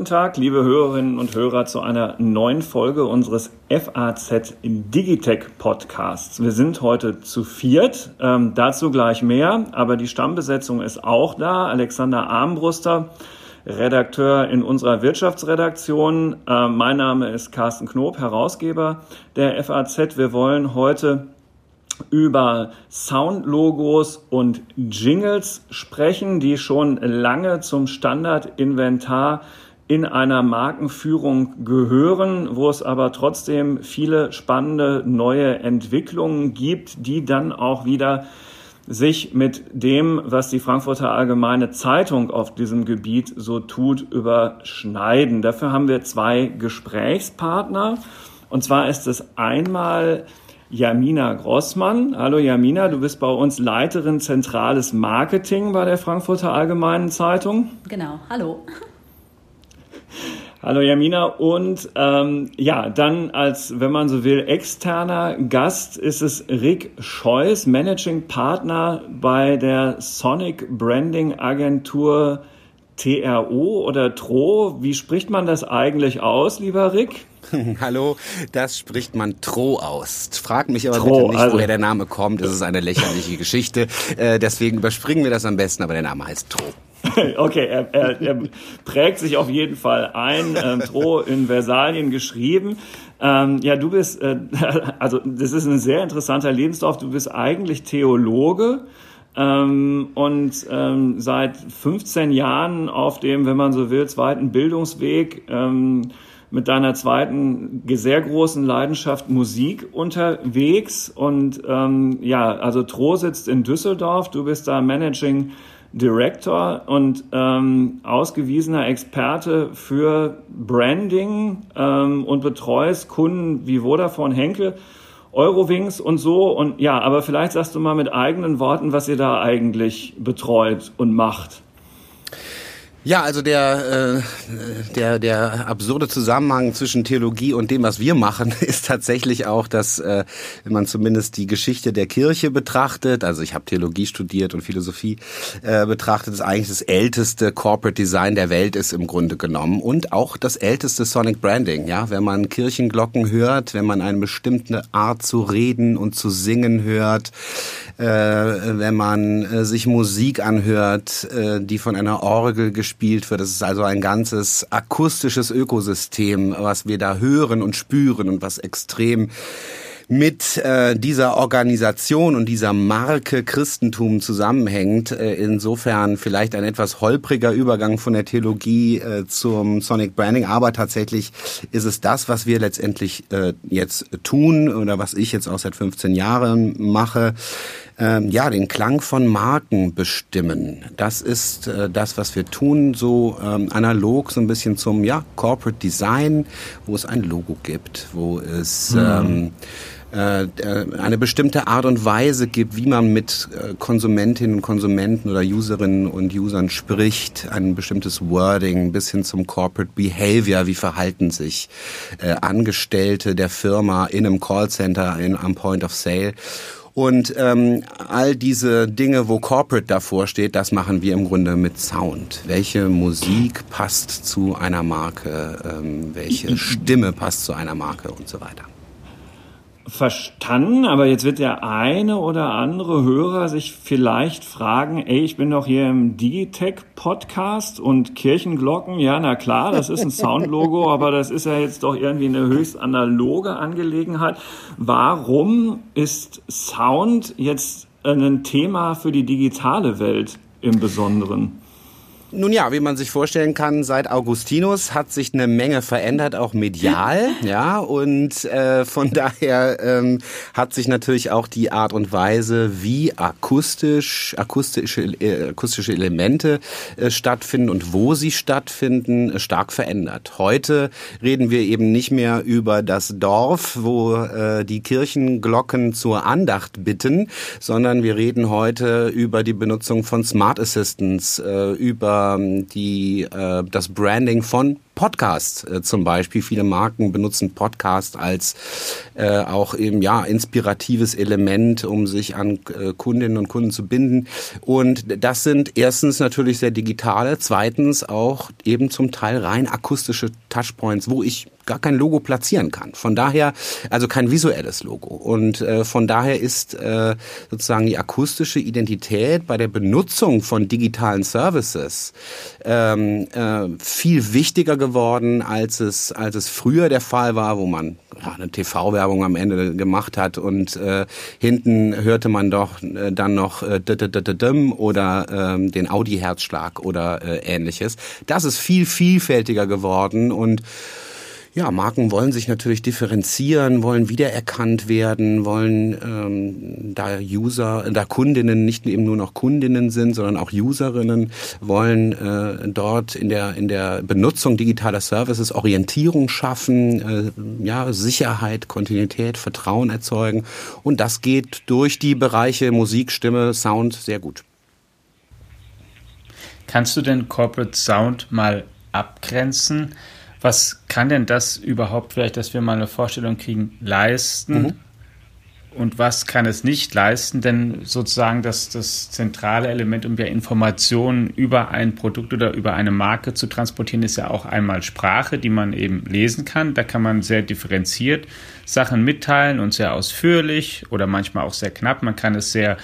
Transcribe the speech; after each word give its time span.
Guten 0.00 0.04
Tag, 0.04 0.36
liebe 0.36 0.62
Hörerinnen 0.62 1.18
und 1.18 1.34
Hörer, 1.34 1.66
zu 1.66 1.80
einer 1.80 2.14
neuen 2.18 2.62
Folge 2.62 3.04
unseres 3.04 3.50
FAZ 3.68 4.54
Digitech 4.62 5.44
Podcasts. 5.58 6.42
Wir 6.42 6.52
sind 6.52 6.80
heute 6.80 7.20
zu 7.20 7.44
viert, 7.44 8.10
ähm, 8.20 8.52
dazu 8.54 8.90
gleich 8.90 9.22
mehr, 9.22 9.66
aber 9.72 9.96
die 9.96 10.06
Stammbesetzung 10.06 10.80
ist 10.80 11.04
auch 11.04 11.34
da. 11.34 11.66
Alexander 11.66 12.30
Armbruster, 12.30 13.10
Redakteur 13.66 14.48
in 14.48 14.62
unserer 14.62 15.02
Wirtschaftsredaktion. 15.02 16.36
Äh, 16.46 16.68
mein 16.68 16.96
Name 16.96 17.28
ist 17.30 17.50
Carsten 17.50 17.86
Knob, 17.86 18.18
Herausgeber 18.18 19.02
der 19.36 19.62
FAZ. 19.62 20.16
Wir 20.16 20.32
wollen 20.32 20.74
heute 20.74 21.28
über 22.10 22.72
Soundlogos 22.90 24.26
und 24.30 24.62
Jingles 24.76 25.64
sprechen, 25.70 26.40
die 26.40 26.56
schon 26.58 26.96
lange 26.96 27.60
zum 27.60 27.86
Standardinventar 27.86 29.42
in 29.88 30.04
einer 30.04 30.44
Markenführung 30.44 31.64
gehören, 31.64 32.54
wo 32.54 32.70
es 32.70 32.82
aber 32.82 33.10
trotzdem 33.10 33.82
viele 33.82 34.32
spannende 34.32 35.02
neue 35.04 35.58
Entwicklungen 35.58 36.54
gibt, 36.54 37.06
die 37.06 37.24
dann 37.24 37.52
auch 37.52 37.84
wieder 37.84 38.24
sich 38.86 39.34
mit 39.34 39.64
dem, 39.72 40.20
was 40.24 40.50
die 40.50 40.60
Frankfurter 40.60 41.10
Allgemeine 41.12 41.70
Zeitung 41.70 42.30
auf 42.30 42.54
diesem 42.54 42.84
Gebiet 42.84 43.32
so 43.36 43.60
tut, 43.60 44.02
überschneiden. 44.12 45.42
Dafür 45.42 45.72
haben 45.72 45.88
wir 45.88 46.02
zwei 46.02 46.46
Gesprächspartner. 46.46 47.98
Und 48.48 48.64
zwar 48.64 48.88
ist 48.88 49.06
es 49.06 49.36
einmal 49.36 50.24
Jamina 50.72 51.34
Grossmann. 51.34 52.16
Hallo 52.16 52.38
Jamina, 52.38 52.86
du 52.86 53.00
bist 53.00 53.18
bei 53.18 53.26
uns 53.26 53.58
Leiterin 53.58 54.20
Zentrales 54.20 54.92
Marketing 54.92 55.72
bei 55.72 55.84
der 55.84 55.98
Frankfurter 55.98 56.52
Allgemeinen 56.52 57.08
Zeitung. 57.08 57.70
Genau, 57.88 58.20
hallo. 58.30 58.64
Hallo 60.62 60.82
Jamina 60.82 61.24
und 61.24 61.88
ähm, 61.94 62.50
ja, 62.58 62.90
dann 62.90 63.30
als, 63.30 63.80
wenn 63.80 63.90
man 63.90 64.10
so 64.10 64.24
will, 64.24 64.40
externer 64.46 65.38
Gast 65.38 65.96
ist 65.96 66.20
es 66.20 66.44
Rick 66.50 66.90
Scheuß, 66.98 67.66
Managing 67.66 68.28
Partner 68.28 69.02
bei 69.08 69.56
der 69.56 69.96
Sonic 70.00 70.68
Branding 70.68 71.38
Agentur 71.38 72.42
TRO 73.00 73.86
oder 73.86 74.14
TRO. 74.14 74.76
Wie 74.80 74.94
spricht 74.94 75.30
man 75.30 75.46
das 75.46 75.64
eigentlich 75.64 76.20
aus, 76.20 76.60
lieber 76.60 76.92
Rick? 76.92 77.24
Hallo, 77.80 78.16
das 78.52 78.78
spricht 78.78 79.14
man 79.14 79.40
Tro 79.40 79.78
aus. 79.78 80.28
Frag 80.42 80.68
mich 80.68 80.86
aber 80.86 80.98
Tro, 80.98 81.14
bitte 81.14 81.28
nicht, 81.30 81.38
also 81.38 81.56
woher 81.56 81.66
der 81.66 81.78
Name 81.78 82.04
kommt. 82.04 82.42
Das 82.42 82.52
ist 82.52 82.60
eine 82.60 82.80
lächerliche 82.80 83.38
Geschichte. 83.38 83.86
Äh, 84.18 84.38
deswegen 84.38 84.78
überspringen 84.78 85.24
wir 85.24 85.30
das 85.30 85.46
am 85.46 85.56
besten, 85.56 85.82
aber 85.82 85.94
der 85.94 86.02
Name 86.02 86.26
heißt 86.26 86.50
Tro. 86.50 86.64
Okay, 87.38 87.66
er, 87.66 87.94
er, 87.94 88.20
er 88.20 88.38
prägt 88.84 89.18
sich 89.18 89.38
auf 89.38 89.48
jeden 89.48 89.74
Fall 89.76 90.10
ein. 90.12 90.54
Ähm, 90.62 90.80
Tro 90.80 91.20
in 91.20 91.46
Versalien 91.46 92.10
geschrieben. 92.10 92.76
Ähm, 93.18 93.60
ja, 93.62 93.76
du 93.76 93.88
bist, 93.88 94.20
äh, 94.20 94.36
also 94.98 95.18
das 95.24 95.52
ist 95.52 95.64
ein 95.64 95.78
sehr 95.78 96.02
interessanter 96.02 96.52
Lebenslauf. 96.52 96.98
Du 96.98 97.10
bist 97.10 97.30
eigentlich 97.30 97.84
Theologe. 97.84 98.82
Ähm, 99.36 100.08
und 100.14 100.66
ähm, 100.70 101.20
seit 101.20 101.56
15 101.56 102.32
Jahren 102.32 102.88
auf 102.88 103.20
dem, 103.20 103.46
wenn 103.46 103.56
man 103.56 103.72
so 103.72 103.90
will, 103.90 104.06
zweiten 104.08 104.50
Bildungsweg 104.50 105.42
ähm, 105.48 106.02
mit 106.50 106.66
deiner 106.66 106.94
zweiten 106.94 107.82
sehr 107.86 108.20
großen 108.22 108.64
Leidenschaft 108.64 109.30
Musik 109.30 109.88
unterwegs. 109.92 111.08
Und 111.08 111.62
ähm, 111.66 112.18
ja, 112.22 112.56
also 112.56 112.82
Tro 112.82 113.16
sitzt 113.16 113.48
in 113.48 113.62
Düsseldorf, 113.62 114.30
du 114.30 114.44
bist 114.44 114.66
da 114.66 114.80
Managing 114.80 115.52
Director 115.92 116.82
und 116.86 117.24
ähm, 117.32 118.00
ausgewiesener 118.04 118.86
Experte 118.86 119.70
für 119.74 120.38
Branding 120.48 121.62
ähm, 121.74 122.24
und 122.24 122.42
betreust 122.42 123.08
Kunden 123.08 123.66
wie 123.66 123.80
Vodafone 123.80 124.34
Henkel, 124.34 124.76
Eurowings 125.32 126.00
und 126.00 126.18
so. 126.18 126.50
Und 126.50 126.80
ja, 126.80 127.00
aber 127.00 127.22
vielleicht 127.22 127.52
sagst 127.52 127.74
du 127.74 127.80
mal 127.80 127.94
mit 127.94 128.12
eigenen 128.12 128.58
Worten, 128.58 128.92
was 128.92 129.08
ihr 129.08 129.16
da 129.16 129.40
eigentlich 129.40 130.14
betreut 130.18 130.92
und 130.96 131.14
macht. 131.14 131.62
Ja, 133.02 133.22
also 133.22 133.40
der, 133.40 134.20
äh, 134.20 134.92
der, 134.94 135.18
der 135.18 135.66
absurde 135.66 136.06
Zusammenhang 136.06 136.74
zwischen 136.74 137.02
Theologie 137.02 137.54
und 137.54 137.70
dem, 137.70 137.82
was 137.82 137.98
wir 137.98 138.14
machen, 138.14 138.52
ist 138.60 138.84
tatsächlich 138.84 139.46
auch, 139.46 139.68
dass, 139.68 139.98
äh, 140.00 140.24
wenn 140.64 140.74
man 140.74 140.84
zumindest 140.84 141.38
die 141.38 141.46
Geschichte 141.46 141.94
der 141.94 142.04
Kirche 142.04 142.50
betrachtet, 142.50 143.24
also 143.24 143.40
ich 143.40 143.54
habe 143.54 143.64
Theologie 143.64 144.04
studiert 144.04 144.52
und 144.52 144.60
Philosophie 144.60 145.16
äh, 145.62 145.86
betrachtet, 145.86 146.34
ist 146.34 146.42
eigentlich 146.42 146.68
das 146.68 146.82
älteste 146.82 147.52
Corporate 147.52 147.94
Design 147.94 148.34
der 148.34 148.50
Welt 148.50 148.76
ist 148.76 148.92
im 148.92 149.06
Grunde 149.06 149.38
genommen 149.38 149.80
und 149.80 150.12
auch 150.12 150.36
das 150.36 150.56
älteste 150.56 151.06
Sonic 151.06 151.40
Branding. 151.40 151.88
Ja, 151.88 152.10
wenn 152.10 152.22
man 152.22 152.50
Kirchenglocken 152.50 153.30
hört, 153.30 153.72
wenn 153.72 153.86
man 153.86 154.02
eine 154.02 154.18
bestimmte 154.18 154.82
Art 154.92 155.22
zu 155.22 155.40
reden 155.40 155.96
und 155.96 156.16
zu 156.16 156.28
singen 156.28 156.82
hört, 156.82 157.30
äh, 157.96 158.04
wenn 158.04 158.94
man 158.94 159.42
äh, 159.44 159.64
sich 159.64 159.86
Musik 159.86 160.40
anhört, 160.40 161.24
äh, 161.32 161.60
die 161.62 161.78
von 161.78 161.96
einer 161.96 162.22
Orgel 162.22 162.72
gespielt 162.90 163.30
wird. 163.30 163.40
Das 163.40 163.50
ist 163.50 163.62
also 163.62 163.84
ein 163.84 164.00
ganzes 164.00 164.66
akustisches 164.70 165.52
Ökosystem, 165.52 166.56
was 166.58 166.86
wir 166.86 166.98
da 166.98 167.18
hören 167.18 167.62
und 167.62 167.76
spüren 167.76 168.28
und 168.28 168.42
was 168.42 168.58
extrem 168.58 169.30
mit 170.10 170.56
äh, 170.56 170.96
dieser 170.98 171.36
Organisation 171.36 172.34
und 172.34 172.46
dieser 172.46 172.72
Marke 172.72 173.44
Christentum 173.44 174.20
zusammenhängt. 174.20 175.12
Äh, 175.12 175.34
insofern 175.34 176.16
vielleicht 176.16 176.56
ein 176.56 176.64
etwas 176.64 177.00
holpriger 177.00 177.52
Übergang 177.52 177.96
von 177.96 178.14
der 178.14 178.24
Theologie 178.24 178.98
äh, 178.98 179.28
zum 179.28 179.80
Sonic 179.80 180.16
Branding, 180.16 180.46
aber 180.46 180.72
tatsächlich 180.72 181.30
ist 181.70 181.84
es 181.84 182.00
das, 182.00 182.28
was 182.28 182.44
wir 182.44 182.58
letztendlich 182.58 183.22
äh, 183.30 183.52
jetzt 183.68 184.06
tun 184.24 184.68
oder 184.68 184.98
was 184.98 185.14
ich 185.14 185.30
jetzt 185.30 185.46
auch 185.46 185.60
seit 185.60 185.76
15 185.76 186.16
Jahren 186.16 186.74
mache 186.76 187.34
ähm, 188.00 188.30
ja, 188.30 188.48
den 188.48 188.66
Klang 188.66 189.00
von 189.00 189.26
Marken 189.26 189.94
bestimmen. 189.94 190.84
Das 190.96 191.20
ist 191.20 191.68
äh, 191.68 191.90
das, 191.90 192.16
was 192.16 192.34
wir 192.34 192.46
tun, 192.46 192.94
so 192.94 193.36
ähm, 193.44 193.68
analog 193.70 194.32
so 194.32 194.40
ein 194.40 194.46
bisschen 194.46 194.78
zum 194.78 195.04
ja, 195.04 195.24
Corporate 195.36 195.78
Design, 195.78 196.46
wo 196.86 196.94
es 196.94 197.04
ein 197.04 197.22
Logo 197.22 197.56
gibt, 197.62 198.08
wo 198.12 198.40
es 198.40 198.94
mhm. 198.94 199.00
ähm, 199.00 199.46
äh, 199.46 199.50
eine 200.12 201.18
bestimmte 201.18 201.66
Art 201.66 201.84
und 201.84 202.04
Weise 202.04 202.48
gibt, 202.48 202.76
wie 202.76 202.86
man 202.86 203.12
mit 203.12 203.48
äh, 203.52 203.74
Konsumentinnen 203.78 204.56
und 204.56 204.62
Konsumenten 204.62 205.30
oder 205.30 205.40
Userinnen 205.40 206.08
und 206.08 206.34
Usern 206.34 206.68
spricht, 206.68 207.48
ein 207.50 207.74
bestimmtes 207.74 208.20
Wording 208.28 208.92
bis 208.92 209.10
hin 209.10 209.24
zum 209.24 209.46
Corporate 209.46 209.92
Behavior, 209.94 210.66
wie 210.66 210.74
verhalten 210.74 211.30
sich 211.30 211.68
äh, 212.18 212.34
Angestellte 212.40 213.34
der 213.34 213.48
Firma 213.48 214.06
in 214.06 214.26
einem 214.26 214.40
Callcenter, 214.40 215.18
in, 215.20 215.36
am 215.36 215.54
Point 215.54 215.84
of 215.84 215.94
Sale. 215.94 216.34
Und 216.92 217.32
ähm, 217.36 217.84
all 218.08 218.34
diese 218.34 218.88
Dinge, 218.88 219.28
wo 219.28 219.38
Corporate 219.38 219.86
davor 219.86 220.26
steht, 220.26 220.56
das 220.56 220.72
machen 220.72 221.02
wir 221.02 221.14
im 221.14 221.26
Grunde 221.26 221.54
mit 221.54 221.78
Sound. 221.78 222.42
Welche 222.46 222.88
Musik 222.88 223.68
passt 223.70 224.26
zu 224.26 224.56
einer 224.56 224.82
Marke, 224.82 225.56
ähm, 225.64 226.10
welche 226.14 226.56
Stimme 226.56 227.12
passt 227.12 227.44
zu 227.44 227.52
einer 227.52 227.76
Marke 227.76 228.10
und 228.10 228.28
so 228.28 228.40
weiter 228.40 228.69
verstanden, 229.90 230.84
aber 230.84 231.06
jetzt 231.06 231.24
wird 231.24 231.40
der 231.40 231.64
eine 231.64 232.18
oder 232.18 232.54
andere 232.54 233.02
Hörer 233.02 233.48
sich 233.48 233.72
vielleicht 233.72 234.44
fragen, 234.44 235.04
ey, 235.04 235.20
ich 235.20 235.36
bin 235.36 235.50
doch 235.50 235.66
hier 235.66 235.88
im 235.88 236.16
Digitech 236.16 236.76
Podcast 236.94 237.80
und 237.80 238.14
Kirchenglocken, 238.14 239.00
ja, 239.00 239.18
na 239.18 239.34
klar, 239.34 239.72
das 239.72 239.90
ist 239.90 240.02
ein 240.02 240.10
Soundlogo, 240.10 240.90
aber 240.92 241.10
das 241.10 241.30
ist 241.30 241.44
ja 241.44 241.58
jetzt 241.58 241.82
doch 241.82 241.96
irgendwie 241.96 242.26
eine 242.26 242.46
höchst 242.46 242.78
analoge 242.78 243.56
Angelegenheit. 243.56 244.36
Warum 244.78 245.80
ist 245.94 246.42
Sound 246.48 247.34
jetzt 247.36 247.88
ein 248.04 248.44
Thema 248.44 248.94
für 248.94 249.10
die 249.10 249.24
digitale 249.24 249.98
Welt 249.98 250.38
im 250.60 250.78
Besonderen? 250.78 251.60
Nun 252.32 252.52
ja, 252.52 252.70
wie 252.70 252.78
man 252.78 252.96
sich 252.96 253.10
vorstellen 253.10 253.54
kann, 253.54 253.82
seit 253.82 254.08
Augustinus 254.08 254.94
hat 254.94 255.10
sich 255.10 255.34
eine 255.34 255.48
Menge 255.48 255.82
verändert, 255.82 256.36
auch 256.36 256.52
medial, 256.52 257.30
ja, 257.42 257.78
und 257.78 258.44
äh, 258.44 258.84
von 258.84 259.10
daher 259.12 259.78
ähm, 259.82 260.18
hat 260.54 260.72
sich 260.72 260.86
natürlich 260.86 261.32
auch 261.32 261.48
die 261.48 261.72
Art 261.72 261.92
und 261.92 262.12
Weise, 262.12 262.82
wie 262.82 263.18
akustisch, 263.18 264.36
akustische, 264.38 265.02
äh, 265.20 265.48
akustische 265.48 265.92
Elemente 265.92 266.60
äh, 266.96 267.10
stattfinden 267.10 267.68
und 267.68 267.92
wo 267.92 268.14
sie 268.14 268.30
stattfinden, 268.30 269.32
äh, 269.32 269.38
stark 269.40 269.72
verändert. 269.72 270.38
Heute 270.38 270.90
reden 271.22 271.50
wir 271.50 271.60
eben 271.62 271.90
nicht 271.90 272.12
mehr 272.12 272.44
über 272.44 272.84
das 272.84 273.14
Dorf, 273.18 273.76
wo 273.80 274.14
äh, 274.14 274.64
die 274.64 274.82
Kirchenglocken 274.82 275.94
zur 275.94 276.26
Andacht 276.26 276.84
bitten, 276.84 277.28
sondern 277.58 278.04
wir 278.04 278.14
reden 278.14 278.50
heute 278.50 279.08
über 279.08 279.42
die 279.42 279.52
Benutzung 279.52 280.04
von 280.04 280.22
Smart 280.22 280.60
Assistants, 280.60 281.40
äh, 281.40 281.72
über 281.72 282.19
ähm, 282.20 282.68
die, 282.68 283.22
äh, 283.22 283.64
das 283.70 283.88
Branding 283.88 284.42
von 284.42 284.78
Podcasts 284.94 285.64
äh, 285.64 285.82
zum 285.82 286.04
Beispiel. 286.04 286.42
Viele 286.42 286.62
Marken 286.62 287.12
benutzen 287.12 287.54
Podcast 287.54 288.16
als 288.18 288.54
äh, 289.14 289.38
auch 289.38 289.74
eben 289.74 290.02
ja 290.02 290.24
inspiratives 290.24 291.14
Element, 291.14 291.84
um 291.84 292.06
sich 292.06 292.36
an 292.36 292.58
äh, 292.78 292.92
Kundinnen 292.96 293.38
und 293.38 293.48
Kunden 293.48 293.70
zu 293.70 293.86
binden. 293.86 294.26
Und 294.60 295.04
das 295.22 295.42
sind 295.42 295.78
erstens 295.78 296.18
natürlich 296.18 296.58
sehr 296.58 296.70
digitale, 296.70 297.38
zweitens 297.38 298.04
auch 298.04 298.50
eben 298.64 298.90
zum 298.90 299.10
Teil 299.10 299.38
rein 299.38 299.66
akustische 299.66 300.30
Touchpoints, 300.48 301.08
wo 301.08 301.22
ich 301.22 301.46
gar 301.70 301.78
kein 301.78 301.94
Logo 301.94 302.18
platzieren 302.18 302.72
kann. 302.72 302.94
Von 302.94 303.14
daher, 303.14 303.52
also 303.90 304.08
kein 304.08 304.32
visuelles 304.32 304.82
Logo. 304.82 305.14
Und 305.14 305.60
äh, 305.60 305.84
von 305.84 306.08
daher 306.08 306.40
ist 306.40 306.74
äh, 306.74 307.14
sozusagen 307.48 307.86
die 307.86 307.96
akustische 307.96 308.58
Identität 308.58 309.46
bei 309.46 309.56
der 309.56 309.68
Benutzung 309.68 310.42
von 310.42 310.66
digitalen 310.66 311.22
Services 311.22 312.12
ähm, 312.64 313.28
äh, 313.32 313.68
viel 313.78 314.32
wichtiger 314.32 314.76
geworden, 314.76 315.42
als 315.42 315.78
es, 315.78 316.10
als 316.10 316.34
es 316.34 316.48
früher 316.48 316.88
der 316.88 317.00
Fall 317.00 317.36
war, 317.36 317.56
wo 317.56 317.66
man 317.66 317.98
ja, 318.20 318.32
eine 318.32 318.48
TV-Werbung 318.48 319.22
am 319.22 319.36
Ende 319.36 319.76
gemacht 319.76 320.16
hat 320.16 320.38
und 320.38 320.74
äh, 320.74 321.06
hinten 321.38 321.94
hörte 321.94 322.28
man 322.28 322.50
doch 322.50 322.82
äh, 322.82 323.12
dann 323.12 323.34
noch 323.34 323.62
äh, 323.62 323.80
oder 324.76 325.26
ähm, 325.30 325.70
den 325.70 325.88
Audi-Herzschlag 325.88 326.80
oder 326.80 327.22
äh, 327.22 327.38
ähnliches. 327.44 327.96
Das 328.26 328.42
ist 328.42 328.58
viel 328.58 328.86
vielfältiger 328.86 329.68
geworden 329.68 330.32
und 330.32 330.62
ja, 331.52 331.72
Marken 331.72 332.12
wollen 332.12 332.30
sich 332.30 332.46
natürlich 332.46 332.80
differenzieren, 332.80 333.82
wollen 333.82 334.08
wiedererkannt 334.08 334.88
werden, 334.88 335.44
wollen 335.44 335.98
ähm, 336.00 336.94
da 336.94 337.18
User, 337.18 337.90
da 337.90 338.04
Kundinnen 338.04 338.64
nicht 338.64 338.86
eben 338.86 339.02
nur 339.02 339.16
noch 339.16 339.34
Kundinnen 339.34 339.90
sind, 339.90 340.14
sondern 340.14 340.36
auch 340.36 340.52
Userinnen, 340.52 341.32
wollen 341.60 342.12
äh, 342.12 342.68
dort 342.68 343.16
in 343.16 343.28
der 343.28 343.56
in 343.56 343.66
der 343.66 344.00
Benutzung 344.02 344.56
digitaler 344.56 345.00
Services 345.00 345.50
Orientierung 345.52 346.28
schaffen, 346.28 347.34
äh, 347.60 347.64
ja 347.64 347.92
Sicherheit, 347.92 348.68
Kontinuität, 348.68 349.36
Vertrauen 349.36 349.90
erzeugen 349.90 350.44
und 350.84 351.00
das 351.00 351.20
geht 351.20 351.62
durch 351.66 351.98
die 351.98 352.14
Bereiche 352.14 352.70
Musik, 352.70 353.10
Stimme, 353.10 353.54
Sound 353.54 353.94
sehr 353.94 354.20
gut. 354.20 354.44
Kannst 356.68 356.96
du 356.96 357.02
denn 357.02 357.28
Corporate 357.28 357.76
Sound 357.76 358.28
mal 358.30 358.62
abgrenzen? 358.92 359.96
Was 360.40 360.84
kann 360.88 361.08
denn 361.08 361.26
das 361.26 361.56
überhaupt, 361.56 362.14
vielleicht, 362.14 362.36
dass 362.36 362.54
wir 362.54 362.60
mal 362.60 362.76
eine 362.76 362.86
Vorstellung 362.86 363.36
kriegen, 363.36 363.76
leisten? 363.80 364.62
Mhm. 364.62 364.72
Und 365.72 365.98
was 365.98 366.26
kann 366.26 366.46
es 366.46 366.64
nicht 366.64 366.92
leisten? 366.94 367.42
Denn 367.42 367.82
sozusagen 367.84 368.42
das, 368.42 368.70
das 368.70 369.10
zentrale 369.10 369.68
Element, 369.68 370.04
um 370.04 370.16
ja 370.16 370.26
Informationen 370.26 371.28
über 371.28 371.70
ein 371.70 371.94
Produkt 371.94 372.32
oder 372.32 372.54
über 372.54 372.74
eine 372.74 372.90
Marke 372.90 373.34
zu 373.34 373.46
transportieren, 373.46 374.02
ist 374.02 374.16
ja 374.16 374.30
auch 374.30 374.46
einmal 374.46 374.82
Sprache, 374.82 375.38
die 375.38 375.48
man 375.48 375.72
eben 375.72 376.04
lesen 376.06 376.44
kann. 376.44 376.74
Da 376.74 376.82
kann 376.82 377.02
man 377.02 377.22
sehr 377.22 377.42
differenziert 377.42 378.26
Sachen 378.64 379.04
mitteilen 379.04 379.60
und 379.60 379.72
sehr 379.72 379.94
ausführlich 379.94 380.86
oder 380.90 381.06
manchmal 381.06 381.44
auch 381.44 381.54
sehr 381.54 381.70
knapp. 381.70 382.02
Man 382.02 382.16
kann 382.16 382.34
es 382.34 382.50
sehr 382.50 382.76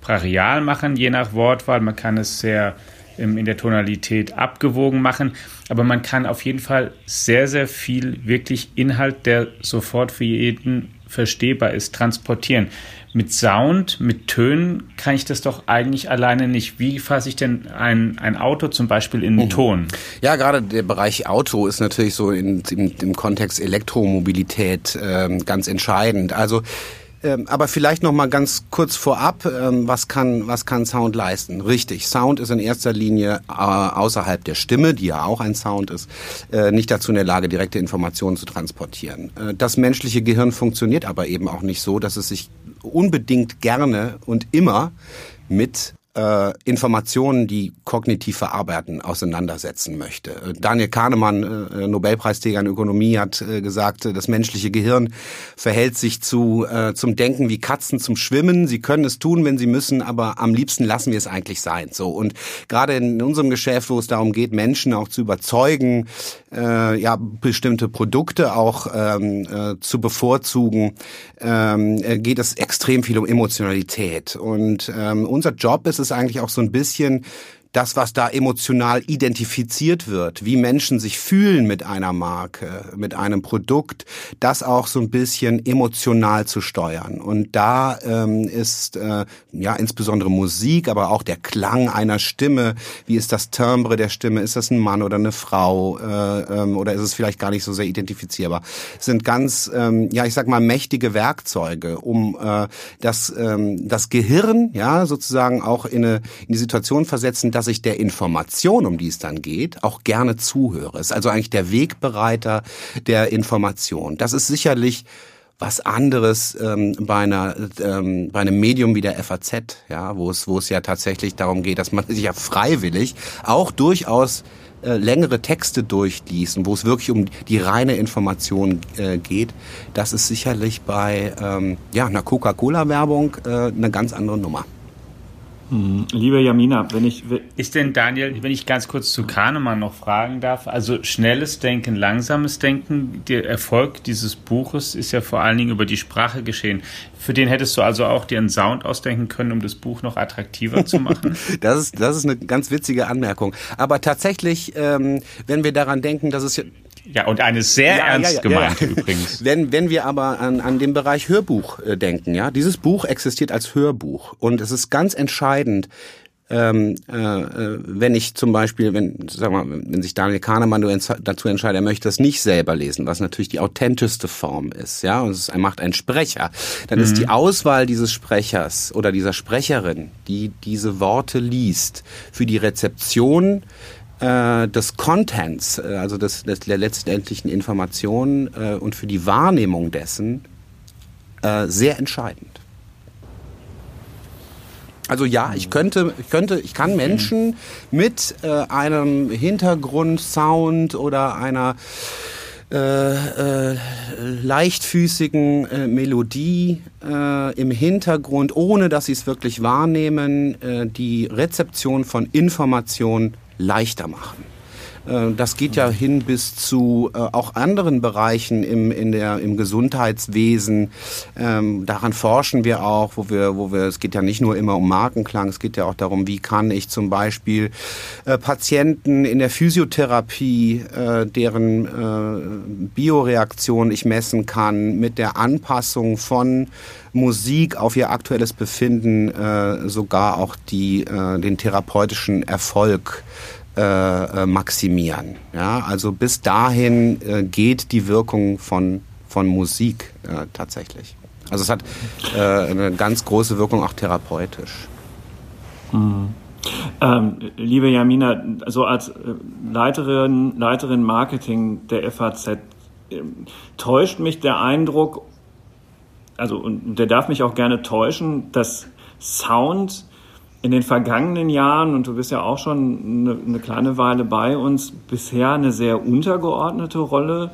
brachial 0.00 0.62
machen, 0.62 0.96
je 0.96 1.10
nach 1.10 1.32
Wortwahl. 1.32 1.80
Man 1.80 1.94
kann 1.94 2.18
es 2.18 2.40
sehr 2.40 2.74
in 3.18 3.44
der 3.44 3.56
Tonalität 3.56 4.32
abgewogen 4.34 5.02
machen. 5.02 5.32
Aber 5.68 5.84
man 5.84 6.02
kann 6.02 6.26
auf 6.26 6.44
jeden 6.44 6.58
Fall 6.58 6.92
sehr, 7.06 7.48
sehr 7.48 7.68
viel 7.68 8.26
wirklich 8.26 8.70
Inhalt, 8.74 9.26
der 9.26 9.48
sofort 9.60 10.12
für 10.12 10.24
jeden 10.24 10.90
verstehbar 11.12 11.72
ist, 11.72 11.94
transportieren. 11.94 12.68
Mit 13.14 13.30
Sound, 13.30 14.00
mit 14.00 14.26
Tönen 14.26 14.84
kann 14.96 15.14
ich 15.14 15.26
das 15.26 15.42
doch 15.42 15.64
eigentlich 15.66 16.10
alleine 16.10 16.48
nicht. 16.48 16.78
Wie 16.78 16.98
fasse 16.98 17.28
ich 17.28 17.36
denn 17.36 17.68
ein, 17.68 18.18
ein 18.18 18.36
Auto 18.36 18.68
zum 18.68 18.88
Beispiel 18.88 19.22
in 19.22 19.36
mhm. 19.36 19.50
Ton? 19.50 19.88
Ja, 20.22 20.36
gerade 20.36 20.62
der 20.62 20.82
Bereich 20.82 21.26
Auto 21.26 21.66
ist 21.66 21.80
natürlich 21.80 22.14
so 22.14 22.30
in, 22.30 22.62
im, 22.70 22.92
im 23.02 23.14
Kontext 23.14 23.60
Elektromobilität 23.60 24.96
äh, 24.96 25.28
ganz 25.44 25.68
entscheidend. 25.68 26.32
Also 26.32 26.62
ähm, 27.22 27.46
aber 27.48 27.68
vielleicht 27.68 28.02
noch 28.02 28.12
mal 28.12 28.28
ganz 28.28 28.64
kurz 28.70 28.96
vorab, 28.96 29.46
ähm, 29.46 29.88
was 29.88 30.08
kann 30.08 30.46
was 30.46 30.66
kann 30.66 30.86
Sound 30.86 31.14
leisten? 31.14 31.60
Richtig, 31.60 32.06
Sound 32.06 32.40
ist 32.40 32.50
in 32.50 32.58
erster 32.58 32.92
Linie 32.92 33.40
äh, 33.48 33.52
außerhalb 33.52 34.44
der 34.44 34.54
Stimme, 34.54 34.94
die 34.94 35.06
ja 35.06 35.24
auch 35.24 35.40
ein 35.40 35.54
Sound 35.54 35.90
ist, 35.90 36.08
äh, 36.52 36.72
nicht 36.72 36.90
dazu 36.90 37.10
in 37.10 37.16
der 37.16 37.24
Lage, 37.24 37.48
direkte 37.48 37.78
Informationen 37.78 38.36
zu 38.36 38.46
transportieren. 38.46 39.30
Äh, 39.36 39.54
das 39.54 39.76
menschliche 39.76 40.22
Gehirn 40.22 40.52
funktioniert 40.52 41.04
aber 41.04 41.26
eben 41.26 41.48
auch 41.48 41.62
nicht 41.62 41.82
so, 41.82 41.98
dass 41.98 42.16
es 42.16 42.28
sich 42.28 42.50
unbedingt 42.82 43.60
gerne 43.60 44.18
und 44.26 44.48
immer 44.52 44.92
mit 45.48 45.94
äh, 46.14 46.52
Informationen, 46.64 47.46
die 47.46 47.72
kognitiv 47.84 48.36
verarbeiten, 48.36 49.00
auseinandersetzen 49.00 49.96
möchte. 49.96 50.30
Äh, 50.30 50.52
Daniel 50.58 50.88
Kahnemann, 50.88 51.42
äh, 51.42 51.88
Nobelpreisträger 51.88 52.60
in 52.60 52.66
Ökonomie, 52.66 53.18
hat 53.18 53.40
äh, 53.40 53.62
gesagt, 53.62 54.04
das 54.04 54.28
menschliche 54.28 54.70
Gehirn 54.70 55.12
verhält 55.56 55.96
sich 55.96 56.20
zu 56.20 56.66
äh, 56.66 56.92
zum 56.94 57.16
Denken 57.16 57.48
wie 57.48 57.58
Katzen 57.58 57.98
zum 57.98 58.16
Schwimmen. 58.16 58.68
Sie 58.68 58.80
können 58.80 59.04
es 59.04 59.18
tun, 59.18 59.44
wenn 59.44 59.56
sie 59.56 59.66
müssen, 59.66 60.02
aber 60.02 60.38
am 60.38 60.54
liebsten 60.54 60.84
lassen 60.84 61.12
wir 61.12 61.18
es 61.18 61.26
eigentlich 61.26 61.62
sein. 61.62 61.88
So 61.92 62.10
und 62.10 62.34
gerade 62.68 62.94
in 62.94 63.22
unserem 63.22 63.48
Geschäft, 63.48 63.88
wo 63.88 63.98
es 63.98 64.06
darum 64.06 64.32
geht, 64.32 64.52
Menschen 64.52 64.92
auch 64.92 65.08
zu 65.08 65.22
überzeugen, 65.22 66.08
äh, 66.52 67.00
ja 67.00 67.16
bestimmte 67.18 67.88
Produkte 67.88 68.54
auch 68.54 68.86
ähm, 68.94 69.46
äh, 69.50 69.80
zu 69.80 70.00
bevorzugen, 70.00 70.94
ähm, 71.40 72.02
äh, 72.02 72.18
geht 72.18 72.38
es 72.38 72.54
extrem 72.54 73.02
viel 73.02 73.16
um 73.18 73.26
Emotionalität. 73.26 74.36
Und 74.36 74.92
ähm, 74.94 75.24
unser 75.24 75.52
Job 75.52 75.86
ist 75.86 76.01
es 76.02 76.12
eigentlich 76.12 76.40
auch 76.40 76.48
so 76.48 76.60
ein 76.60 76.72
bisschen 76.72 77.24
das, 77.72 77.96
was 77.96 78.12
da 78.12 78.28
emotional 78.28 79.02
identifiziert 79.06 80.08
wird, 80.08 80.44
wie 80.44 80.56
Menschen 80.56 81.00
sich 81.00 81.18
fühlen 81.18 81.66
mit 81.66 81.84
einer 81.84 82.12
Marke, 82.12 82.84
mit 82.96 83.14
einem 83.14 83.42
Produkt, 83.42 84.04
das 84.40 84.62
auch 84.62 84.86
so 84.86 85.00
ein 85.00 85.10
bisschen 85.10 85.64
emotional 85.64 86.46
zu 86.46 86.60
steuern. 86.60 87.20
Und 87.20 87.56
da 87.56 87.98
ähm, 88.04 88.44
ist 88.44 88.96
äh, 88.96 89.24
ja 89.52 89.74
insbesondere 89.74 90.30
Musik, 90.30 90.88
aber 90.88 91.10
auch 91.10 91.22
der 91.22 91.36
Klang 91.36 91.88
einer 91.88 92.18
Stimme. 92.18 92.74
Wie 93.06 93.16
ist 93.16 93.32
das 93.32 93.50
Timbre 93.50 93.96
der 93.96 94.10
Stimme? 94.10 94.42
Ist 94.42 94.56
das 94.56 94.70
ein 94.70 94.78
Mann 94.78 95.02
oder 95.02 95.16
eine 95.16 95.32
Frau? 95.32 95.98
Äh, 95.98 96.40
ähm, 96.42 96.76
oder 96.76 96.92
ist 96.92 97.00
es 97.00 97.14
vielleicht 97.14 97.38
gar 97.38 97.50
nicht 97.50 97.64
so 97.64 97.72
sehr 97.72 97.86
identifizierbar? 97.86 98.62
Sind 98.98 99.24
ganz, 99.24 99.70
ähm, 99.74 100.10
ja, 100.12 100.26
ich 100.26 100.34
sag 100.34 100.46
mal, 100.46 100.60
mächtige 100.60 101.14
Werkzeuge, 101.14 101.98
um 101.98 102.36
äh, 102.42 102.68
das, 103.00 103.32
ähm, 103.36 103.88
das 103.88 104.10
Gehirn, 104.10 104.70
ja, 104.74 105.06
sozusagen 105.06 105.62
auch 105.62 105.86
in, 105.86 106.04
eine, 106.04 106.16
in 106.46 106.52
die 106.52 106.58
Situation 106.58 107.06
versetzen, 107.06 107.50
dass 107.50 107.61
dass 107.62 107.68
ich 107.68 107.80
der 107.80 108.00
Information, 108.00 108.86
um 108.86 108.98
die 108.98 109.06
es 109.06 109.20
dann 109.20 109.40
geht, 109.40 109.84
auch 109.84 110.02
gerne 110.02 110.34
zuhöre. 110.34 110.98
Ist 110.98 111.12
also 111.12 111.28
eigentlich 111.28 111.48
der 111.48 111.70
Wegbereiter 111.70 112.64
der 113.06 113.30
Information. 113.30 114.16
Das 114.16 114.32
ist 114.32 114.48
sicherlich 114.48 115.04
was 115.60 115.78
anderes 115.78 116.58
ähm, 116.60 116.96
bei 116.98 117.18
einer 117.18 117.54
ähm, 117.80 118.32
bei 118.32 118.40
einem 118.40 118.58
Medium 118.58 118.96
wie 118.96 119.00
der 119.00 119.14
FAZ, 119.22 119.76
ja, 119.88 120.16
wo 120.16 120.28
es 120.28 120.48
wo 120.48 120.58
es 120.58 120.70
ja 120.70 120.80
tatsächlich 120.80 121.36
darum 121.36 121.62
geht, 121.62 121.78
dass 121.78 121.92
man 121.92 122.04
sich 122.04 122.24
ja 122.24 122.32
freiwillig 122.32 123.14
auch 123.44 123.70
durchaus 123.70 124.42
äh, 124.82 124.96
längere 124.96 125.40
Texte 125.40 125.84
durchliest 125.84 126.58
und 126.58 126.66
wo 126.66 126.74
es 126.74 126.84
wirklich 126.84 127.12
um 127.12 127.26
die 127.46 127.58
reine 127.58 127.94
Information 127.94 128.80
äh, 128.96 129.18
geht, 129.18 129.54
das 129.94 130.12
ist 130.12 130.26
sicherlich 130.26 130.80
bei 130.80 131.32
ähm, 131.40 131.76
ja 131.92 132.06
einer 132.06 132.22
Coca-Cola-Werbung 132.22 133.36
äh, 133.46 133.48
eine 133.48 133.92
ganz 133.92 134.12
andere 134.12 134.36
Nummer. 134.36 134.64
Mhm. 135.72 136.06
Liebe 136.12 136.40
Jamina, 136.40 136.86
wenn 136.92 137.04
ich. 137.06 137.24
Ist 137.56 137.74
denn 137.74 137.94
Daniel, 137.94 138.42
wenn 138.42 138.52
ich 138.52 138.66
ganz 138.66 138.88
kurz 138.88 139.12
zu 139.12 139.26
Kahnemann 139.26 139.78
noch 139.78 139.94
fragen 139.94 140.40
darf, 140.40 140.68
also 140.68 141.02
schnelles 141.02 141.60
Denken, 141.60 141.96
langsames 141.96 142.58
Denken, 142.58 143.22
der 143.26 143.46
Erfolg 143.46 144.04
dieses 144.04 144.36
Buches 144.36 144.94
ist 144.94 145.12
ja 145.12 145.22
vor 145.22 145.40
allen 145.40 145.56
Dingen 145.56 145.70
über 145.70 145.86
die 145.86 145.96
Sprache 145.96 146.42
geschehen. 146.42 146.82
Für 147.18 147.32
den 147.32 147.48
hättest 147.48 147.76
du 147.76 147.82
also 147.82 148.04
auch 148.04 148.26
dir 148.26 148.38
einen 148.38 148.50
Sound 148.50 148.84
ausdenken 148.84 149.28
können, 149.28 149.52
um 149.52 149.62
das 149.62 149.74
Buch 149.74 150.02
noch 150.02 150.16
attraktiver 150.16 150.84
zu 150.84 150.98
machen? 150.98 151.36
das, 151.60 151.78
ist, 151.78 152.00
das 152.00 152.16
ist 152.16 152.24
eine 152.24 152.36
ganz 152.36 152.70
witzige 152.70 153.06
Anmerkung. 153.06 153.54
Aber 153.78 154.00
tatsächlich, 154.00 154.72
ähm, 154.76 155.22
wenn 155.46 155.64
wir 155.64 155.72
daran 155.72 156.02
denken, 156.02 156.30
dass 156.30 156.42
es 156.42 156.62
ja, 157.04 157.26
und 157.26 157.40
eine 157.40 157.62
sehr 157.62 157.96
ja, 157.96 158.06
ernst 158.06 158.30
ja, 158.30 158.36
ja, 158.36 158.40
gemeint 158.42 158.80
übrigens. 158.80 159.44
Wenn, 159.44 159.72
wenn 159.72 159.90
wir 159.90 160.04
aber 160.04 160.40
an, 160.40 160.60
an 160.60 160.78
den 160.78 160.94
Bereich 160.94 161.28
Hörbuch 161.28 161.80
äh, 161.80 161.96
denken, 161.96 162.34
ja, 162.34 162.50
dieses 162.50 162.76
Buch 162.76 163.04
existiert 163.04 163.50
als 163.50 163.74
Hörbuch 163.74 164.34
und 164.38 164.60
es 164.60 164.70
ist 164.70 164.90
ganz 164.90 165.14
entscheidend, 165.14 165.88
ähm, 166.48 166.96
äh, 167.10 167.16
äh 167.16 167.78
wenn 167.84 168.14
ich 168.14 168.34
zum 168.34 168.52
Beispiel, 168.52 168.92
wenn, 168.92 169.26
sag 169.28 169.50
mal, 169.50 169.64
wenn 169.68 170.02
sich 170.02 170.14
Daniel 170.14 170.38
Kahnemann 170.38 170.82
dazu 171.22 171.48
entscheidet, 171.48 171.76
er 171.76 171.82
möchte 171.82 172.08
das 172.08 172.20
nicht 172.20 172.42
selber 172.42 172.76
lesen, 172.76 173.06
was 173.06 173.20
natürlich 173.20 173.48
die 173.48 173.60
authentischste 173.60 174.28
Form 174.28 174.70
ist, 174.70 175.02
ja, 175.02 175.22
und 175.22 175.30
es 175.30 175.40
ist, 175.40 175.48
er 175.48 175.58
macht 175.58 175.80
einen 175.80 175.94
Sprecher, 175.94 176.50
dann 176.88 176.98
mhm. 176.98 177.04
ist 177.04 177.18
die 177.18 177.28
Auswahl 177.28 177.86
dieses 177.86 178.12
Sprechers 178.12 178.94
oder 178.94 179.12
dieser 179.12 179.32
Sprecherin, 179.32 180.10
die 180.28 180.52
diese 180.62 181.00
Worte 181.00 181.38
liest, 181.38 182.04
für 182.30 182.46
die 182.46 182.58
Rezeption 182.58 183.64
äh, 184.22 184.68
des 184.68 184.96
Contents, 184.96 185.78
äh, 185.78 185.96
also 185.96 186.16
des, 186.16 186.44
des, 186.44 186.60
der 186.60 186.78
letztendlichen 186.78 187.50
Information 187.50 188.48
äh, 188.54 188.74
und 188.74 188.94
für 188.94 189.06
die 189.06 189.26
Wahrnehmung 189.26 189.90
dessen 189.90 190.44
äh, 191.42 191.66
sehr 191.66 191.98
entscheidend. 191.98 192.60
Also 195.08 195.24
ja, 195.24 195.52
ich 195.56 195.68
könnte, 195.68 196.14
ich 196.18 196.30
könnte, 196.30 196.60
ich 196.60 196.72
kann 196.72 196.96
Menschen 196.96 197.56
mit 197.90 198.36
äh, 198.42 198.48
einem 198.68 199.28
Hintergrundsound 199.30 200.94
oder 200.94 201.34
einer 201.34 201.74
äh, 202.70 203.72
äh, 203.72 203.76
leichtfüßigen 204.42 205.66
äh, 205.66 205.86
Melodie 205.88 206.80
äh, 207.04 207.54
im 207.60 207.70
Hintergrund, 207.72 208.56
ohne 208.56 208.88
dass 208.88 209.06
sie 209.06 209.12
es 209.12 209.26
wirklich 209.26 209.62
wahrnehmen, 209.62 210.62
äh, 210.62 210.86
die 210.86 211.26
Rezeption 211.26 212.04
von 212.04 212.26
Information 212.32 213.34
leichter 213.62 214.08
machen. 214.08 214.44
Äh, 215.06 215.32
das 215.36 215.56
geht 215.56 215.76
ja 215.76 215.88
hin 215.88 216.20
bis 216.20 216.54
zu 216.56 217.10
äh, 217.14 217.18
auch 217.18 217.54
anderen 217.54 218.00
Bereichen 218.00 218.62
im, 218.62 218.90
in 218.90 219.12
der, 219.12 219.38
im 219.38 219.56
Gesundheitswesen. 219.56 220.90
Ähm, 221.36 221.86
daran 221.86 222.12
forschen 222.12 222.64
wir 222.64 222.84
auch, 222.84 223.12
wo 223.16 223.28
wir, 223.30 223.56
wo 223.56 223.72
wir, 223.72 223.82
es 223.82 224.00
geht 224.00 224.14
ja 224.14 224.22
nicht 224.22 224.40
nur 224.40 224.56
immer 224.56 224.76
um 224.76 224.88
Markenklang, 224.88 225.48
es 225.48 225.58
geht 225.58 225.76
ja 225.76 225.84
auch 225.84 225.94
darum, 225.94 226.26
wie 226.26 226.38
kann 226.38 226.70
ich 226.70 226.88
zum 226.88 227.10
Beispiel 227.10 227.70
äh, 228.24 228.38
Patienten 228.38 229.24
in 229.24 229.38
der 229.38 229.50
Physiotherapie, 229.50 230.84
deren 231.34 232.90
Bioreaktion 232.94 233.90
ich 233.90 234.04
messen 234.04 234.46
kann, 234.46 234.98
mit 234.98 235.18
der 235.18 235.36
Anpassung 235.36 236.16
von 236.16 236.68
Musik 237.12 237.76
auf 237.76 237.96
ihr 237.96 238.10
aktuelles 238.10 238.52
Befinden 238.52 239.28
äh, 239.28 239.88
sogar 239.88 240.38
auch 240.38 240.56
die, 240.56 241.02
äh, 241.04 241.38
den 241.38 241.58
therapeutischen 241.58 242.42
Erfolg 242.42 243.22
äh, 243.76 244.42
äh, 244.42 244.46
maximieren. 244.46 245.36
Ja, 245.54 245.80
also 245.80 246.12
bis 246.12 246.42
dahin 246.42 247.20
äh, 247.22 247.42
geht 247.42 247.92
die 247.92 248.06
Wirkung 248.06 248.58
von, 248.58 249.00
von 249.28 249.46
Musik 249.46 250.12
äh, 250.24 250.46
tatsächlich. 250.52 251.16
Also 251.50 251.62
es 251.62 251.70
hat 251.70 251.82
äh, 252.36 252.40
eine 252.40 252.92
ganz 252.92 253.24
große 253.24 253.56
Wirkung 253.58 253.82
auch 253.82 253.94
therapeutisch. 253.94 254.88
Mhm. 255.92 256.34
Ähm, 257.00 257.38
liebe 257.56 257.88
Jamina, 257.88 258.42
so 258.66 258.84
als 258.84 259.08
äh, 259.08 259.14
Leiterin, 259.72 260.58
Leiterin 260.58 261.02
Marketing 261.02 261.86
der 261.88 262.10
FAZ, 262.10 262.48
äh, 262.48 262.58
täuscht 263.76 264.18
mich 264.18 264.40
der 264.40 264.60
Eindruck, 264.60 265.22
also 266.36 266.58
und 266.58 266.96
der 266.96 267.06
darf 267.06 267.28
mich 267.28 267.42
auch 267.42 267.54
gerne 267.54 267.82
täuschen, 267.82 268.52
dass 268.52 268.86
Sound 269.18 270.04
in 270.62 270.70
den 270.70 270.82
vergangenen 270.82 271.50
Jahren, 271.50 271.94
und 271.94 272.06
du 272.06 272.14
bist 272.14 272.30
ja 272.30 272.40
auch 272.40 272.58
schon 272.58 273.26
eine, 273.26 273.36
eine, 273.46 273.58
kleine 273.58 273.98
Weile 273.98 274.24
bei 274.24 274.56
uns, 274.56 274.92
bisher 274.92 275.50
eine 275.50 275.72
sehr 275.72 276.06
untergeordnete 276.06 277.00
Rolle 277.00 277.50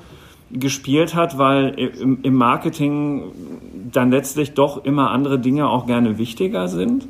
gespielt 0.50 1.14
hat, 1.14 1.38
weil 1.38 1.70
im, 1.70 2.18
im 2.22 2.34
Marketing 2.34 3.24
dann 3.92 4.10
letztlich 4.10 4.52
doch 4.52 4.84
immer 4.84 5.10
andere 5.10 5.38
Dinge 5.38 5.68
auch 5.68 5.86
gerne 5.86 6.18
wichtiger 6.18 6.68
sind? 6.68 7.08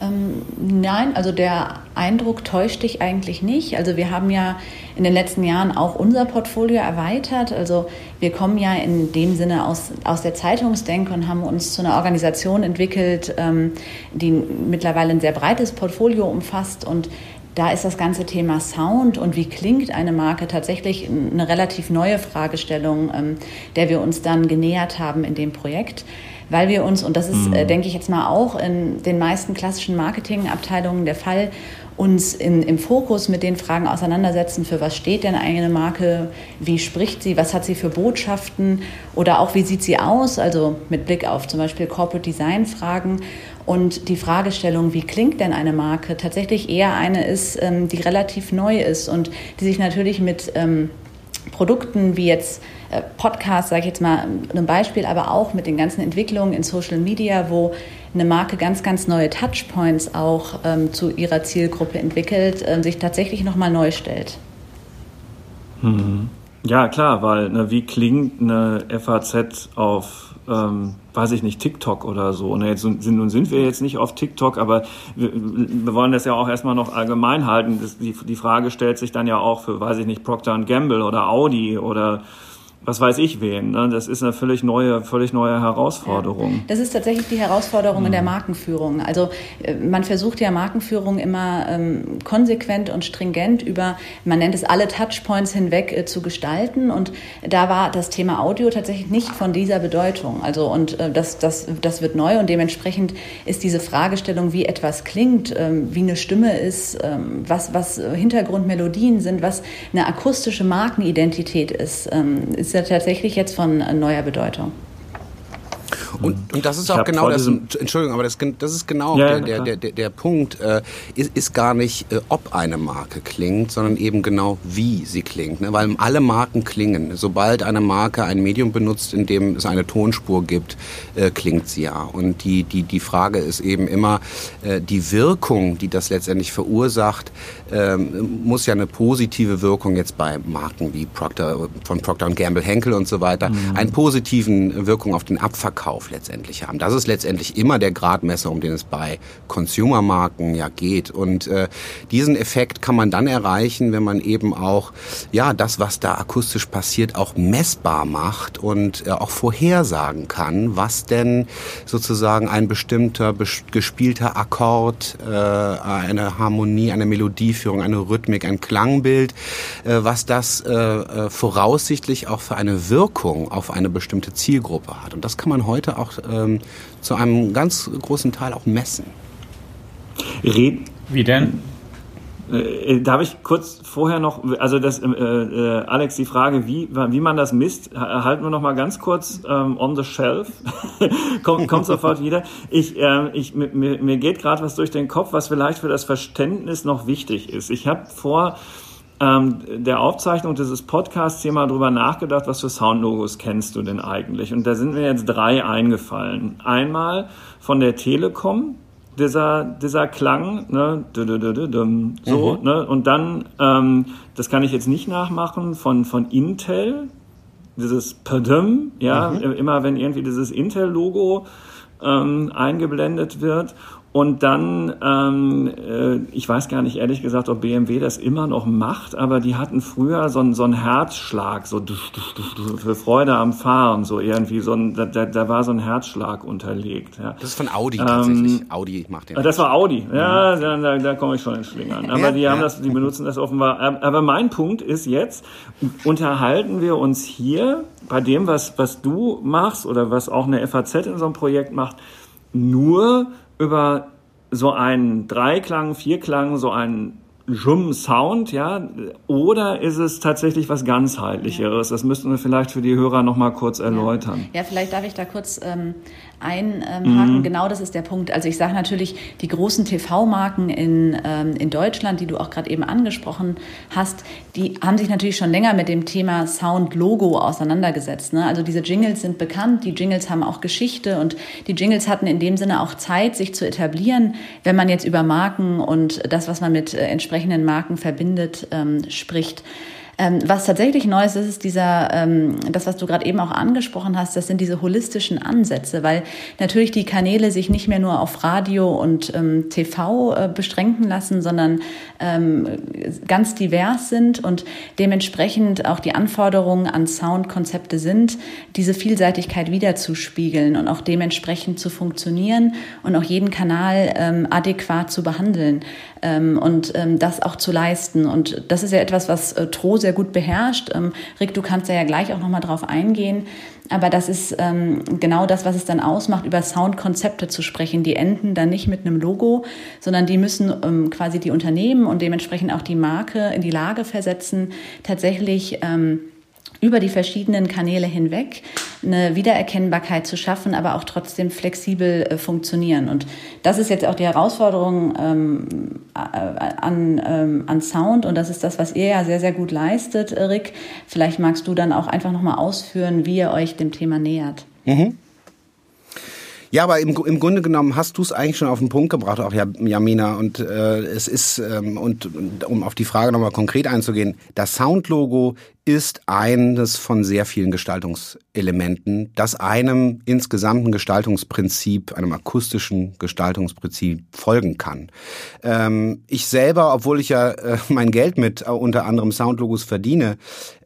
Ähm, 0.00 0.42
nein, 0.58 1.16
also 1.16 1.32
der 1.32 1.80
Eindruck 1.94 2.44
täuscht 2.44 2.82
dich 2.82 3.00
eigentlich 3.00 3.42
nicht. 3.42 3.78
Also 3.78 3.96
wir 3.96 4.10
haben 4.10 4.28
ja 4.30 4.56
in 4.94 5.04
den 5.04 5.12
letzten 5.12 5.42
Jahren 5.42 5.74
auch 5.74 5.94
unser 5.94 6.26
Portfolio 6.26 6.76
erweitert. 6.76 7.52
Also 7.52 7.86
wir 8.20 8.30
kommen 8.30 8.58
ja 8.58 8.74
in 8.74 9.12
dem 9.12 9.34
Sinne 9.36 9.66
aus, 9.66 9.90
aus 10.04 10.22
der 10.22 10.34
Zeitungsdenke 10.34 11.12
und 11.14 11.28
haben 11.28 11.42
uns 11.42 11.72
zu 11.72 11.82
einer 11.82 11.96
Organisation 11.96 12.62
entwickelt, 12.62 13.34
ähm, 13.38 13.72
die 14.12 14.30
mittlerweile 14.30 15.12
ein 15.12 15.20
sehr 15.20 15.32
breites 15.32 15.72
Portfolio 15.72 16.26
umfasst 16.26 16.84
und 16.84 17.08
da 17.54 17.70
ist 17.70 17.86
das 17.86 17.96
ganze 17.96 18.26
Thema 18.26 18.60
Sound 18.60 19.16
und 19.16 19.34
wie 19.34 19.46
klingt 19.46 19.90
eine 19.90 20.12
Marke 20.12 20.46
tatsächlich 20.46 21.08
eine 21.08 21.48
relativ 21.48 21.88
neue 21.88 22.18
Fragestellung, 22.18 23.10
ähm, 23.14 23.36
der 23.76 23.88
wir 23.88 24.02
uns 24.02 24.20
dann 24.20 24.46
genähert 24.46 24.98
haben 24.98 25.24
in 25.24 25.34
dem 25.34 25.52
Projekt 25.52 26.04
weil 26.48 26.68
wir 26.68 26.84
uns, 26.84 27.02
und 27.02 27.16
das 27.16 27.28
ist, 27.28 27.46
äh, 27.52 27.64
mhm. 27.64 27.68
denke 27.68 27.88
ich 27.88 27.94
jetzt 27.94 28.08
mal 28.08 28.28
auch 28.28 28.54
in 28.54 29.02
den 29.02 29.18
meisten 29.18 29.54
klassischen 29.54 29.96
Marketingabteilungen 29.96 31.04
der 31.04 31.14
Fall, 31.14 31.50
uns 31.96 32.34
in, 32.34 32.62
im 32.62 32.78
Fokus 32.78 33.28
mit 33.28 33.42
den 33.42 33.56
Fragen 33.56 33.86
auseinandersetzen, 33.86 34.64
für 34.64 34.80
was 34.80 34.94
steht 34.94 35.24
denn 35.24 35.34
eine 35.34 35.68
Marke, 35.70 36.28
wie 36.60 36.78
spricht 36.78 37.22
sie, 37.22 37.36
was 37.36 37.54
hat 37.54 37.64
sie 37.64 37.74
für 37.74 37.88
Botschaften 37.88 38.82
oder 39.14 39.40
auch 39.40 39.54
wie 39.54 39.62
sieht 39.62 39.82
sie 39.82 39.98
aus, 39.98 40.38
also 40.38 40.76
mit 40.90 41.06
Blick 41.06 41.26
auf 41.26 41.48
zum 41.48 41.58
Beispiel 41.58 41.86
Corporate 41.86 42.30
Design 42.30 42.66
Fragen 42.66 43.20
und 43.64 44.08
die 44.08 44.16
Fragestellung, 44.16 44.92
wie 44.92 45.02
klingt 45.02 45.40
denn 45.40 45.52
eine 45.54 45.72
Marke, 45.72 46.16
tatsächlich 46.16 46.68
eher 46.68 46.94
eine 46.94 47.26
ist, 47.26 47.58
ähm, 47.62 47.88
die 47.88 48.00
relativ 48.02 48.52
neu 48.52 48.78
ist 48.78 49.08
und 49.08 49.30
die 49.60 49.64
sich 49.64 49.78
natürlich 49.78 50.20
mit 50.20 50.52
ähm, 50.54 50.90
Produkten 51.52 52.16
wie 52.16 52.26
jetzt 52.26 52.62
äh, 52.90 53.02
Podcast, 53.16 53.70
sage 53.70 53.80
ich 53.80 53.86
jetzt 53.86 54.00
mal 54.00 54.26
ein 54.54 54.66
Beispiel, 54.66 55.06
aber 55.06 55.30
auch 55.30 55.54
mit 55.54 55.66
den 55.66 55.76
ganzen 55.76 56.00
Entwicklungen 56.00 56.52
in 56.52 56.62
Social 56.62 56.98
Media, 56.98 57.46
wo 57.50 57.72
eine 58.14 58.24
Marke 58.24 58.56
ganz, 58.56 58.82
ganz 58.82 59.08
neue 59.08 59.30
Touchpoints 59.30 60.14
auch 60.14 60.60
ähm, 60.64 60.92
zu 60.92 61.10
ihrer 61.10 61.42
Zielgruppe 61.42 61.98
entwickelt, 61.98 62.66
äh, 62.66 62.82
sich 62.82 62.98
tatsächlich 62.98 63.44
nochmal 63.44 63.70
neu 63.70 63.90
stellt. 63.90 64.38
Mhm. 65.82 66.30
Ja, 66.64 66.88
klar, 66.88 67.22
weil 67.22 67.50
ne, 67.50 67.70
wie 67.70 67.82
klingt 67.82 68.40
eine 68.40 68.84
FAZ 68.98 69.68
auf 69.76 70.34
ähm, 70.48 70.94
weiß 71.16 71.32
ich 71.32 71.42
nicht, 71.42 71.60
TikTok 71.60 72.04
oder 72.04 72.32
so. 72.32 72.56
Ne, 72.56 72.68
jetzt 72.68 72.82
sind, 72.82 73.04
nun 73.06 73.30
sind 73.30 73.50
wir 73.50 73.62
jetzt 73.62 73.80
nicht 73.80 73.98
auf 73.98 74.14
TikTok, 74.14 74.58
aber 74.58 74.82
wir, 75.14 75.30
wir 75.32 75.94
wollen 75.94 76.12
das 76.12 76.24
ja 76.24 76.34
auch 76.34 76.48
erstmal 76.48 76.74
noch 76.74 76.94
allgemein 76.94 77.46
halten. 77.46 77.78
Das, 77.80 77.98
die, 77.98 78.12
die 78.12 78.36
Frage 78.36 78.70
stellt 78.70 78.98
sich 78.98 79.12
dann 79.12 79.26
ja 79.26 79.38
auch 79.38 79.62
für, 79.62 79.80
weiß 79.80 79.98
ich 79.98 80.06
nicht, 80.06 80.24
Procter 80.24 80.58
Gamble 80.58 81.02
oder 81.02 81.28
Audi 81.28 81.78
oder 81.78 82.22
was 82.86 83.00
weiß 83.00 83.18
ich 83.18 83.40
wen. 83.40 83.72
Ne? 83.72 83.88
Das 83.90 84.06
ist 84.06 84.22
eine 84.22 84.32
völlig 84.32 84.62
neue, 84.62 85.02
völlig 85.02 85.32
neue 85.32 85.60
Herausforderung. 85.60 86.62
Das 86.68 86.78
ist 86.78 86.92
tatsächlich 86.92 87.26
die 87.28 87.38
Herausforderung 87.38 88.00
mhm. 88.00 88.06
in 88.06 88.12
der 88.12 88.22
mhm. 88.22 88.26
Markenführung. 88.26 89.00
Also 89.00 89.30
äh, 89.62 89.74
man 89.74 90.04
versucht 90.04 90.40
ja 90.40 90.52
Markenführung 90.52 91.18
immer 91.18 91.66
ähm, 91.68 92.20
konsequent 92.22 92.88
und 92.88 93.04
stringent 93.04 93.62
über, 93.62 93.98
man 94.24 94.38
nennt 94.38 94.54
es 94.54 94.62
alle 94.62 94.86
Touchpoints 94.86 95.52
hinweg 95.52 95.92
äh, 95.92 96.04
zu 96.04 96.22
gestalten. 96.22 96.92
Und 96.92 97.12
da 97.46 97.68
war 97.68 97.90
das 97.90 98.08
Thema 98.08 98.40
Audio 98.40 98.70
tatsächlich 98.70 99.10
nicht 99.10 99.30
von 99.30 99.52
dieser 99.52 99.80
Bedeutung. 99.80 100.42
Also 100.44 100.72
und 100.72 101.00
äh, 101.00 101.10
das, 101.10 101.38
das, 101.38 101.66
das 101.82 102.02
wird 102.02 102.14
neu 102.14 102.38
und 102.38 102.48
dementsprechend 102.48 103.14
ist 103.46 103.64
diese 103.64 103.80
Fragestellung, 103.80 104.52
wie 104.52 104.64
etwas 104.64 105.02
klingt, 105.02 105.52
ähm, 105.58 105.92
wie 105.92 106.00
eine 106.00 106.14
Stimme 106.14 106.56
ist, 106.56 106.98
ähm, 107.02 107.42
was, 107.48 107.74
was 107.74 107.96
Hintergrundmelodien 107.96 109.20
sind, 109.20 109.42
was 109.42 109.64
eine 109.92 110.06
akustische 110.06 110.62
Markenidentität 110.62 111.72
ist, 111.72 112.08
ähm, 112.12 112.52
ist 112.54 112.75
ja 112.76 112.82
tatsächlich 112.82 113.34
jetzt 113.34 113.56
von 113.56 113.78
neuer 113.98 114.22
Bedeutung. 114.22 114.72
Und, 116.22 116.52
und 116.52 116.64
das 116.64 116.78
ist 116.78 116.90
auch 116.90 117.04
genau 117.04 117.30
das, 117.30 117.46
Entschuldigung, 117.46 118.14
aber 118.14 118.22
das, 118.22 118.38
das 118.58 118.72
ist 118.72 118.86
genau 118.86 119.18
ja, 119.18 119.40
der, 119.40 119.60
der, 119.60 119.76
der, 119.76 119.92
der 119.92 120.10
Punkt, 120.10 120.60
äh, 120.60 120.82
ist, 121.14 121.32
ist 121.34 121.54
gar 121.54 121.74
nicht, 121.74 122.10
äh, 122.12 122.20
ob 122.28 122.54
eine 122.54 122.76
Marke 122.76 123.20
klingt, 123.20 123.70
sondern 123.72 123.96
eben 123.96 124.22
genau, 124.22 124.58
wie 124.64 125.04
sie 125.04 125.22
klingt. 125.22 125.60
Ne? 125.60 125.72
Weil 125.72 125.94
alle 125.98 126.20
Marken 126.20 126.64
klingen. 126.64 127.16
Sobald 127.16 127.62
eine 127.62 127.80
Marke 127.80 128.24
ein 128.24 128.42
Medium 128.42 128.72
benutzt, 128.72 129.14
in 129.14 129.26
dem 129.26 129.56
es 129.56 129.66
eine 129.66 129.86
Tonspur 129.86 130.44
gibt, 130.44 130.76
äh, 131.14 131.30
klingt 131.30 131.68
sie 131.68 131.82
ja. 131.82 132.02
Und 132.02 132.44
die, 132.44 132.64
die, 132.64 132.82
die 132.82 133.00
Frage 133.00 133.38
ist 133.38 133.60
eben 133.60 133.88
immer, 133.88 134.20
äh, 134.62 134.80
die 134.80 135.10
Wirkung, 135.12 135.78
die 135.78 135.88
das 135.88 136.10
letztendlich 136.10 136.52
verursacht, 136.52 137.32
ähm, 137.72 138.42
muss 138.44 138.66
ja 138.66 138.74
eine 138.74 138.86
positive 138.86 139.62
Wirkung 139.62 139.96
jetzt 139.96 140.16
bei 140.16 140.38
Marken 140.38 140.94
wie 140.94 141.06
Procter, 141.06 141.68
von 141.84 142.00
Procter 142.00 142.30
Gamble, 142.30 142.62
Henkel 142.62 142.92
und 142.92 143.08
so 143.08 143.20
weiter, 143.20 143.50
mhm. 143.50 143.76
einen 143.76 143.92
positiven 143.92 144.86
Wirkung 144.86 145.14
auf 145.14 145.24
den 145.24 145.38
Abverkauf 145.38 145.95
letztendlich 146.10 146.66
haben. 146.66 146.78
Das 146.78 146.92
ist 146.92 147.06
letztendlich 147.06 147.56
immer 147.56 147.78
der 147.78 147.92
Gradmesser, 147.92 148.50
um 148.50 148.60
den 148.60 148.72
es 148.72 148.84
bei 148.84 149.18
Consumermarken 149.48 150.54
ja 150.54 150.68
geht. 150.68 151.10
Und 151.10 151.46
äh, 151.46 151.68
diesen 152.10 152.36
Effekt 152.36 152.82
kann 152.82 152.94
man 152.94 153.10
dann 153.10 153.26
erreichen, 153.26 153.92
wenn 153.92 154.02
man 154.02 154.20
eben 154.20 154.54
auch 154.54 154.92
ja 155.32 155.52
das, 155.54 155.78
was 155.78 156.00
da 156.00 156.14
akustisch 156.14 156.66
passiert, 156.66 157.16
auch 157.16 157.36
messbar 157.36 158.04
macht 158.04 158.58
und 158.58 159.06
äh, 159.06 159.10
auch 159.10 159.30
vorhersagen 159.30 160.28
kann, 160.28 160.76
was 160.76 161.04
denn 161.04 161.46
sozusagen 161.84 162.48
ein 162.48 162.68
bestimmter 162.68 163.34
gespielter 163.70 164.36
Akkord, 164.36 165.18
äh, 165.24 165.30
eine 165.30 166.38
Harmonie, 166.38 166.92
eine 166.92 167.06
Melodieführung, 167.06 167.82
eine 167.82 167.98
Rhythmik, 167.98 168.44
ein 168.44 168.60
Klangbild, 168.60 169.32
äh, 169.84 169.98
was 170.02 170.26
das 170.26 170.60
äh, 170.60 170.72
äh 170.72 171.30
voraussichtlich 171.30 172.28
auch 172.28 172.40
für 172.40 172.56
eine 172.56 172.88
Wirkung 172.88 173.50
auf 173.50 173.70
eine 173.70 173.88
bestimmte 173.88 174.32
Zielgruppe 174.32 175.02
hat. 175.02 175.14
Und 175.14 175.24
das 175.24 175.36
kann 175.36 175.50
man 175.50 175.66
heute 175.66 175.85
auch 175.88 176.12
ähm, 176.30 176.60
zu 177.00 177.14
einem 177.14 177.52
ganz 177.52 177.90
großen 177.90 178.32
Teil 178.32 178.52
auch 178.52 178.66
messen. 178.66 179.04
Red 180.42 180.80
Wie 181.08 181.24
denn? 181.24 181.62
Äh, 182.50 183.00
darf 183.00 183.22
ich 183.22 183.42
kurz 183.42 183.80
vorher 183.82 184.20
noch, 184.20 184.42
also 184.58 184.78
das, 184.78 185.00
äh, 185.00 185.06
äh, 185.06 185.84
Alex, 185.86 186.16
die 186.16 186.24
Frage, 186.24 186.66
wie, 186.66 186.88
wie 186.92 187.20
man 187.20 187.36
das 187.36 187.52
misst, 187.52 187.90
halten 187.94 188.44
wir 188.44 188.50
noch 188.50 188.60
mal 188.60 188.74
ganz 188.74 188.98
kurz 189.00 189.40
ähm, 189.48 189.76
on 189.78 189.96
the 189.96 190.04
shelf. 190.04 190.48
kommt, 191.42 191.66
kommt 191.66 191.86
sofort 191.86 192.22
wieder. 192.22 192.44
Ich, 192.70 192.96
äh, 192.96 193.30
ich, 193.32 193.54
mir, 193.54 193.68
mir 193.72 194.16
geht 194.18 194.38
gerade 194.38 194.62
was 194.62 194.76
durch 194.76 194.90
den 194.90 195.08
Kopf, 195.08 195.32
was 195.32 195.48
vielleicht 195.48 195.78
für 195.78 195.88
das 195.88 196.04
Verständnis 196.04 196.84
noch 196.84 197.06
wichtig 197.06 197.52
ist. 197.52 197.70
Ich 197.70 197.88
habe 197.88 198.06
vor 198.06 198.56
ähm, 199.20 199.58
der 199.84 200.00
Aufzeichnung 200.00 200.54
dieses 200.54 200.82
Podcasts 200.82 201.42
hier 201.42 201.52
mal 201.52 201.66
drüber 201.66 201.90
nachgedacht, 201.90 202.46
was 202.46 202.60
für 202.60 202.68
Soundlogos 202.68 203.38
kennst 203.38 203.76
du 203.76 203.82
denn 203.82 204.00
eigentlich? 204.00 204.52
Und 204.52 204.66
da 204.66 204.74
sind 204.74 204.94
mir 204.94 205.02
jetzt 205.02 205.24
drei 205.24 205.64
eingefallen. 205.64 206.56
Einmal 206.62 207.28
von 207.58 207.80
der 207.80 207.96
Telekom, 207.96 208.76
dieser, 209.18 209.64
dieser 209.64 210.06
Klang, 210.06 210.66
ne, 210.70 211.04
so, 211.14 212.58
mhm. 212.58 212.64
ne, 212.64 212.86
und 212.86 213.06
dann, 213.06 213.46
ähm, 213.58 214.06
das 214.34 214.50
kann 214.50 214.62
ich 214.62 214.72
jetzt 214.72 214.88
nicht 214.88 215.08
nachmachen, 215.08 215.74
von, 215.74 216.04
von 216.04 216.26
Intel, 216.26 217.08
dieses 217.76 218.14
Padum, 218.14 218.92
ja, 218.98 219.30
mhm. 219.30 219.52
immer 219.52 219.82
wenn 219.82 219.96
irgendwie 219.96 220.22
dieses 220.22 220.50
Intel-Logo 220.50 221.46
ähm, 222.02 222.52
eingeblendet 222.54 223.40
wird 223.40 223.74
und 224.16 224.42
dann, 224.42 224.94
ähm, 225.02 225.70
äh, 225.76 226.16
ich 226.34 226.48
weiß 226.48 226.68
gar 226.68 226.80
nicht 226.80 226.96
ehrlich 226.96 227.20
gesagt, 227.20 227.50
ob 227.50 227.60
BMW 227.60 227.98
das 227.98 228.16
immer 228.16 228.46
noch 228.46 228.64
macht, 228.64 229.14
aber 229.14 229.40
die 229.40 229.56
hatten 229.56 229.82
früher 229.82 230.30
so 230.30 230.40
einen, 230.40 230.54
so 230.54 230.64
einen 230.64 230.72
Herzschlag, 230.72 231.66
so 231.66 231.82
für 232.78 232.94
Freude 232.94 233.36
am 233.36 233.52
Fahren, 233.52 234.06
so 234.06 234.18
irgendwie, 234.18 234.60
so 234.60 234.72
ein, 234.72 234.94
da, 234.94 235.04
da 235.04 235.48
war 235.50 235.64
so 235.64 235.72
ein 235.72 235.80
Herzschlag 235.80 236.44
unterlegt. 236.44 237.18
Ja. 237.18 237.32
Das 237.32 237.50
ist 237.50 237.56
von 237.56 237.68
Audi 237.68 237.98
ähm, 237.98 238.06
tatsächlich. 238.06 238.62
Audi 238.70 239.06
macht 239.10 239.28
den. 239.28 239.42
Das 239.42 239.58
war 239.58 239.74
Audi, 239.74 240.06
ja, 240.10 240.56
da, 240.56 240.78
da, 240.78 240.96
da 240.96 241.14
komme 241.14 241.34
ich 241.34 241.42
schon 241.42 241.56
in 241.56 241.64
Schlingern. 241.64 242.08
Aber 242.10 242.32
die 242.32 242.48
haben 242.48 242.62
das, 242.62 242.80
die 242.80 242.88
benutzen 242.88 243.26
das 243.26 243.36
offenbar. 243.36 243.80
Aber 244.02 244.22
mein 244.22 244.48
Punkt 244.48 244.80
ist 244.80 245.04
jetzt, 245.04 245.44
unterhalten 246.04 246.80
wir 246.80 246.96
uns 246.96 247.26
hier 247.26 247.84
bei 248.08 248.22
dem, 248.22 248.46
was, 248.46 248.78
was 248.78 249.02
du 249.02 249.40
machst 249.42 249.84
oder 249.84 250.10
was 250.10 250.30
auch 250.30 250.46
eine 250.46 250.66
FAZ 250.66 250.94
in 250.94 251.18
so 251.18 251.26
einem 251.26 251.34
Projekt 251.34 251.72
macht, 251.72 251.96
nur 252.54 253.26
über 253.58 254.08
so 254.50 254.72
einen 254.72 255.28
Dreiklang, 255.28 255.94
Vierklang, 255.94 256.56
so 256.56 256.70
einen 256.70 257.18
Jum-Sound, 257.48 258.50
ja, 258.50 258.88
oder 259.28 259.80
ist 259.80 259.98
es 259.98 260.18
tatsächlich 260.18 260.68
was 260.68 260.84
ganzheitlicheres? 260.84 261.90
Das 261.90 262.02
müssten 262.02 262.30
wir 262.30 262.38
vielleicht 262.38 262.72
für 262.72 262.82
die 262.82 262.96
Hörer 262.96 263.22
noch 263.22 263.36
mal 263.36 263.50
kurz 263.50 263.78
erläutern. 263.78 264.48
Ja, 264.52 264.60
ja 264.60 264.64
vielleicht 264.64 264.92
darf 264.92 265.04
ich 265.04 265.14
da 265.14 265.24
kurz 265.24 265.60
ähm, 265.62 265.94
einhaken. 266.46 267.38
Mhm. 267.38 267.42
Genau 267.42 267.68
das 267.68 267.80
ist 267.80 267.94
der 267.94 268.02
Punkt. 268.02 268.30
Also 268.30 268.48
ich 268.48 268.56
sage 268.56 268.72
natürlich, 268.72 269.16
die 269.40 269.48
großen 269.48 269.84
TV-Marken 269.84 270.70
in, 270.70 271.20
ähm, 271.24 271.54
in 271.56 271.70
Deutschland, 271.70 272.20
die 272.20 272.26
du 272.26 272.38
auch 272.38 272.50
gerade 272.50 272.70
eben 272.70 272.84
angesprochen 272.84 273.56
hast, 273.90 274.24
die 274.54 274.78
haben 274.82 274.96
sich 274.96 275.08
natürlich 275.08 275.36
schon 275.36 275.50
länger 275.50 275.74
mit 275.74 275.88
dem 275.88 276.04
Thema 276.04 276.46
Sound-Logo 276.46 277.38
auseinandergesetzt. 277.38 278.32
Ne? 278.32 278.46
Also 278.46 278.62
diese 278.62 278.80
Jingles 278.80 279.22
sind 279.22 279.38
bekannt, 279.38 279.84
die 279.84 279.90
Jingles 279.90 280.30
haben 280.30 280.42
auch 280.42 280.60
Geschichte 280.60 281.20
und 281.20 281.36
die 281.66 281.72
Jingles 281.72 282.08
hatten 282.08 282.26
in 282.26 282.38
dem 282.38 282.56
Sinne 282.56 282.80
auch 282.80 282.94
Zeit, 282.94 283.36
sich 283.36 283.54
zu 283.54 283.66
etablieren, 283.66 284.34
wenn 284.64 284.76
man 284.76 284.88
jetzt 284.88 285.04
über 285.04 285.22
Marken 285.22 285.80
und 285.80 286.32
das, 286.32 286.48
was 286.48 286.60
man 286.60 286.72
mit 286.72 286.94
äh, 286.94 286.98
entsprechenden 286.98 287.64
Marken 287.64 287.96
verbindet, 287.96 288.68
ähm, 288.70 289.02
spricht. 289.08 289.62
Ähm, 290.18 290.38
was 290.46 290.64
tatsächlich 290.64 291.06
neu 291.06 291.24
ist, 291.24 291.36
ist 291.36 291.62
dieser, 291.62 292.08
ähm, 292.12 292.56
das, 292.72 292.86
was 292.86 292.96
du 292.96 293.06
gerade 293.06 293.26
eben 293.26 293.38
auch 293.38 293.50
angesprochen 293.50 294.18
hast, 294.18 294.34
das 294.34 294.46
sind 294.46 294.62
diese 294.62 294.80
holistischen 294.80 295.42
Ansätze, 295.42 296.02
weil 296.02 296.22
natürlich 296.58 296.90
die 296.90 297.04
Kanäle 297.04 297.50
sich 297.50 297.68
nicht 297.68 297.86
mehr 297.86 297.98
nur 297.98 298.20
auf 298.20 298.42
Radio 298.42 298.88
und 298.88 299.34
ähm, 299.34 299.68
TV 299.68 300.34
äh, 300.34 300.48
beschränken 300.48 301.04
lassen, 301.04 301.42
sondern 301.42 301.80
ähm, 302.18 302.66
ganz 303.28 303.54
divers 303.54 304.08
sind 304.08 304.42
und 304.42 304.64
dementsprechend 304.98 305.84
auch 305.84 306.00
die 306.00 306.14
Anforderungen 306.14 306.86
an 306.86 307.06
Soundkonzepte 307.06 307.98
sind, 307.98 308.38
diese 308.74 308.94
Vielseitigkeit 308.94 309.70
wiederzuspiegeln 309.70 310.76
und 310.76 310.88
auch 310.88 311.02
dementsprechend 311.02 311.78
zu 311.78 311.90
funktionieren 311.90 312.72
und 313.02 313.16
auch 313.16 313.22
jeden 313.22 313.50
Kanal 313.50 314.14
ähm, 314.16 314.46
adäquat 314.48 315.12
zu 315.12 315.22
behandeln 315.22 315.80
ähm, 316.22 316.58
und 316.58 316.94
das 317.18 317.42
auch 317.42 317.56
zu 317.56 317.72
leisten. 317.72 318.26
Und 318.26 318.62
das 318.68 318.82
ist 318.82 318.92
ja 318.92 318.98
etwas, 318.98 319.28
was 319.28 319.52
äh, 319.52 319.66
Tro 319.66 319.98
sehr 320.06 320.12
gut 320.12 320.32
beherrscht. 320.32 320.90
Ähm, 320.94 321.12
Rick, 321.40 321.52
du 321.52 321.62
kannst 321.62 321.88
ja 321.88 322.04
gleich 322.04 322.32
auch 322.32 322.38
nochmal 322.38 322.60
drauf 322.60 322.88
eingehen. 322.88 323.48
Aber 323.90 324.08
das 324.08 324.28
ist 324.28 324.54
ähm, 324.58 325.02
genau 325.18 325.46
das, 325.46 325.64
was 325.64 325.74
es 325.74 325.84
dann 325.84 325.98
ausmacht, 325.98 326.46
über 326.46 326.62
Soundkonzepte 326.62 327.48
zu 327.48 327.62
sprechen. 327.62 328.04
Die 328.04 328.14
enden 328.14 328.54
dann 328.54 328.68
nicht 328.68 328.86
mit 328.86 329.04
einem 329.04 329.20
Logo, 329.20 329.64
sondern 330.00 330.26
die 330.26 330.38
müssen 330.38 330.72
ähm, 330.84 331.10
quasi 331.10 331.40
die 331.40 331.50
Unternehmen 331.50 332.06
und 332.06 332.22
dementsprechend 332.22 332.72
auch 332.72 332.82
die 332.82 332.94
Marke 332.94 333.52
in 333.52 333.62
die 333.62 333.70
Lage 333.70 334.04
versetzen, 334.04 334.70
tatsächlich 335.02 335.80
ähm, 335.82 336.20
über 336.80 337.00
die 337.00 337.08
verschiedenen 337.08 337.68
Kanäle 337.68 338.06
hinweg 338.06 338.62
eine 339.02 339.36
Wiedererkennbarkeit 339.36 340.26
zu 340.26 340.36
schaffen, 340.36 340.74
aber 340.74 340.94
auch 340.94 341.04
trotzdem 341.04 341.50
flexibel 341.50 342.22
äh, 342.22 342.38
funktionieren. 342.38 343.08
Und 343.08 343.26
das 343.62 343.78
ist 343.78 343.90
jetzt 343.90 344.04
auch 344.04 344.14
die 344.14 344.24
Herausforderung 344.24 345.14
ähm, 345.18 345.68
äh, 346.14 346.18
an, 346.18 347.20
ähm, 347.26 347.64
an 347.66 347.80
Sound 347.80 348.26
und 348.26 348.36
das 348.36 348.50
ist 348.50 348.64
das, 348.64 348.78
was 348.78 348.94
ihr 348.94 349.06
ja 349.06 349.24
sehr, 349.24 349.40
sehr 349.40 349.52
gut 349.52 349.70
leistet, 349.70 350.32
Rick. 350.36 350.72
Vielleicht 351.06 351.38
magst 351.38 351.66
du 351.68 351.74
dann 351.74 351.92
auch 351.92 352.06
einfach 352.06 352.32
nochmal 352.32 352.58
ausführen, 352.58 353.26
wie 353.26 353.36
ihr 353.36 353.50
euch 353.50 353.76
dem 353.76 353.92
Thema 353.92 354.18
nähert. 354.18 354.66
Mhm. 354.84 355.18
Ja, 356.76 356.84
aber 356.84 357.00
im, 357.00 357.16
im 357.24 357.40
Grunde 357.40 357.62
genommen 357.62 357.96
hast 357.96 358.18
du 358.18 358.22
es 358.22 358.32
eigentlich 358.32 358.58
schon 358.58 358.68
auf 358.68 358.80
den 358.80 358.90
Punkt 358.90 359.08
gebracht, 359.08 359.40
auch 359.40 359.54
Jamina. 359.54 360.34
Und 360.34 360.58
äh, 360.58 360.98
es 360.98 361.26
ist, 361.26 361.56
ähm, 361.58 361.96
und, 361.96 362.28
um 362.66 362.82
auf 362.82 362.94
die 362.94 363.06
Frage 363.06 363.32
nochmal 363.32 363.50
konkret 363.50 363.86
einzugehen, 363.86 364.36
das 364.54 364.74
Soundlogo 364.74 365.54
ist 365.86 366.20
eines 366.26 366.96
von 366.98 367.24
sehr 367.24 367.46
vielen 367.46 367.70
Gestaltungselementen, 367.70 369.32
das 369.36 369.54
einem 369.54 370.20
insgesamten 370.26 370.92
Gestaltungsprinzip, 370.92 372.12
einem 372.12 372.32
akustischen 372.34 373.14
Gestaltungsprinzip 373.18 374.24
folgen 374.32 374.76
kann. 374.76 375.10
Ähm, 375.62 376.24
ich 376.26 376.46
selber, 376.46 376.92
obwohl 376.92 377.20
ich 377.20 377.30
ja 377.30 377.52
äh, 377.52 377.78
mein 377.88 378.10
Geld 378.10 378.36
mit 378.36 378.66
äh, 378.66 378.70
unter 378.70 379.06
anderem 379.06 379.32
Soundlogos 379.32 379.82
verdiene, 379.82 380.36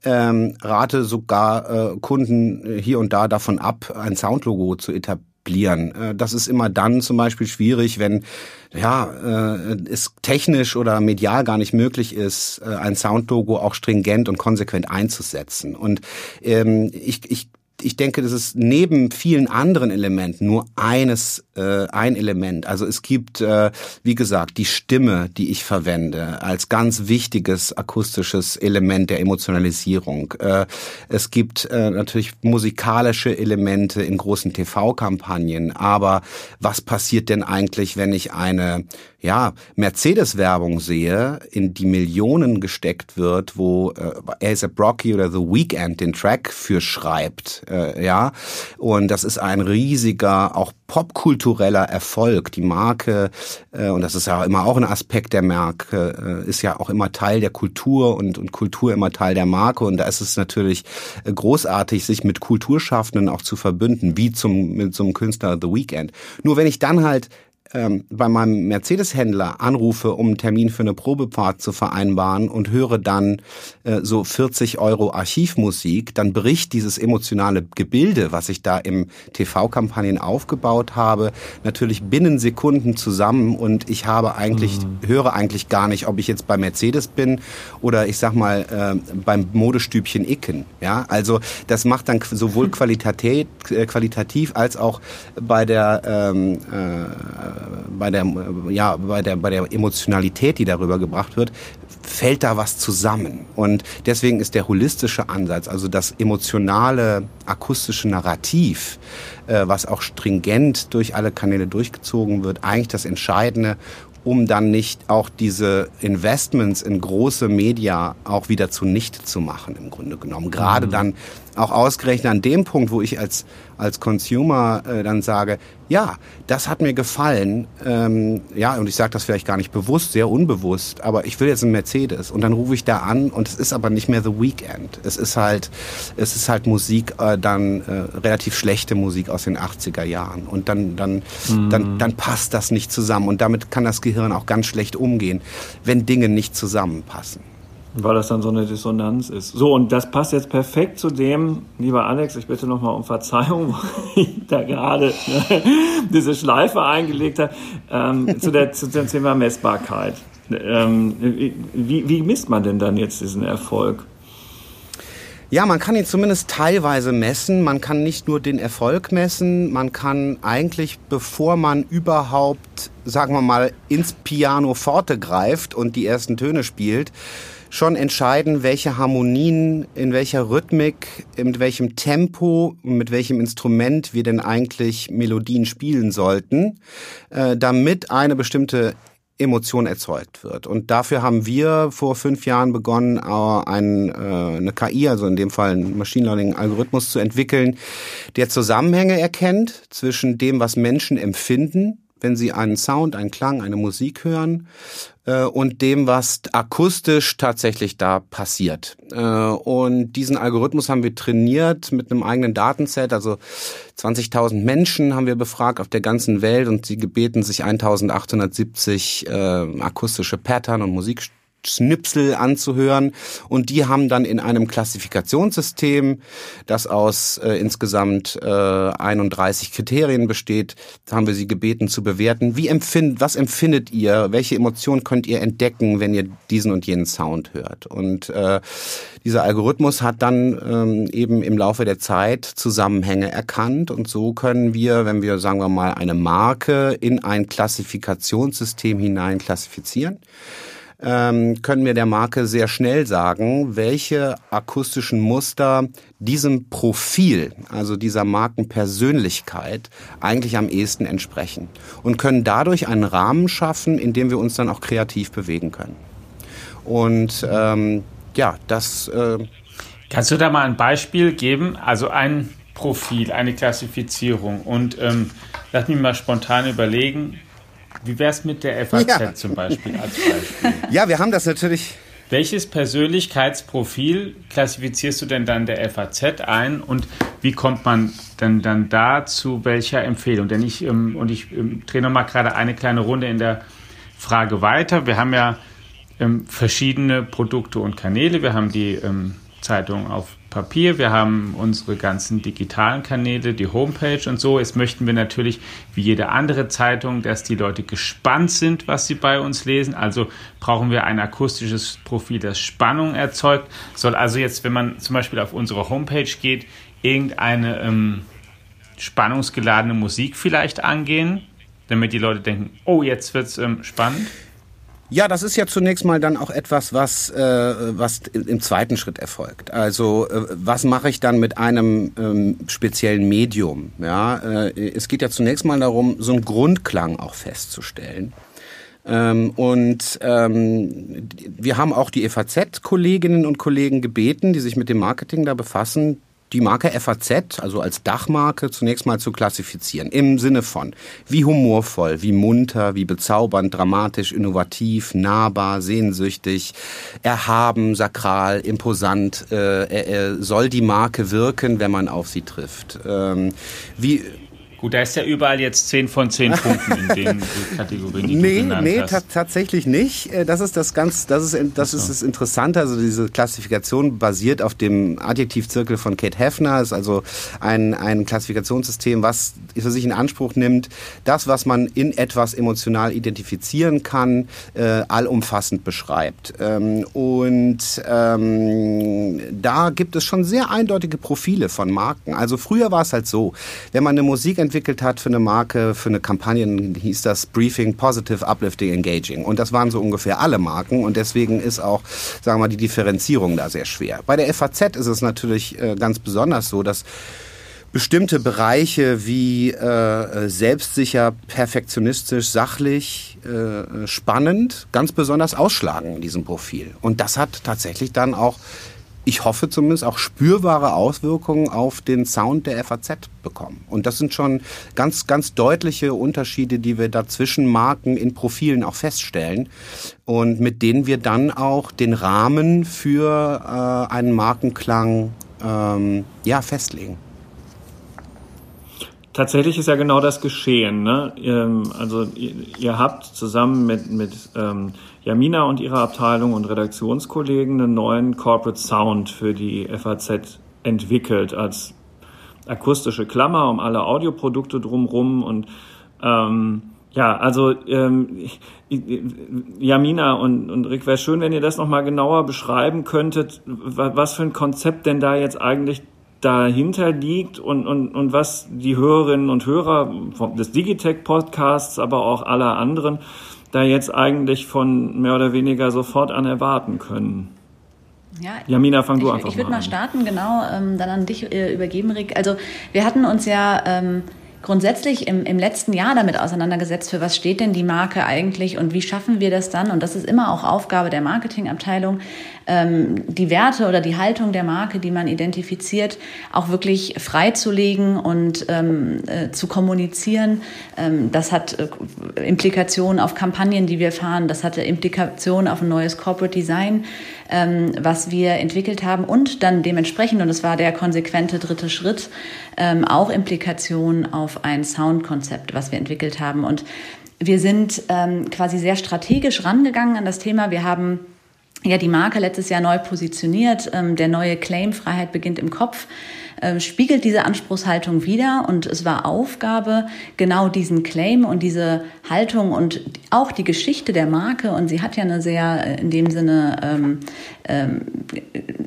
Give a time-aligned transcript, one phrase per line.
[0.04, 5.94] ähm, rate sogar äh, Kunden hier und da davon ab, ein Soundlogo zu etablieren etablieren.
[5.94, 8.24] Äh, das ist immer dann zum Beispiel schwierig, wenn
[8.72, 14.28] ja äh, es technisch oder medial gar nicht möglich ist, äh, ein Soundlogo auch stringent
[14.28, 15.74] und konsequent einzusetzen.
[15.74, 16.00] Und
[16.42, 17.48] ähm, ich, ich
[17.82, 22.66] ich denke, das ist neben vielen anderen Elementen nur eines, äh, ein Element.
[22.66, 23.70] Also es gibt, äh,
[24.02, 30.32] wie gesagt, die Stimme, die ich verwende, als ganz wichtiges akustisches Element der Emotionalisierung.
[30.38, 30.66] Äh,
[31.08, 35.72] es gibt äh, natürlich musikalische Elemente in großen TV-Kampagnen.
[35.74, 36.22] Aber
[36.58, 38.84] was passiert denn eigentlich, wenn ich eine
[39.20, 46.00] ja, Mercedes-Werbung sehe, in die Millionen gesteckt wird, wo äh, A$AP Rocky oder The Weeknd
[46.00, 48.32] den Track für schreibt, äh, ja,
[48.78, 52.50] und das ist ein riesiger, auch popkultureller Erfolg.
[52.50, 53.30] Die Marke,
[53.70, 56.90] äh, und das ist ja immer auch ein Aspekt der Marke, äh, ist ja auch
[56.90, 59.84] immer Teil der Kultur und, und Kultur immer Teil der Marke.
[59.84, 60.84] Und da ist es natürlich
[61.24, 65.68] äh, großartig, sich mit Kulturschaffenden auch zu verbünden, wie zum, mit so einem Künstler The
[65.68, 66.10] Weeknd.
[66.42, 67.28] Nur wenn ich dann halt
[67.72, 72.98] ähm, bei meinem Mercedes-Händler anrufe, um einen Termin für eine Probefahrt zu vereinbaren und höre
[72.98, 73.40] dann
[73.84, 80.18] äh, so 40 Euro Archivmusik, dann bricht dieses emotionale Gebilde, was ich da im TV-Kampagnen
[80.18, 81.30] aufgebaut habe,
[81.62, 85.06] natürlich binnen Sekunden zusammen und ich habe eigentlich, mhm.
[85.06, 87.40] höre eigentlich gar nicht, ob ich jetzt bei Mercedes bin
[87.82, 88.66] oder ich sag mal
[89.06, 90.64] äh, beim Modestübchen Icken.
[90.80, 95.00] Ja, also das macht dann sowohl qualitativ, äh, qualitativ als auch
[95.40, 97.59] bei der ähm, äh,
[97.98, 98.24] bei der,
[98.68, 101.52] ja, bei der, bei der Emotionalität, die darüber gebracht wird,
[102.02, 103.46] fällt da was zusammen.
[103.56, 108.98] Und deswegen ist der holistische Ansatz, also das emotionale, akustische Narrativ,
[109.46, 113.76] äh, was auch stringent durch alle Kanäle durchgezogen wird, eigentlich das Entscheidende,
[114.24, 119.90] um dann nicht auch diese Investments in große Media auch wieder zunichte zu machen, im
[119.90, 120.50] Grunde genommen.
[120.50, 120.90] Gerade mhm.
[120.90, 121.14] dann,
[121.56, 123.44] auch ausgerechnet an dem Punkt, wo ich als,
[123.76, 125.58] als Consumer äh, dann sage,
[125.88, 130.12] ja, das hat mir gefallen, ähm, ja, und ich sage das vielleicht gar nicht bewusst,
[130.12, 133.48] sehr unbewusst, aber ich will jetzt einen Mercedes und dann rufe ich da an und
[133.48, 135.00] es ist aber nicht mehr The Weekend.
[135.02, 135.70] Es ist halt,
[136.16, 140.68] es ist halt Musik, äh, dann äh, relativ schlechte Musik aus den 80er Jahren und
[140.68, 141.70] dann, dann, mhm.
[141.70, 145.40] dann, dann passt das nicht zusammen und damit kann das Gehirn auch ganz schlecht umgehen,
[145.84, 147.49] wenn Dinge nicht zusammenpassen.
[147.94, 149.52] Weil das dann so eine Dissonanz ist.
[149.52, 153.74] So, und das passt jetzt perfekt zu dem, lieber Alex, ich bitte nochmal um Verzeihung,
[154.14, 155.62] weil ich da gerade ne,
[156.08, 157.50] diese Schleife eingelegt habe,
[157.90, 160.14] ähm, zu, der, zu dem Thema Messbarkeit.
[160.50, 161.16] Ähm,
[161.72, 164.04] wie, wie misst man denn dann jetzt diesen Erfolg?
[165.52, 167.62] Ja, man kann ihn zumindest teilweise messen.
[167.62, 173.42] Man kann nicht nur den Erfolg messen, man kann eigentlich, bevor man überhaupt, sagen wir
[173.42, 177.10] mal, ins Piano forte greift und die ersten Töne spielt,
[177.70, 184.40] schon entscheiden, welche Harmonien, in welcher Rhythmik, mit welchem Tempo, mit welchem Instrument wir denn
[184.40, 186.80] eigentlich Melodien spielen sollten,
[187.30, 188.94] äh, damit eine bestimmte
[189.38, 190.66] Emotion erzeugt wird.
[190.66, 195.50] Und dafür haben wir vor fünf Jahren begonnen, äh, äh, eine KI, also in dem
[195.50, 197.78] Fall einen Machine Learning Algorithmus zu entwickeln,
[198.36, 203.76] der Zusammenhänge erkennt zwischen dem, was Menschen empfinden wenn Sie einen Sound, einen Klang, eine
[203.76, 204.66] Musik hören
[205.26, 208.96] äh, und dem, was akustisch tatsächlich da passiert.
[209.12, 213.38] Äh, und diesen Algorithmus haben wir trainiert mit einem eigenen Datenset, also
[213.98, 219.82] 20.000 Menschen haben wir befragt auf der ganzen Welt und sie gebeten, sich 1.870 äh,
[219.82, 221.22] akustische Pattern und Musik
[221.66, 223.12] Schnipsel anzuhören
[223.48, 226.20] und die haben dann in einem Klassifikationssystem,
[226.66, 230.76] das aus äh, insgesamt äh, 31 Kriterien besteht,
[231.10, 232.56] haben wir sie gebeten zu bewerten.
[232.56, 234.28] Wie empfindet, was empfindet ihr?
[234.30, 237.86] Welche Emotionen könnt ihr entdecken, wenn ihr diesen und jenen Sound hört?
[237.86, 238.60] Und äh,
[239.24, 244.72] dieser Algorithmus hat dann ähm, eben im Laufe der Zeit Zusammenhänge erkannt und so können
[244.72, 250.18] wir, wenn wir sagen wir mal eine Marke in ein Klassifikationssystem hinein klassifizieren
[251.02, 258.24] ähm, können wir der Marke sehr schnell sagen, welche akustischen Muster diesem Profil, also dieser
[258.24, 261.68] Markenpersönlichkeit, eigentlich am ehesten entsprechen
[262.02, 265.96] und können dadurch einen Rahmen schaffen, in dem wir uns dann auch kreativ bewegen können.
[266.84, 269.08] Und ähm, ja, das.
[269.08, 269.38] Äh
[270.08, 271.76] Kannst du da mal ein Beispiel geben?
[271.76, 275.30] Also ein Profil, eine Klassifizierung und ähm,
[275.72, 277.38] lass mich mal spontan überlegen,
[278.04, 279.34] wie wäre es mit der FAZ ja.
[279.34, 280.72] zum Beispiel als Beispiel?
[280.90, 281.94] Ja, wir haben das natürlich.
[282.30, 287.08] Welches Persönlichkeitsprofil klassifizierst du denn dann der FAZ ein und
[287.40, 290.46] wie kommt man denn dann da zu welcher Empfehlung?
[290.46, 293.62] Denn ich, ähm, und ich ähm, drehe nochmal gerade eine kleine Runde in der
[294.16, 295.06] Frage weiter.
[295.06, 295.58] Wir haben ja
[296.20, 298.42] ähm, verschiedene Produkte und Kanäle.
[298.42, 298.98] Wir haben die
[299.60, 304.58] Zeitung auf Papier, wir haben unsere ganzen digitalen Kanäle, die Homepage und so.
[304.58, 305.60] Jetzt möchten wir natürlich,
[305.94, 309.94] wie jede andere Zeitung, dass die Leute gespannt sind, was sie bei uns lesen.
[309.94, 310.26] Also
[310.58, 313.70] brauchen wir ein akustisches Profil, das Spannung erzeugt.
[313.94, 316.66] Soll also jetzt, wenn man zum Beispiel auf unsere Homepage geht,
[317.00, 318.22] irgendeine ähm,
[318.98, 321.42] spannungsgeladene Musik vielleicht angehen,
[321.86, 324.26] damit die Leute denken, oh, jetzt wird's ähm, spannend.
[325.12, 329.18] Ja, das ist ja zunächst mal dann auch etwas, was, äh, was im zweiten Schritt
[329.18, 329.72] erfolgt.
[329.72, 333.92] Also äh, was mache ich dann mit einem ähm, speziellen Medium?
[333.98, 338.32] Ja, äh, es geht ja zunächst mal darum, so einen Grundklang auch festzustellen.
[339.04, 344.98] Ähm, und ähm, wir haben auch die EVZ-Kolleginnen und Kollegen gebeten, die sich mit dem
[344.98, 350.10] Marketing da befassen, die Marke FAZ, also als Dachmarke, zunächst mal zu klassifizieren.
[350.10, 350.94] Im Sinne von,
[351.28, 356.74] wie humorvoll, wie munter, wie bezaubernd, dramatisch, innovativ, nahbar, sehnsüchtig,
[357.22, 362.98] erhaben, sakral, imposant äh, äh, soll die Marke wirken, wenn man auf sie trifft.
[363.06, 363.52] Ähm,
[363.96, 364.24] wie
[364.80, 367.42] Gut, da ist ja überall jetzt 10 von 10 Punkten in den
[367.76, 369.26] Kategorien, die nee, du nee, hast.
[369.30, 370.32] Tatsächlich nicht.
[370.32, 372.80] Äh, das ist das ganz, das ist, das ist das Interessante.
[372.80, 376.80] Also diese Klassifikation basiert auf dem Adjektivzirkel von Kate Hefner.
[376.80, 377.22] Ist also
[377.60, 380.88] ein, ein Klassifikationssystem, was für sich in Anspruch nimmt,
[381.24, 386.54] das, was man in etwas emotional identifizieren kann, äh, allumfassend beschreibt.
[386.58, 392.32] Ähm, und ähm, da gibt es schon sehr eindeutige Profile von Marken.
[392.32, 393.52] Also früher war es halt so,
[393.92, 396.64] wenn man eine Musik entwickelt hat für eine Marke, für eine Kampagne,
[396.96, 399.44] hieß das Briefing Positive, Uplifting, Engaging.
[399.44, 402.02] Und das waren so ungefähr alle Marken und deswegen ist auch,
[402.40, 404.20] sagen wir mal, die Differenzierung da sehr schwer.
[404.26, 407.04] Bei der FAZ ist es natürlich äh, ganz besonders so, dass
[407.90, 416.94] bestimmte Bereiche wie äh, selbstsicher, perfektionistisch, sachlich, äh, spannend ganz besonders ausschlagen in diesem Profil.
[417.00, 418.60] Und das hat tatsächlich dann auch
[419.24, 423.84] ich hoffe zumindest, auch spürbare Auswirkungen auf den Sound der FAZ bekommen.
[423.88, 424.62] Und das sind schon
[424.94, 429.68] ganz, ganz deutliche Unterschiede, die wir da zwischen Marken in Profilen auch feststellen
[430.24, 437.18] und mit denen wir dann auch den Rahmen für äh, einen Markenklang ähm, ja, festlegen.
[439.32, 441.02] Tatsächlich ist ja genau das geschehen.
[441.02, 441.32] Ne?
[441.40, 447.80] Ähm, also ihr, ihr, habt zusammen mit, mit ähm, Jamina und ihrer Abteilung und Redaktionskollegen
[447.80, 451.94] einen neuen Corporate Sound für die FAZ entwickelt als
[452.66, 455.66] akustische Klammer um alle Audioprodukte drumrum und
[456.22, 458.46] ähm, ja, also ähm,
[458.88, 464.44] Jamina und, und Rick, wäre schön, wenn ihr das nochmal genauer beschreiben könntet, was für
[464.44, 466.02] ein Konzept denn da jetzt eigentlich
[466.40, 470.12] dahinter liegt und, und, und was die Hörerinnen und Hörer
[470.56, 473.18] des Digitech-Podcasts, aber auch aller anderen
[473.72, 477.54] da jetzt eigentlich von mehr oder weniger sofort an erwarten können.
[478.40, 479.80] Ja, Jamina, fang du ich, einfach ich mal an.
[479.80, 482.36] Ich würde mal starten, genau, ähm, dann an dich äh, übergeben, Rick.
[482.36, 482.56] Also
[482.92, 484.22] wir hatten uns ja ähm,
[484.62, 488.92] grundsätzlich im, im letzten Jahr damit auseinandergesetzt, für was steht denn die Marke eigentlich und
[488.92, 489.90] wie schaffen wir das dann?
[489.90, 492.20] Und das ist immer auch Aufgabe der Marketingabteilung,
[492.70, 496.18] ähm, die Werte oder die Haltung der Marke, die man identifiziert,
[496.52, 500.62] auch wirklich freizulegen und ähm, äh, zu kommunizieren.
[500.96, 501.88] Ähm, das hat äh,
[502.46, 504.46] Implikationen auf Kampagnen, die wir fahren.
[504.46, 507.04] Das hatte Implikationen auf ein neues Corporate Design,
[507.50, 512.30] ähm, was wir entwickelt haben und dann dementsprechend, und das war der konsequente dritte Schritt,
[512.76, 516.62] ähm, auch Implikationen auf ein Soundkonzept, was wir entwickelt haben.
[516.62, 516.84] Und
[517.40, 520.70] wir sind ähm, quasi sehr strategisch rangegangen an das Thema.
[520.70, 521.20] Wir haben
[521.84, 523.90] ja die Marke letztes Jahr neu positioniert.
[523.92, 526.06] Ähm, der neue Claim Freiheit beginnt im Kopf
[526.60, 532.72] äh, spiegelt diese Anspruchshaltung wider und es war Aufgabe, genau diesen Claim und diese Haltung
[532.72, 534.72] und auch die Geschichte der Marke.
[534.72, 537.20] Und sie hat ja eine sehr äh, in dem Sinne ähm,
[537.64, 538.02] ähm,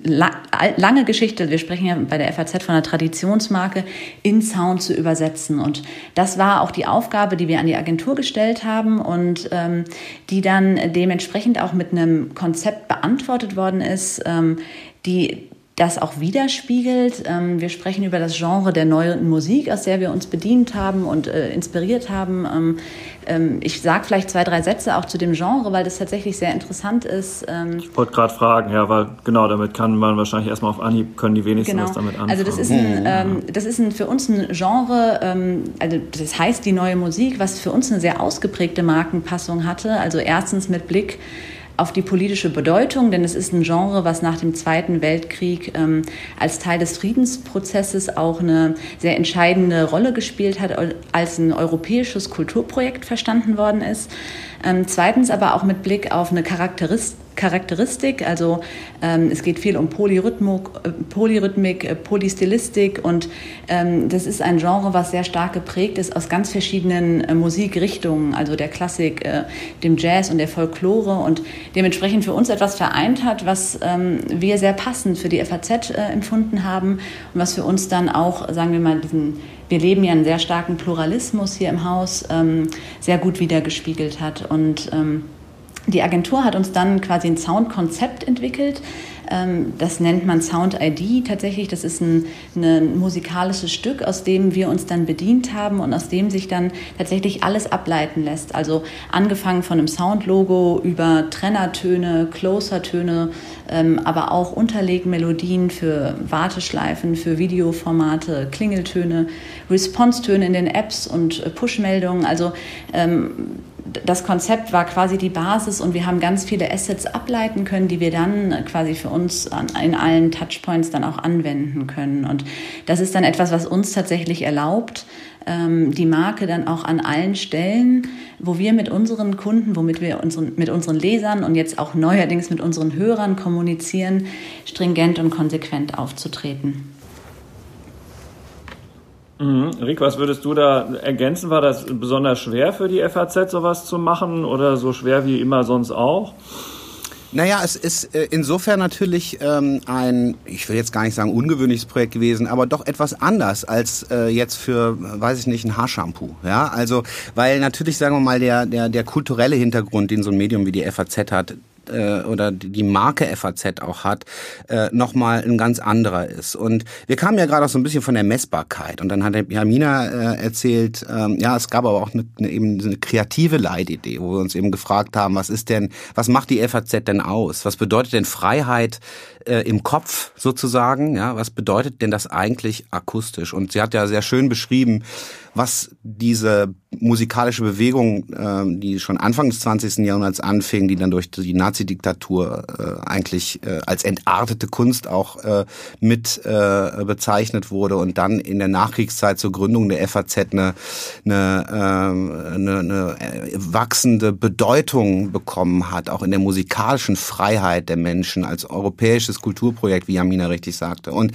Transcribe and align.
la 0.04 0.32
lange 0.78 1.04
Geschichte, 1.04 1.50
wir 1.50 1.58
sprechen 1.58 1.86
ja 1.86 1.96
bei 1.96 2.18
der 2.18 2.32
FAZ 2.32 2.64
von 2.64 2.76
einer 2.76 2.84
Traditionsmarke, 2.84 3.84
in 4.22 4.42
Sound 4.42 4.82
zu 4.82 4.94
übersetzen. 4.94 5.60
Und 5.60 5.84
das 6.16 6.38
war 6.38 6.62
auch 6.62 6.72
die 6.72 6.86
Aufgabe, 6.86 7.38
die 7.38 7.48
wir 7.48 7.60
an 7.60 7.66
die 7.66 7.76
Agentur 7.76 8.16
gestellt 8.16 8.64
haben 8.64 9.00
und 9.00 9.50
ähm, 9.52 9.86
die 10.30 10.42
dann 10.42 10.80
dementsprechend 10.94 11.62
auch 11.62 11.74
mit 11.74 11.92
einem 11.92 12.36
Konzept 12.36 12.88
beantwortet 12.88 13.56
worden 13.56 13.82
ist, 13.82 14.22
ähm, 14.26 14.58
die 15.06 15.50
das 15.76 15.98
auch 15.98 16.20
widerspiegelt. 16.20 17.24
Ähm, 17.26 17.60
wir 17.60 17.70
sprechen 17.70 18.04
über 18.04 18.20
das 18.20 18.38
Genre 18.38 18.72
der 18.72 18.86
neuen 18.86 19.28
Musik, 19.28 19.72
aus 19.72 19.84
der 19.84 20.00
wir 20.00 20.12
uns 20.12 20.28
bedient 20.28 20.76
haben 20.76 21.04
und 21.04 21.28
äh, 21.28 21.52
inspiriert 21.52 22.12
haben. 22.12 22.46
Ähm, 22.46 22.78
ähm, 23.26 23.60
ich 23.64 23.82
sage 23.82 24.04
vielleicht 24.04 24.30
zwei, 24.30 24.44
drei 24.44 24.62
Sätze 24.62 24.96
auch 24.98 25.06
zu 25.06 25.18
dem 25.18 25.34
Genre, 25.34 25.72
weil 25.72 25.84
das 25.84 25.98
tatsächlich 25.98 26.38
sehr 26.38 26.54
interessant 26.54 27.06
ist. 27.06 27.46
ich 27.78 27.96
wollte 27.98 28.12
gerade 28.12 28.34
fragen, 28.34 28.72
ja, 28.72 28.88
weil 28.90 29.08
genau, 29.24 29.48
damit 29.48 29.74
kann 29.74 29.96
man 29.96 30.18
wahrscheinlich 30.18 30.50
erstmal 30.50 30.72
auf 30.72 30.80
Anhieb, 30.80 31.18
können 31.18 31.36
die 31.36 31.46
wenigsten 31.46 31.78
genau. 31.78 31.88
was 31.88 31.96
damit 31.96 32.14
anfangen. 32.14 32.30
Also 32.30 32.44
das 32.44 32.58
ist, 32.58 32.72
ein, 32.72 33.44
das 33.52 33.66
ist 33.66 33.80
ein, 33.80 33.92
für 33.92 34.08
uns 34.08 34.30
ein 34.30 34.48
Genre, 34.52 35.64
also 35.80 36.00
das 36.12 36.38
heißt 36.38 36.66
die 36.66 36.74
neue 36.74 36.96
Musik, 36.96 37.40
was 37.40 37.60
für 37.60 37.72
uns 37.72 37.92
eine 37.92 38.02
sehr 38.02 38.22
ausgeprägte 38.22 38.84
Markenpassung 38.84 39.66
hatte. 39.66 40.00
Also 40.00 40.18
erstens 40.18 40.68
mit 40.68 40.88
Blick 40.88 41.20
auf 41.84 41.91
die 41.91 42.02
politische 42.02 42.50
Bedeutung, 42.50 43.12
denn 43.12 43.26
es 43.26 43.36
ist 43.36 43.52
ein 43.52 43.63
Genre, 43.63 44.06
was 44.06 44.22
nach 44.22 44.39
dem 44.39 44.56
Zweiten 44.56 45.02
Weltkrieg 45.02 45.78
ähm, 45.78 46.04
als 46.39 46.58
Teil 46.58 46.80
des 46.80 46.98
Friedensprozesses 46.98 48.15
auch 48.15 48.39
eine 48.39 48.76
sehr 49.00 49.17
entscheidende 49.17 49.84
Rolle 49.84 50.13
gespielt 50.13 50.62
hat, 50.62 50.72
als 51.12 51.39
ein 51.39 51.52
europäisches 51.52 52.30
Kulturprojekt 52.30 53.04
verstanden 53.04 53.58
worden 53.58 53.82
ist. 53.82 54.10
Ähm, 54.63 54.88
zweitens 54.88 55.30
aber 55.30 55.56
auch 55.56 55.63
mit 55.63 55.84
Blick 55.84 56.13
auf 56.13 56.32
eine 56.32 56.41
Charakteristik, 56.41 57.23
Charakteristik. 57.36 58.28
Also 58.28 58.62
ähm, 59.02 59.30
es 59.32 59.43
geht 59.43 59.60
viel 59.60 59.78
um 59.78 59.89
Polyrhythmik, 59.89 60.62
äh, 60.84 60.89
Polyrhythmik 60.89 61.84
äh, 61.84 61.96
Polystilistik 61.96 63.04
und 63.04 63.30
ähm, 63.67 64.10
das 64.10 64.26
ist 64.26 64.41
ein 64.41 64.58
Genre, 64.58 64.93
was 64.93 65.12
sehr 65.12 65.24
stark 65.24 65.54
geprägt 65.54 65.98
ist 65.98 66.15
aus 66.15 66.30
ganz 66.30 66.52
verschiedenen 66.52 67.22
äh, 67.22 67.34
Musikrichtungen, 67.34 68.34
also 68.34 68.56
der 68.56 68.67
Klassik, 68.67 69.26
äh, 69.26 69.43
dem 69.84 69.98
Jazz 69.98 70.30
und 70.30 70.38
der 70.38 70.48
Folklore 70.48 71.24
und 71.24 71.41
dementsprechend 71.76 72.26
für 72.26 72.34
uns 72.34 72.50
etwas 72.50 72.76
vereint 72.76 73.24
hat, 73.24 73.46
was 73.46 73.80
ähm, 73.82 74.19
wir 74.28 74.58
sehr 74.58 74.74
passend 74.74 75.17
für 75.17 75.30
die 75.30 75.43
FAZ 75.43 75.91
äh, 75.91 75.93
empfunden 76.12 76.63
haben 76.63 77.00
und 77.34 77.41
was 77.41 77.56
für 77.56 77.63
uns 77.63 77.88
dann 77.88 78.10
auch, 78.10 78.52
sagen 78.54 78.72
wir 78.72 78.80
mal, 78.80 79.00
diesen 79.00 79.39
wir 79.69 79.80
leben 79.80 80.04
ja 80.04 80.12
einen 80.12 80.24
sehr 80.24 80.38
starken 80.38 80.78
Pluralismus 80.78 81.56
hier 81.56 81.69
im 81.69 81.84
Haus, 81.84 82.26
ähm, 82.30 82.67
sehr 83.00 83.17
gut 83.17 83.39
wiedergespiegelt 83.39 84.22
hat 84.22 84.46
und 84.52 84.91
ähm, 84.93 85.26
die 85.88 86.02
Agentur 86.02 86.46
hat 86.46 86.56
uns 86.56 86.72
dann 86.72 87.02
quasi 87.02 87.28
ein 87.28 87.38
Soundkonzept 87.38 88.26
entwickelt. 88.26 88.82
Ähm, 89.30 89.74
das 89.78 90.00
nennt 90.00 90.26
man 90.26 90.41
Sound 90.41 90.78
ID 90.80 91.28
tatsächlich. 91.28 91.67
Das 91.67 91.84
ist 91.84 92.02
ein, 92.02 92.26
ein, 92.56 92.98
musikalisches 92.98 93.72
Stück, 93.72 94.04
aus 94.04 94.24
dem 94.24 94.56
wir 94.56 94.69
uns 94.69 94.86
dann 94.86 95.06
bedient 95.06 95.54
haben 95.54 95.80
und 95.80 95.93
aus 95.93 96.10
dem 96.10 96.30
sich 96.30 96.48
dann 96.48 96.72
tatsächlich 96.98 97.43
alles 97.43 97.72
ableiten 97.72 98.24
lässt. 98.24 98.56
Also 98.56 98.84
angefangen 99.12 99.63
von 99.63 99.78
einem 99.78 99.88
Soundlogo 99.88 100.80
über 100.84 101.30
Trennertöne, 101.30 102.28
Closer-Töne, 102.32 103.30
ähm, 103.69 104.00
aber 104.04 104.32
auch 104.32 104.54
Unterlegmelodien 104.54 105.69
für 105.69 106.15
Warteschleifen, 106.30 107.15
für 107.15 107.38
Videoformate, 107.38 108.48
Klingeltöne, 108.52 109.28
Response-Töne 109.69 110.46
in 110.46 110.54
den 110.54 110.67
Apps 110.67 111.08
und 111.08 111.56
Push-Meldungen. 111.56 112.26
Also 112.26 112.54
ähm, 112.93 113.32
das 114.06 114.24
Konzept 114.24 114.72
war 114.72 114.86
quasi 114.86 115.17
die 115.17 115.30
Basis 115.30 115.82
und 115.82 115.93
wir 115.93 116.06
haben 116.06 116.19
ganz 116.19 116.46
viele 116.46 116.72
Assets 116.72 117.06
ableiten 117.06 117.65
können, 117.65 117.88
die 117.88 118.00
wir 118.00 118.12
dann 118.12 118.63
quasi 118.65 118.96
für 118.96 119.10
uns 119.10 119.50
in 119.82 119.96
allen 119.96 120.32
Touchpoints 120.32 120.89
dann 120.89 121.04
auch 121.04 121.17
anwenden 121.17 121.88
können. 121.88 122.26
Und 122.26 122.46
das 122.86 123.00
ist 123.00 123.13
dann 123.13 123.24
etwas, 123.24 123.52
was 123.52 123.65
uns 123.65 123.91
tatsächlich 123.91 124.43
erlaubt, 124.43 125.06
ähm, 125.46 125.91
die 125.91 126.06
Marke 126.06 126.48
dann 126.48 126.67
auch 126.67 126.86
an 126.86 127.02
allen 127.02 127.36
Stellen, 127.36 128.08
wo 128.39 128.58
wir 128.58 128.72
mit 128.72 128.88
unseren 128.88 129.36
Kunden, 129.36 129.76
womit 129.76 130.00
wir 130.00 130.24
unseren, 130.24 130.54
mit 130.56 130.69
unseren 130.69 130.98
Lesern 130.98 131.43
und 131.43 131.56
jetzt 131.56 131.78
auch 131.78 131.93
neuerdings 131.93 132.50
mit 132.50 132.62
unseren 132.62 132.93
Hörern 132.93 133.36
kommunizieren, 133.36 134.28
stringent 134.65 135.19
und 135.19 135.30
konsequent 135.30 135.98
aufzutreten. 135.98 136.92
Mhm. 139.43 139.71
Rick, 139.82 139.99
was 139.99 140.17
würdest 140.17 140.45
du 140.45 140.53
da 140.53 140.93
ergänzen? 141.01 141.49
War 141.49 141.62
das 141.62 141.86
besonders 141.86 142.39
schwer 142.39 142.71
für 142.71 142.88
die 142.88 143.01
FAZ, 143.08 143.51
sowas 143.51 143.86
zu 143.86 143.97
machen 143.97 144.45
oder 144.45 144.77
so 144.77 144.93
schwer 144.93 145.25
wie 145.25 145.41
immer 145.41 145.63
sonst 145.63 145.91
auch? 145.91 146.34
Naja, 147.34 147.62
es 147.63 147.75
ist 147.75 148.13
äh, 148.13 148.27
insofern 148.29 148.77
natürlich 148.77 149.39
ähm, 149.41 149.82
ein, 149.88 150.38
ich 150.45 150.69
will 150.69 150.75
jetzt 150.75 150.93
gar 150.93 151.03
nicht 151.03 151.15
sagen 151.15 151.34
ungewöhnliches 151.34 151.86
Projekt 151.86 152.13
gewesen, 152.13 152.45
aber 152.45 152.67
doch 152.67 152.86
etwas 152.86 153.19
anders 153.19 153.65
als 153.65 154.06
äh, 154.12 154.27
jetzt 154.27 154.56
für, 154.56 154.95
weiß 154.99 155.39
ich 155.39 155.47
nicht, 155.47 155.65
ein 155.65 155.75
Haarshampoo. 155.75 156.36
Ja, 156.43 156.67
also 156.67 157.01
weil 157.34 157.60
natürlich 157.60 157.97
sagen 157.97 158.15
wir 158.15 158.19
mal 158.19 158.39
der 158.39 158.67
der 158.67 158.88
der 158.88 159.03
kulturelle 159.03 159.56
Hintergrund, 159.56 160.12
den 160.12 160.21
so 160.21 160.29
ein 160.29 160.38
Medium 160.38 160.67
wie 160.67 160.71
die 160.71 160.84
FAZ 160.84 161.32
hat, 161.32 161.56
äh, 161.89 162.22
oder 162.22 162.52
die 162.52 162.84
Marke 162.84 163.26
FAZ 163.36 163.82
auch 163.82 164.04
hat, 164.04 164.26
äh, 164.67 164.89
nochmal 164.91 165.43
ein 165.43 165.58
ganz 165.58 165.80
anderer 165.80 166.28
ist. 166.28 166.56
Und 166.56 166.86
wir 167.08 167.15
kamen 167.15 167.38
ja 167.38 167.46
gerade 167.46 167.65
auch 167.65 167.69
so 167.69 167.80
ein 167.80 167.84
bisschen 167.84 168.02
von 168.02 168.13
der 168.13 168.24
Messbarkeit. 168.24 169.02
Und 169.02 169.10
dann 169.10 169.24
hat 169.24 169.34
Jamina 169.50 170.06
äh, 170.06 170.43
erzählt, 170.43 171.06
ähm, 171.10 171.38
ja, 171.39 171.56
es 171.56 171.69
gab 171.69 171.86
aber 171.86 172.02
auch 172.02 172.12
eine, 172.13 172.50
eben 172.50 172.80
eine 172.82 172.98
kreative 172.98 173.58
Leitidee, 173.58 174.19
wo 174.19 174.34
wir 174.34 174.39
uns 174.39 174.56
eben 174.56 174.72
gefragt 174.72 175.15
haben, 175.15 175.36
was 175.36 175.50
ist 175.50 175.69
denn, 175.69 175.89
was 176.15 176.28
macht 176.28 176.50
die 176.50 176.65
FAZ 176.67 177.04
denn 177.06 177.22
aus? 177.22 177.65
Was 177.65 177.76
bedeutet 177.76 178.13
denn 178.13 178.26
Freiheit 178.26 179.00
äh, 179.47 179.62
im 179.62 179.84
Kopf 179.84 180.32
sozusagen. 180.36 181.15
Ja, 181.15 181.36
was 181.36 181.49
bedeutet 181.49 182.01
denn 182.01 182.12
das 182.12 182.27
eigentlich 182.27 182.86
akustisch? 182.91 183.53
Und 183.53 183.71
sie 183.71 183.82
hat 183.82 183.93
ja 183.93 184.08
sehr 184.08 184.21
schön 184.21 184.49
beschrieben, 184.49 185.03
was 185.56 185.91
diese 186.03 186.73
musikalische 186.99 187.63
Bewegung, 187.63 188.25
äh, 188.34 188.79
die 188.79 188.99
schon 188.99 189.17
Anfang 189.17 189.49
des 189.49 189.60
20. 189.62 190.06
Jahrhunderts 190.06 190.39
anfing, 190.39 190.88
die 190.88 190.95
dann 190.95 191.12
durch 191.12 191.29
die 191.29 191.53
Nazi-Diktatur 191.53 192.63
äh, 192.77 193.08
eigentlich 193.08 193.62
äh, 193.63 193.79
als 193.86 194.03
entartete 194.03 194.67
Kunst 194.67 195.08
auch 195.08 195.43
äh, 195.43 195.65
mit 195.99 196.41
äh, 196.45 197.03
bezeichnet 197.06 197.71
wurde 197.71 197.97
und 197.97 198.17
dann 198.17 198.39
in 198.39 198.60
der 198.60 198.67
Nachkriegszeit 198.67 199.39
zur 199.39 199.51
Gründung 199.51 199.89
der 199.89 200.08
FAZ 200.08 200.38
eine, 200.38 200.73
eine, 201.25 201.65
äh, 201.67 202.56
eine, 202.56 202.79
eine 202.79 203.17
wachsende 203.56 204.34
Bedeutung 204.34 205.32
bekommen 205.32 205.91
hat, 205.91 206.10
auch 206.10 206.23
in 206.23 206.32
der 206.32 206.39
musikalischen 206.39 207.15
Freiheit 207.15 207.89
der 207.89 207.97
Menschen 207.97 208.43
als 208.43 208.69
europäisches 208.69 209.33
Kulturprojekt, 209.41 210.08
wie 210.08 210.13
Jamina 210.13 210.48
richtig 210.48 210.76
sagte. 210.76 211.12
Und 211.12 211.32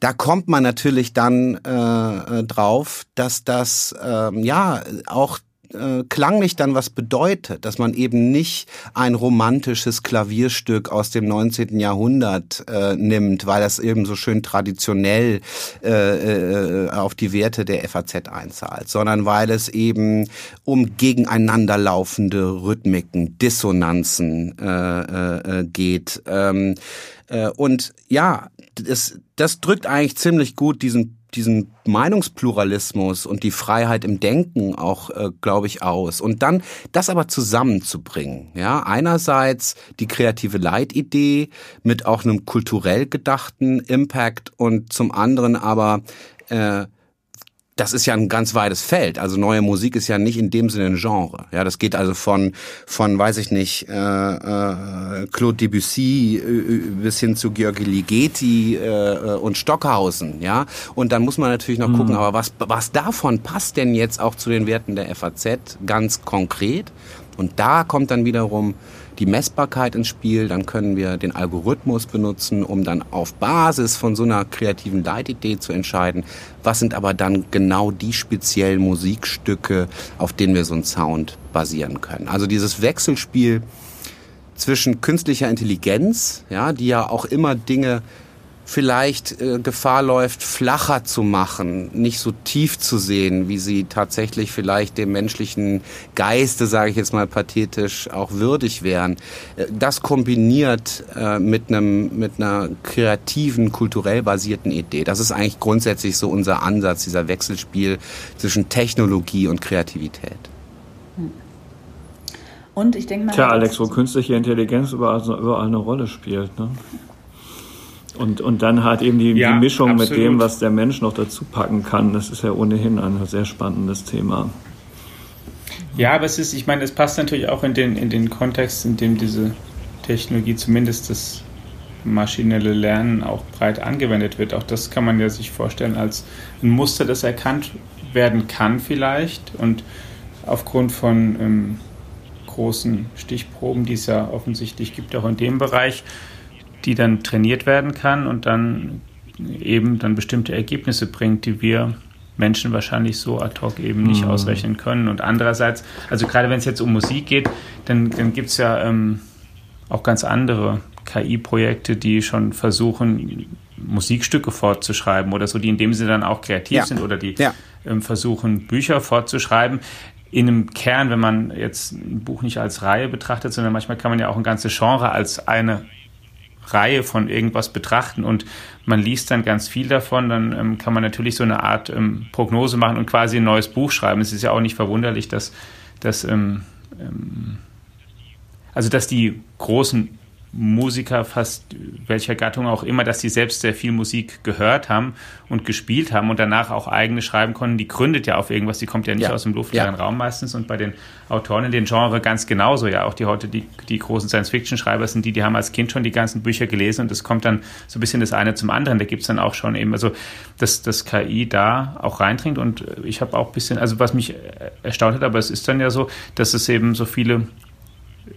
da 0.00 0.12
kommt 0.12 0.48
man 0.48 0.62
natürlich 0.62 1.12
dann 1.12 1.58
äh, 1.64 2.38
äh, 2.40 2.44
drauf, 2.44 3.04
dass 3.14 3.44
das 3.44 3.94
äh, 4.00 4.40
ja 4.40 4.82
auch 5.06 5.38
äh, 5.74 6.04
klanglich 6.08 6.56
dann 6.56 6.74
was 6.74 6.88
bedeutet, 6.88 7.66
dass 7.66 7.78
man 7.78 7.92
eben 7.92 8.30
nicht 8.30 8.70
ein 8.94 9.14
romantisches 9.14 10.02
Klavierstück 10.02 10.90
aus 10.90 11.10
dem 11.10 11.26
19. 11.26 11.78
Jahrhundert 11.78 12.64
äh, 12.70 12.96
nimmt, 12.96 13.44
weil 13.44 13.60
das 13.60 13.78
eben 13.78 14.06
so 14.06 14.16
schön 14.16 14.42
traditionell 14.42 15.40
äh, 15.84 16.86
äh, 16.86 16.90
auf 16.90 17.14
die 17.14 17.32
Werte 17.32 17.66
der 17.66 17.86
FAZ 17.86 18.28
einzahlt, 18.30 18.88
sondern 18.88 19.26
weil 19.26 19.50
es 19.50 19.68
eben 19.68 20.28
um 20.64 20.96
gegeneinanderlaufende 20.96 22.62
Rhythmiken, 22.62 23.36
Dissonanzen 23.38 24.56
äh, 24.58 25.00
äh, 25.00 25.60
äh 25.60 25.64
geht. 25.64 26.22
Ähm, 26.26 26.76
äh, 26.76 27.17
und 27.56 27.94
ja, 28.08 28.48
das, 28.74 29.18
das 29.36 29.60
drückt 29.60 29.86
eigentlich 29.86 30.16
ziemlich 30.16 30.56
gut 30.56 30.82
diesen 30.82 31.18
diesen 31.34 31.72
Meinungspluralismus 31.86 33.26
und 33.26 33.42
die 33.42 33.50
Freiheit 33.50 34.04
im 34.04 34.18
Denken 34.18 34.74
auch, 34.74 35.10
äh, 35.10 35.30
glaube 35.40 35.66
ich, 35.66 35.82
aus. 35.82 36.20
Und 36.20 36.42
dann 36.42 36.62
das 36.92 37.10
aber 37.10 37.28
zusammenzubringen. 37.28 38.48
Ja, 38.54 38.82
einerseits 38.82 39.74
die 40.00 40.06
kreative 40.06 40.58
Leitidee 40.58 41.50
mit 41.82 42.06
auch 42.06 42.24
einem 42.24 42.46
kulturell 42.46 43.06
gedachten 43.06 43.80
Impact 43.80 44.52
und 44.56 44.92
zum 44.92 45.12
anderen 45.12 45.54
aber 45.56 46.00
äh, 46.48 46.86
das 47.78 47.92
ist 47.92 48.06
ja 48.06 48.14
ein 48.14 48.28
ganz 48.28 48.54
weites 48.54 48.82
Feld. 48.82 49.18
Also 49.18 49.36
neue 49.36 49.62
Musik 49.62 49.94
ist 49.94 50.08
ja 50.08 50.18
nicht 50.18 50.36
in 50.36 50.50
dem 50.50 50.68
Sinne 50.68 50.86
ein 50.86 50.96
Genre. 50.96 51.46
Ja, 51.52 51.62
das 51.62 51.78
geht 51.78 51.94
also 51.94 52.12
von 52.12 52.52
von 52.86 53.16
weiß 53.16 53.38
ich 53.38 53.52
nicht 53.52 53.88
äh, 53.88 53.92
äh, 53.92 55.26
Claude 55.32 55.56
Debussy 55.56 56.42
äh, 56.44 56.78
bis 57.02 57.20
hin 57.20 57.36
zu 57.36 57.52
Georgi 57.52 57.84
Ligeti 57.84 58.74
äh, 58.74 59.36
und 59.36 59.56
Stockhausen. 59.56 60.42
Ja, 60.42 60.66
und 60.96 61.12
dann 61.12 61.22
muss 61.22 61.38
man 61.38 61.50
natürlich 61.50 61.78
noch 61.78 61.88
mhm. 61.88 61.96
gucken, 61.98 62.16
aber 62.16 62.32
was 62.32 62.52
was 62.58 62.90
davon 62.90 63.38
passt 63.38 63.76
denn 63.76 63.94
jetzt 63.94 64.20
auch 64.20 64.34
zu 64.34 64.50
den 64.50 64.66
Werten 64.66 64.96
der 64.96 65.14
FAZ 65.14 65.78
ganz 65.86 66.22
konkret? 66.22 66.90
Und 67.36 67.52
da 67.60 67.84
kommt 67.84 68.10
dann 68.10 68.24
wiederum 68.24 68.74
die 69.18 69.26
Messbarkeit 69.26 69.94
ins 69.94 70.08
Spiel. 70.08 70.48
Dann 70.48 70.66
können 70.66 70.96
wir 70.96 71.16
den 71.16 71.34
Algorithmus 71.34 72.06
benutzen, 72.06 72.62
um 72.62 72.84
dann 72.84 73.04
auf 73.10 73.34
Basis 73.34 73.96
von 73.96 74.16
so 74.16 74.22
einer 74.22 74.44
kreativen 74.44 75.04
Leitidee 75.04 75.58
zu 75.58 75.72
entscheiden, 75.72 76.24
was 76.62 76.78
sind 76.78 76.94
aber 76.94 77.14
dann 77.14 77.46
genau 77.50 77.90
die 77.90 78.12
speziellen 78.12 78.80
Musikstücke, 78.80 79.88
auf 80.18 80.32
denen 80.32 80.54
wir 80.54 80.64
so 80.64 80.74
einen 80.74 80.84
Sound 80.84 81.36
basieren 81.52 82.00
können. 82.00 82.28
Also 82.28 82.46
dieses 82.46 82.80
Wechselspiel 82.82 83.62
zwischen 84.54 85.00
künstlicher 85.00 85.48
Intelligenz, 85.48 86.44
ja, 86.50 86.72
die 86.72 86.86
ja 86.86 87.08
auch 87.08 87.24
immer 87.24 87.54
Dinge 87.54 88.02
vielleicht 88.68 89.40
äh, 89.40 89.58
Gefahr 89.60 90.02
läuft, 90.02 90.42
flacher 90.42 91.02
zu 91.02 91.22
machen, 91.22 91.88
nicht 91.94 92.18
so 92.18 92.32
tief 92.44 92.78
zu 92.78 92.98
sehen, 92.98 93.48
wie 93.48 93.56
sie 93.56 93.84
tatsächlich 93.84 94.52
vielleicht 94.52 94.98
dem 94.98 95.10
menschlichen 95.10 95.80
Geiste, 96.14 96.66
sage 96.66 96.90
ich 96.90 96.96
jetzt 96.96 97.14
mal 97.14 97.26
pathetisch, 97.26 98.10
auch 98.10 98.30
würdig 98.32 98.82
wären. 98.82 99.16
Äh, 99.56 99.68
das 99.72 100.02
kombiniert 100.02 101.02
äh, 101.16 101.38
mit 101.38 101.68
einem 101.68 102.18
mit 102.18 102.32
einer 102.36 102.68
kreativen, 102.82 103.72
kulturell 103.72 104.22
basierten 104.22 104.70
Idee. 104.70 105.02
Das 105.02 105.18
ist 105.18 105.32
eigentlich 105.32 105.58
grundsätzlich 105.58 106.18
so 106.18 106.28
unser 106.28 106.62
Ansatz, 106.62 107.04
dieser 107.04 107.26
Wechselspiel 107.26 107.96
zwischen 108.36 108.68
Technologie 108.68 109.46
und 109.46 109.62
Kreativität. 109.62 110.36
Und 112.74 112.96
ich 112.96 113.06
denke 113.06 113.24
mal. 113.24 113.32
Tja, 113.32 113.48
Alex, 113.48 113.80
wo 113.80 113.86
künstliche 113.86 114.34
Intelligenz 114.34 114.92
überall, 114.92 115.22
überall 115.22 115.66
eine 115.66 115.78
Rolle 115.78 116.06
spielt. 116.06 116.58
Ne? 116.58 116.68
Und, 118.18 118.40
und 118.40 118.62
dann 118.62 118.84
halt 118.84 119.02
eben 119.02 119.18
die, 119.18 119.32
ja, 119.32 119.52
die 119.52 119.60
Mischung 119.60 119.92
absolut. 119.92 120.10
mit 120.10 120.18
dem, 120.18 120.40
was 120.40 120.58
der 120.58 120.70
Mensch 120.70 121.00
noch 121.00 121.12
dazu 121.12 121.44
packen 121.44 121.84
kann. 121.84 122.12
Das 122.12 122.30
ist 122.30 122.42
ja 122.42 122.50
ohnehin 122.50 122.98
ein 122.98 123.24
sehr 123.26 123.44
spannendes 123.44 124.04
Thema. 124.04 124.50
Ja, 125.96 126.12
aber 126.12 126.24
es 126.26 126.38
ist, 126.38 126.52
ich 126.52 126.66
meine, 126.66 126.82
es 126.82 126.92
passt 126.92 127.18
natürlich 127.18 127.48
auch 127.48 127.64
in 127.64 127.74
den, 127.74 127.96
in 127.96 128.10
den 128.10 128.28
Kontext, 128.30 128.84
in 128.84 128.96
dem 128.96 129.18
diese 129.18 129.52
Technologie, 130.02 130.56
zumindest 130.56 131.10
das 131.10 131.42
maschinelle 132.04 132.72
Lernen, 132.72 133.22
auch 133.22 133.44
breit 133.58 133.80
angewendet 133.80 134.38
wird. 134.38 134.54
Auch 134.54 134.62
das 134.62 134.90
kann 134.90 135.04
man 135.04 135.20
ja 135.20 135.28
sich 135.28 135.50
vorstellen 135.50 135.96
als 135.96 136.24
ein 136.62 136.70
Muster, 136.70 137.04
das 137.04 137.22
erkannt 137.22 137.70
werden 138.12 138.48
kann 138.48 138.80
vielleicht 138.80 139.52
und 139.58 139.84
aufgrund 140.46 140.92
von 140.92 141.36
ähm, 141.40 141.80
großen 142.46 143.06
Stichproben, 143.16 143.84
die 143.84 143.94
es 143.94 144.06
ja 144.06 144.28
offensichtlich 144.30 144.94
gibt, 144.94 145.14
auch 145.14 145.24
in 145.26 145.36
dem 145.36 145.58
Bereich, 145.58 146.04
die 146.84 146.94
dann 146.94 147.22
trainiert 147.22 147.66
werden 147.66 147.94
kann 147.94 148.26
und 148.26 148.46
dann 148.46 149.00
eben 149.60 149.98
dann 149.98 150.14
bestimmte 150.14 150.54
Ergebnisse 150.54 151.06
bringt, 151.06 151.46
die 151.46 151.60
wir 151.62 151.94
Menschen 152.36 152.72
wahrscheinlich 152.72 153.18
so 153.18 153.40
ad 153.40 153.60
hoc 153.60 153.78
eben 153.80 154.04
nicht 154.04 154.24
mhm. 154.24 154.30
ausrechnen 154.30 154.76
können. 154.76 155.08
Und 155.08 155.20
andererseits, 155.20 155.84
also 156.08 156.26
gerade 156.26 156.48
wenn 156.48 156.58
es 156.58 156.64
jetzt 156.64 156.80
um 156.80 156.92
Musik 156.92 157.26
geht, 157.26 157.50
dann, 157.84 158.10
dann 158.10 158.32
gibt 158.32 158.48
es 158.48 158.56
ja 158.56 158.82
ähm, 158.82 159.20
auch 159.88 160.02
ganz 160.02 160.24
andere 160.24 160.80
KI-Projekte, 161.04 161.96
die 161.96 162.22
schon 162.22 162.52
versuchen, 162.52 163.46
Musikstücke 163.76 164.50
fortzuschreiben 164.50 165.32
oder 165.32 165.46
so, 165.46 165.58
die 165.58 165.68
in 165.68 165.78
dem 165.78 165.94
Sinne 165.94 166.10
dann 166.10 166.22
auch 166.22 166.40
kreativ 166.40 166.78
ja. 166.78 166.86
sind 166.86 167.00
oder 167.00 167.16
die 167.16 167.34
ja. 167.38 167.54
ähm, 167.86 168.02
versuchen, 168.02 168.66
Bücher 168.66 169.00
fortzuschreiben. 169.00 169.80
In 170.30 170.46
einem 170.46 170.70
Kern, 170.70 171.08
wenn 171.10 171.20
man 171.20 171.50
jetzt 171.56 171.92
ein 171.92 172.20
Buch 172.20 172.42
nicht 172.42 172.58
als 172.58 172.82
Reihe 172.82 173.08
betrachtet, 173.08 173.52
sondern 173.54 173.72
manchmal 173.72 173.96
kann 173.96 174.10
man 174.10 174.18
ja 174.18 174.28
auch 174.28 174.36
ein 174.36 174.42
ganzes 174.42 174.76
Genre 174.76 175.10
als 175.10 175.48
eine 175.48 175.86
Reihe 176.74 177.02
von 177.02 177.28
irgendwas 177.28 177.72
betrachten 177.72 178.24
und 178.24 178.44
man 178.84 179.00
liest 179.00 179.30
dann 179.30 179.44
ganz 179.44 179.68
viel 179.68 179.88
davon, 179.88 180.28
dann 180.28 180.52
ähm, 180.52 180.78
kann 180.78 180.94
man 180.94 181.02
natürlich 181.02 181.36
so 181.36 181.44
eine 181.44 181.62
Art 181.62 181.90
ähm, 181.90 182.26
Prognose 182.32 182.76
machen 182.76 182.96
und 182.96 183.06
quasi 183.06 183.38
ein 183.38 183.44
neues 183.44 183.68
Buch 183.68 183.90
schreiben. 183.90 184.20
Es 184.20 184.32
ist 184.32 184.42
ja 184.42 184.50
auch 184.50 184.60
nicht 184.60 184.74
verwunderlich, 184.74 185.28
dass, 185.28 185.52
dass 186.00 186.24
ähm, 186.24 186.62
ähm 186.98 187.58
also 188.74 188.90
dass 188.90 189.08
die 189.08 189.40
großen 189.58 190.17
Musiker 190.52 191.24
fast 191.24 191.64
welcher 192.06 192.34
Gattung 192.34 192.66
auch 192.66 192.82
immer, 192.82 193.04
dass 193.04 193.20
sie 193.20 193.28
selbst 193.28 193.60
sehr 193.60 193.74
viel 193.74 193.92
Musik 193.92 194.42
gehört 194.44 194.88
haben 194.88 195.14
und 195.48 195.66
gespielt 195.66 196.12
haben 196.12 196.30
und 196.30 196.38
danach 196.38 196.70
auch 196.70 196.88
eigene 196.88 197.20
schreiben 197.20 197.52
konnten, 197.52 197.76
die 197.76 197.86
gründet 197.86 198.26
ja 198.26 198.36
auf 198.36 198.50
irgendwas, 198.50 198.78
die 198.78 198.86
kommt 198.86 199.06
ja 199.06 199.14
nicht 199.14 199.28
ja. 199.28 199.32
aus 199.32 199.42
dem 199.42 199.52
luftleeren 199.52 199.96
ja. 199.96 200.00
Raum 200.00 200.16
meistens 200.16 200.54
und 200.54 200.66
bei 200.66 200.78
den 200.78 200.94
Autoren 201.28 201.64
in 201.64 201.72
den 201.72 201.84
Genre 201.84 202.20
ganz 202.20 202.46
genauso, 202.46 202.86
ja, 202.86 203.04
auch 203.04 203.12
die 203.12 203.26
heute 203.26 203.46
die, 203.46 203.66
die 203.88 203.98
großen 203.98 204.28
Science-Fiction-Schreiber 204.28 205.06
sind 205.06 205.26
die, 205.26 205.32
die 205.32 205.44
haben 205.44 205.54
als 205.54 205.72
Kind 205.72 205.92
schon 205.92 206.02
die 206.02 206.12
ganzen 206.12 206.42
Bücher 206.42 206.66
gelesen 206.66 207.02
und 207.02 207.12
es 207.12 207.22
kommt 207.22 207.44
dann 207.44 207.62
so 207.86 207.98
ein 207.98 208.00
bisschen 208.00 208.20
das 208.20 208.32
eine 208.32 208.54
zum 208.54 208.70
anderen, 208.70 208.98
da 208.98 209.04
gibt 209.04 209.22
es 209.22 209.28
dann 209.28 209.38
auch 209.38 209.52
schon 209.52 209.74
eben, 209.74 209.92
also 209.92 210.12
dass 210.58 210.80
das 210.80 211.04
KI 211.04 211.46
da 211.46 211.98
auch 212.00 212.20
reindringt 212.20 212.56
und 212.56 212.84
ich 213.04 213.20
habe 213.20 213.36
auch 213.36 213.48
ein 213.48 213.52
bisschen, 213.52 213.78
also 213.78 213.98
was 213.98 214.14
mich 214.14 214.34
erstaunt 214.82 215.16
hat, 215.16 215.22
aber 215.22 215.38
es 215.38 215.50
ist 215.50 215.68
dann 215.68 215.78
ja 215.78 215.90
so, 215.90 216.08
dass 216.34 216.54
es 216.54 216.68
eben 216.70 216.94
so 216.94 217.04
viele 217.04 217.46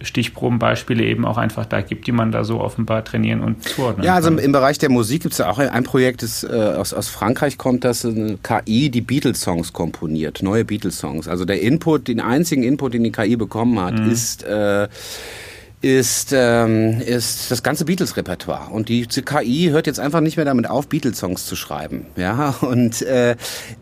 Stichprobenbeispiele 0.00 1.04
eben 1.04 1.24
auch 1.24 1.36
einfach 1.36 1.66
da 1.66 1.80
gibt, 1.80 2.06
die 2.06 2.12
man 2.12 2.32
da 2.32 2.44
so 2.44 2.60
offenbar 2.60 3.04
trainieren 3.04 3.40
und 3.40 3.62
zuordnen 3.62 4.04
Ja, 4.04 4.14
also 4.14 4.30
kann. 4.30 4.38
im 4.38 4.52
Bereich 4.52 4.78
der 4.78 4.90
Musik 4.90 5.22
gibt 5.22 5.32
es 5.32 5.38
ja 5.38 5.50
auch 5.50 5.58
ein 5.58 5.84
Projekt, 5.84 6.22
das 6.22 6.44
äh, 6.44 6.48
aus, 6.48 6.94
aus 6.94 7.08
Frankreich 7.08 7.58
kommt, 7.58 7.84
das 7.84 8.04
eine 8.04 8.38
KI 8.42 8.90
die 8.90 9.00
Beatles-Songs 9.00 9.72
komponiert, 9.72 10.42
neue 10.42 10.64
Beatles-Songs. 10.64 11.28
Also 11.28 11.44
der 11.44 11.60
Input, 11.60 12.08
den 12.08 12.20
einzigen 12.20 12.62
Input, 12.62 12.94
den 12.94 13.04
die 13.04 13.12
KI 13.12 13.36
bekommen 13.36 13.80
hat, 13.80 13.98
mhm. 13.98 14.10
ist 14.10 14.44
äh, 14.44 14.88
ist, 15.82 16.32
ähm, 16.32 17.00
ist 17.00 17.50
das 17.50 17.64
ganze 17.64 17.84
Beatles-Repertoire. 17.84 18.70
Und 18.70 18.88
die 18.88 19.04
KI 19.04 19.70
hört 19.70 19.88
jetzt 19.88 19.98
einfach 19.98 20.20
nicht 20.20 20.36
mehr 20.36 20.46
damit 20.46 20.70
auf, 20.70 20.86
Beatles-Songs 20.86 21.44
zu 21.44 21.56
schreiben. 21.56 22.06
Ja, 22.16 22.50
und 22.60 23.02
äh, 23.02 23.34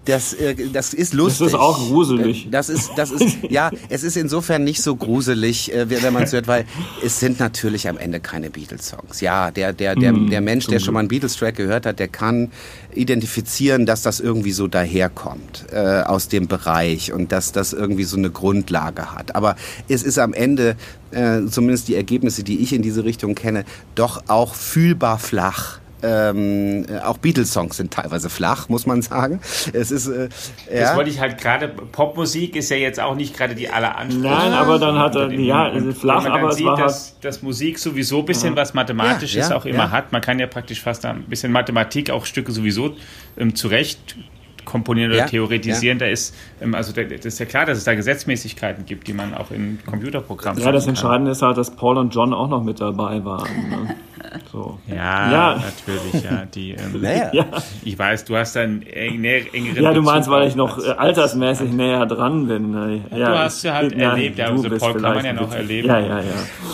das, 0.07 0.33
äh, 0.33 0.57
das 0.73 0.95
ist 0.95 1.13
lustig. 1.13 1.41
Das 1.41 1.49
ist 1.49 1.59
auch 1.59 1.79
gruselig. 1.79 2.49
Das 2.51 2.71
ist, 2.71 2.91
das 2.97 3.11
ist, 3.11 3.39
ja, 3.51 3.71
es 3.91 4.03
ist 4.03 4.17
insofern 4.17 4.65
nicht 4.65 4.83
so 4.83 4.97
gruselig, 4.97 5.75
äh, 5.75 5.91
wenn 5.91 6.13
man 6.15 6.23
es 6.23 6.33
hört, 6.33 6.49
weil 6.49 6.65
es 7.05 7.21
sind 7.21 7.39
natürlich 7.39 7.87
am 7.87 7.99
Ende 7.99 8.19
keine 8.19 8.49
Beatles-Songs. 8.49 9.21
Ja, 9.21 9.51
der, 9.51 9.75
der, 9.75 9.95
der, 9.95 10.15
mm, 10.15 10.31
der 10.31 10.41
Mensch, 10.41 10.67
der 10.69 10.81
schon 10.81 10.95
mal 10.95 11.01
einen 11.01 11.09
Beatles-Track 11.09 11.57
gehört 11.57 11.85
hat, 11.85 11.99
der 11.99 12.09
kann 12.09 12.51
identifizieren, 12.95 13.87
dass 13.87 14.03
das 14.03 14.21
irgendwie 14.21 14.53
so 14.53 14.67
daherkommt 14.67 15.67
äh, 15.73 16.03
aus 16.03 16.29
dem 16.29 16.47
Bereich 16.49 17.13
und 17.13 17.33
dass 17.33 17.53
das 17.53 17.73
irgendwie 17.73 18.05
so 18.05 18.17
eine 18.17 18.31
Grundlage 18.31 19.15
hat. 19.15 19.35
Aber 19.35 19.57
es 19.89 20.03
ist 20.03 20.19
am 20.19 20.33
Ende 20.33 20.77
äh, 21.11 21.41
zumindest 21.49 21.89
die 21.89 21.95
Ergebnisse, 21.95 22.43
die 22.45 22.61
ich 22.61 22.73
in 22.73 22.83
diese 22.83 23.05
Richtung 23.05 23.35
kenne, 23.35 23.65
doch 23.95 24.25
auch 24.29 24.55
fühlbar 24.55 25.19
flach. 25.19 25.81
Ähm, 26.03 26.87
äh, 26.89 26.99
auch 27.01 27.19
Beatles-Songs 27.19 27.77
sind 27.77 27.93
teilweise 27.93 28.31
flach, 28.31 28.69
muss 28.69 28.87
man 28.87 29.03
sagen. 29.03 29.41
Es 29.73 29.91
ist, 29.91 30.07
äh, 30.07 30.29
ja. 30.73 30.81
Das 30.81 30.97
wollte 30.97 31.11
ich 31.11 31.21
halt 31.21 31.39
gerade. 31.39 31.69
Popmusik 31.69 32.57
ist 32.57 32.71
ja 32.71 32.77
jetzt 32.77 33.01
auch 33.01 33.15
nicht 33.15 33.37
gerade 33.37 33.55
die 33.55 33.69
aller 33.69 33.97
Nein, 34.09 34.53
aber 34.53 34.79
dann 34.79 34.99
hat 34.99 35.15
er 35.17 35.31
ja 35.33 35.73
flach, 35.93 36.25
aber 36.25 36.51
es 36.51 36.57
sieht, 36.57 36.67
war 36.67 36.77
dass, 36.77 37.13
halt 37.15 37.25
dass 37.25 37.43
Musik 37.43 37.79
sowieso 37.79 38.21
ein 38.21 38.27
bisschen 38.27 38.55
ja. 38.55 38.57
was 38.57 38.75
Mathematisches 38.75 39.49
ja, 39.51 39.57
auch 39.57 39.65
immer 39.65 39.91
hat. 39.91 40.13
Man 40.13 40.21
kann 40.23 40.39
ja 40.39 40.47
praktisch 40.47 40.81
fast 40.81 41.05
ein 41.05 41.25
bisschen 41.25 41.53
Mathematik 41.53 42.11
auch 42.11 42.25
Stücke 42.25 42.53
sowieso 42.53 42.95
ähm, 43.37 43.55
zurecht 43.55 44.17
komponieren 44.65 45.11
oder 45.11 45.21
ja, 45.21 45.27
theoretisieren, 45.27 45.99
ja. 45.99 46.07
da 46.07 46.13
ist, 46.13 46.35
ähm, 46.61 46.75
also 46.75 46.93
das 46.93 47.25
ist 47.25 47.41
ja 47.41 47.47
klar, 47.47 47.67
dass 47.67 47.79
es 47.79 47.85
da 47.85 47.95
Gesetzmäßigkeiten 47.95 48.87
gibt, 48.87 49.09
die 49.09 49.13
man 49.13 49.35
auch 49.35 49.51
in 49.51 49.79
Computerprogrammen 49.85 50.63
Ja, 50.63 50.71
das 50.71 50.87
Entscheidende 50.87 51.33
ist 51.33 51.43
halt, 51.43 51.57
dass 51.57 51.75
Paul 51.75 51.99
und 51.99 52.15
John 52.15 52.33
auch 52.33 52.49
noch 52.49 52.63
mit 52.63 52.81
dabei 52.81 53.25
waren. 53.25 53.69
Ne? 53.69 53.95
So. 54.53 54.79
Ja, 54.89 55.31
ja, 55.31 55.55
natürlich, 55.57 56.25
ja. 56.25 56.45
Die, 56.55 56.71
ähm, 56.95 57.01
naja. 57.01 57.31
ja. 57.33 57.47
Ich 57.83 57.99
weiß, 57.99 58.25
du 58.25 58.37
hast 58.37 58.57
einen 58.57 58.83
engeren 58.83 59.83
Ja, 59.83 59.93
du 59.93 60.03
meinst, 60.03 60.31
weil 60.31 60.47
ich 60.49 60.55
noch 60.55 60.79
äh, 60.79 60.91
altersmäßig 60.91 61.73
näher 61.73 62.07
dran 62.07 62.47
bin. 62.47 62.71
Ne? 62.71 63.01
Ja, 63.11 63.31
du 63.31 63.39
hast 63.39 63.63
ja 63.63 63.75
halt 63.75 63.93
erlebt, 63.93 64.39
ja, 64.39 64.47
also 64.47 64.69
Paul 64.69 65.01
kann 65.01 65.15
man 65.15 65.25
ja 65.25 65.33
noch 65.33 65.53
erleben. 65.53 65.89
Ja, 65.89 65.99
ja, 65.99 66.19
ja. 66.21 66.25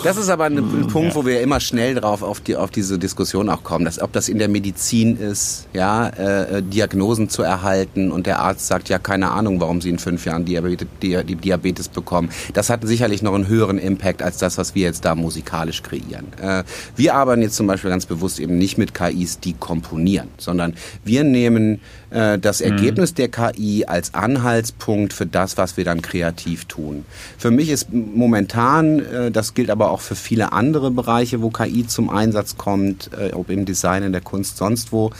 Das 0.03 0.17
ist 0.17 0.29
aber 0.29 0.45
ein, 0.45 0.57
ein 0.57 0.81
mhm, 0.81 0.87
Punkt, 0.87 1.15
wo 1.15 1.25
wir 1.25 1.41
immer 1.41 1.59
schnell 1.59 1.95
drauf 1.95 2.21
auf, 2.21 2.41
die, 2.41 2.55
auf 2.55 2.69
diese 2.69 2.99
Diskussion 2.99 3.49
auch 3.49 3.63
kommen, 3.63 3.85
dass 3.85 3.99
ob 4.01 4.11
das 4.13 4.29
in 4.29 4.37
der 4.37 4.49
Medizin 4.49 5.17
ist, 5.17 5.67
ja, 5.73 6.09
äh, 6.09 6.61
Diagnosen 6.61 7.29
zu 7.29 7.41
erhalten 7.41 8.11
und 8.11 8.27
der 8.27 8.39
Arzt 8.39 8.67
sagt, 8.67 8.89
ja, 8.89 8.99
keine 8.99 9.31
Ahnung, 9.31 9.59
warum 9.59 9.81
sie 9.81 9.89
in 9.89 9.99
fünf 9.99 10.25
Jahren 10.25 10.45
Diabetes, 10.45 10.87
Diabetes 11.01 11.87
bekommen. 11.89 12.29
Das 12.53 12.69
hat 12.69 12.85
sicherlich 12.85 13.21
noch 13.21 13.33
einen 13.33 13.47
höheren 13.47 13.79
Impact 13.79 14.21
als 14.21 14.37
das, 14.37 14.57
was 14.57 14.75
wir 14.75 14.83
jetzt 14.83 15.05
da 15.05 15.15
musikalisch 15.15 15.81
kreieren. 15.81 16.27
Äh, 16.41 16.63
wir 16.95 17.15
arbeiten 17.15 17.41
jetzt 17.47 17.57
zum 17.57 17.67
Beispiel 17.67 17.89
ganz 17.89 18.05
bewusst 18.05 18.39
eben 18.39 18.57
nicht 18.57 18.77
mit 18.77 18.93
KIs, 18.93 19.39
die 19.39 19.53
komponieren, 19.53 20.29
sondern 20.37 20.75
wir 21.03 21.23
nehmen 21.23 21.79
äh, 22.09 22.37
das 22.37 22.59
mhm. 22.59 22.71
Ergebnis 22.71 23.13
der 23.13 23.29
KI 23.29 23.85
als 23.85 24.13
Anhaltspunkt 24.13 25.13
für 25.13 25.25
das, 25.25 25.57
was 25.57 25.77
wir 25.77 25.85
dann 25.85 26.01
kreativ 26.01 26.65
tun. 26.65 27.05
Für 27.37 27.51
mich 27.51 27.69
ist 27.69 27.91
momentan, 27.91 28.99
äh, 28.99 29.31
das 29.31 29.53
gilt 29.53 29.69
aber 29.69 29.91
auch 29.91 30.01
für 30.01 30.15
viele 30.15 30.53
andere 30.53 30.91
Bereiche, 30.91 31.41
wo 31.41 31.49
KI 31.49 31.87
zum 31.87 32.09
Einsatz 32.09 32.57
kommt, 32.57 33.09
äh, 33.17 33.33
ob 33.33 33.49
im 33.49 33.65
Design, 33.65 34.03
in 34.03 34.11
der 34.11 34.21
Kunst, 34.21 34.57
sonst 34.57 34.91
wo, 34.91 35.11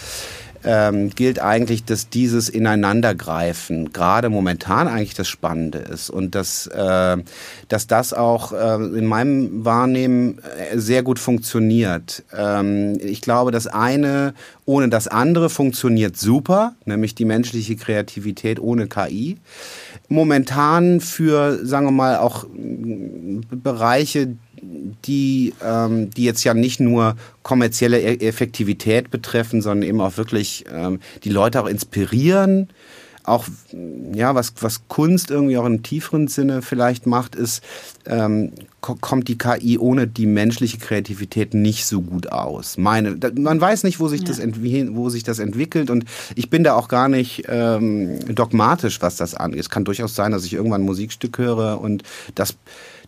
ähm, 0.68 1.12
gilt 1.12 1.40
eigentlich, 1.40 1.86
dass 1.86 2.10
dieses 2.10 2.50
Ineinandergreifen 2.50 3.94
gerade 3.94 4.30
momentan 4.30 4.90
eigentlich 4.90 5.14
das 5.14 5.30
Spannende 5.30 5.78
ist 5.78 6.10
und 6.10 6.36
dass, 6.36 6.68
äh, 6.68 7.18
dass 7.70 7.88
das 7.88 8.14
auch 8.14 8.52
äh, 8.52 8.76
in 8.76 9.06
meinem 9.06 9.64
Wahrnehmen 9.64 10.40
äh, 10.40 10.78
sehr 10.78 11.04
gut 11.04 11.20
funktioniert. 11.20 12.24
Ähm, 12.38 12.98
ich 13.02 13.22
glaube, 13.22 13.52
das 13.52 13.68
eine 13.68 14.34
ohne 14.68 14.90
das 14.90 15.08
andere 15.08 15.50
funktioniert 15.50 16.18
super, 16.18 16.76
nämlich 16.84 17.16
die 17.16 17.24
menschliche 17.24 17.78
Kreativität 17.78 18.60
ohne 18.60 18.88
KI. 18.88 19.38
Momentan 20.10 21.02
für, 21.02 21.66
sagen 21.66 21.88
wir 21.88 21.92
mal, 21.92 22.18
auch 22.18 22.46
Bereiche, 23.52 24.36
die, 25.06 25.54
ähm, 25.64 26.10
die 26.12 26.24
jetzt 26.24 26.44
ja 26.44 26.54
nicht 26.54 26.80
nur 26.80 27.16
kommerzielle 27.44 28.00
e-, 28.00 28.26
Effektivität 28.28 29.12
betreffen, 29.12 29.62
sondern 29.62 29.88
eben 29.88 30.02
auch 30.02 30.18
wirklich 30.18 30.66
ähm, 30.74 31.00
die 31.24 31.30
Leute 31.30 31.62
auch 31.62 31.68
inspirieren. 31.68 32.70
Auch 33.28 33.46
ja, 34.14 34.36
was, 34.36 34.54
was 34.62 34.88
Kunst 34.88 35.32
irgendwie 35.32 35.58
auch 35.58 35.66
im 35.66 35.84
tieferen 35.84 36.28
Sinne 36.28 36.62
vielleicht 36.62 37.06
macht, 37.06 37.36
ist, 37.36 37.62
ähm, 38.06 38.54
kommt 38.80 39.28
die 39.28 39.38
KI 39.38 39.78
ohne 39.78 40.08
die 40.08 40.26
menschliche 40.26 40.78
Kreativität 40.78 41.54
nicht 41.54 41.86
so 41.86 42.02
gut 42.02 42.32
aus. 42.32 42.78
Meine, 42.78 43.18
man 43.36 43.60
weiß 43.60 43.84
nicht, 43.84 44.00
wo 44.00 44.08
sich, 44.08 44.22
ja. 44.22 44.28
das, 44.28 44.40
wo 44.40 45.10
sich 45.10 45.24
das 45.24 45.40
entwickelt 45.40 45.90
und 45.90 46.06
ich 46.36 46.50
bin 46.50 46.64
da 46.64 46.76
auch 46.76 46.88
gar 46.88 47.10
nicht 47.10 47.44
ähm, 47.50 48.20
dogmatisch, 48.34 49.02
was 49.02 49.18
das 49.18 49.36
angeht. 49.36 49.60
Es 49.60 49.70
kann 49.70 49.84
durchaus 49.84 50.16
sein, 50.16 50.32
dass 50.32 50.46
ich 50.46 50.54
irgendwann 50.54 50.82
ein 50.82 50.86
Musikstück 50.86 51.38
höre 51.38 51.82
und 51.82 52.04
das 52.34 52.56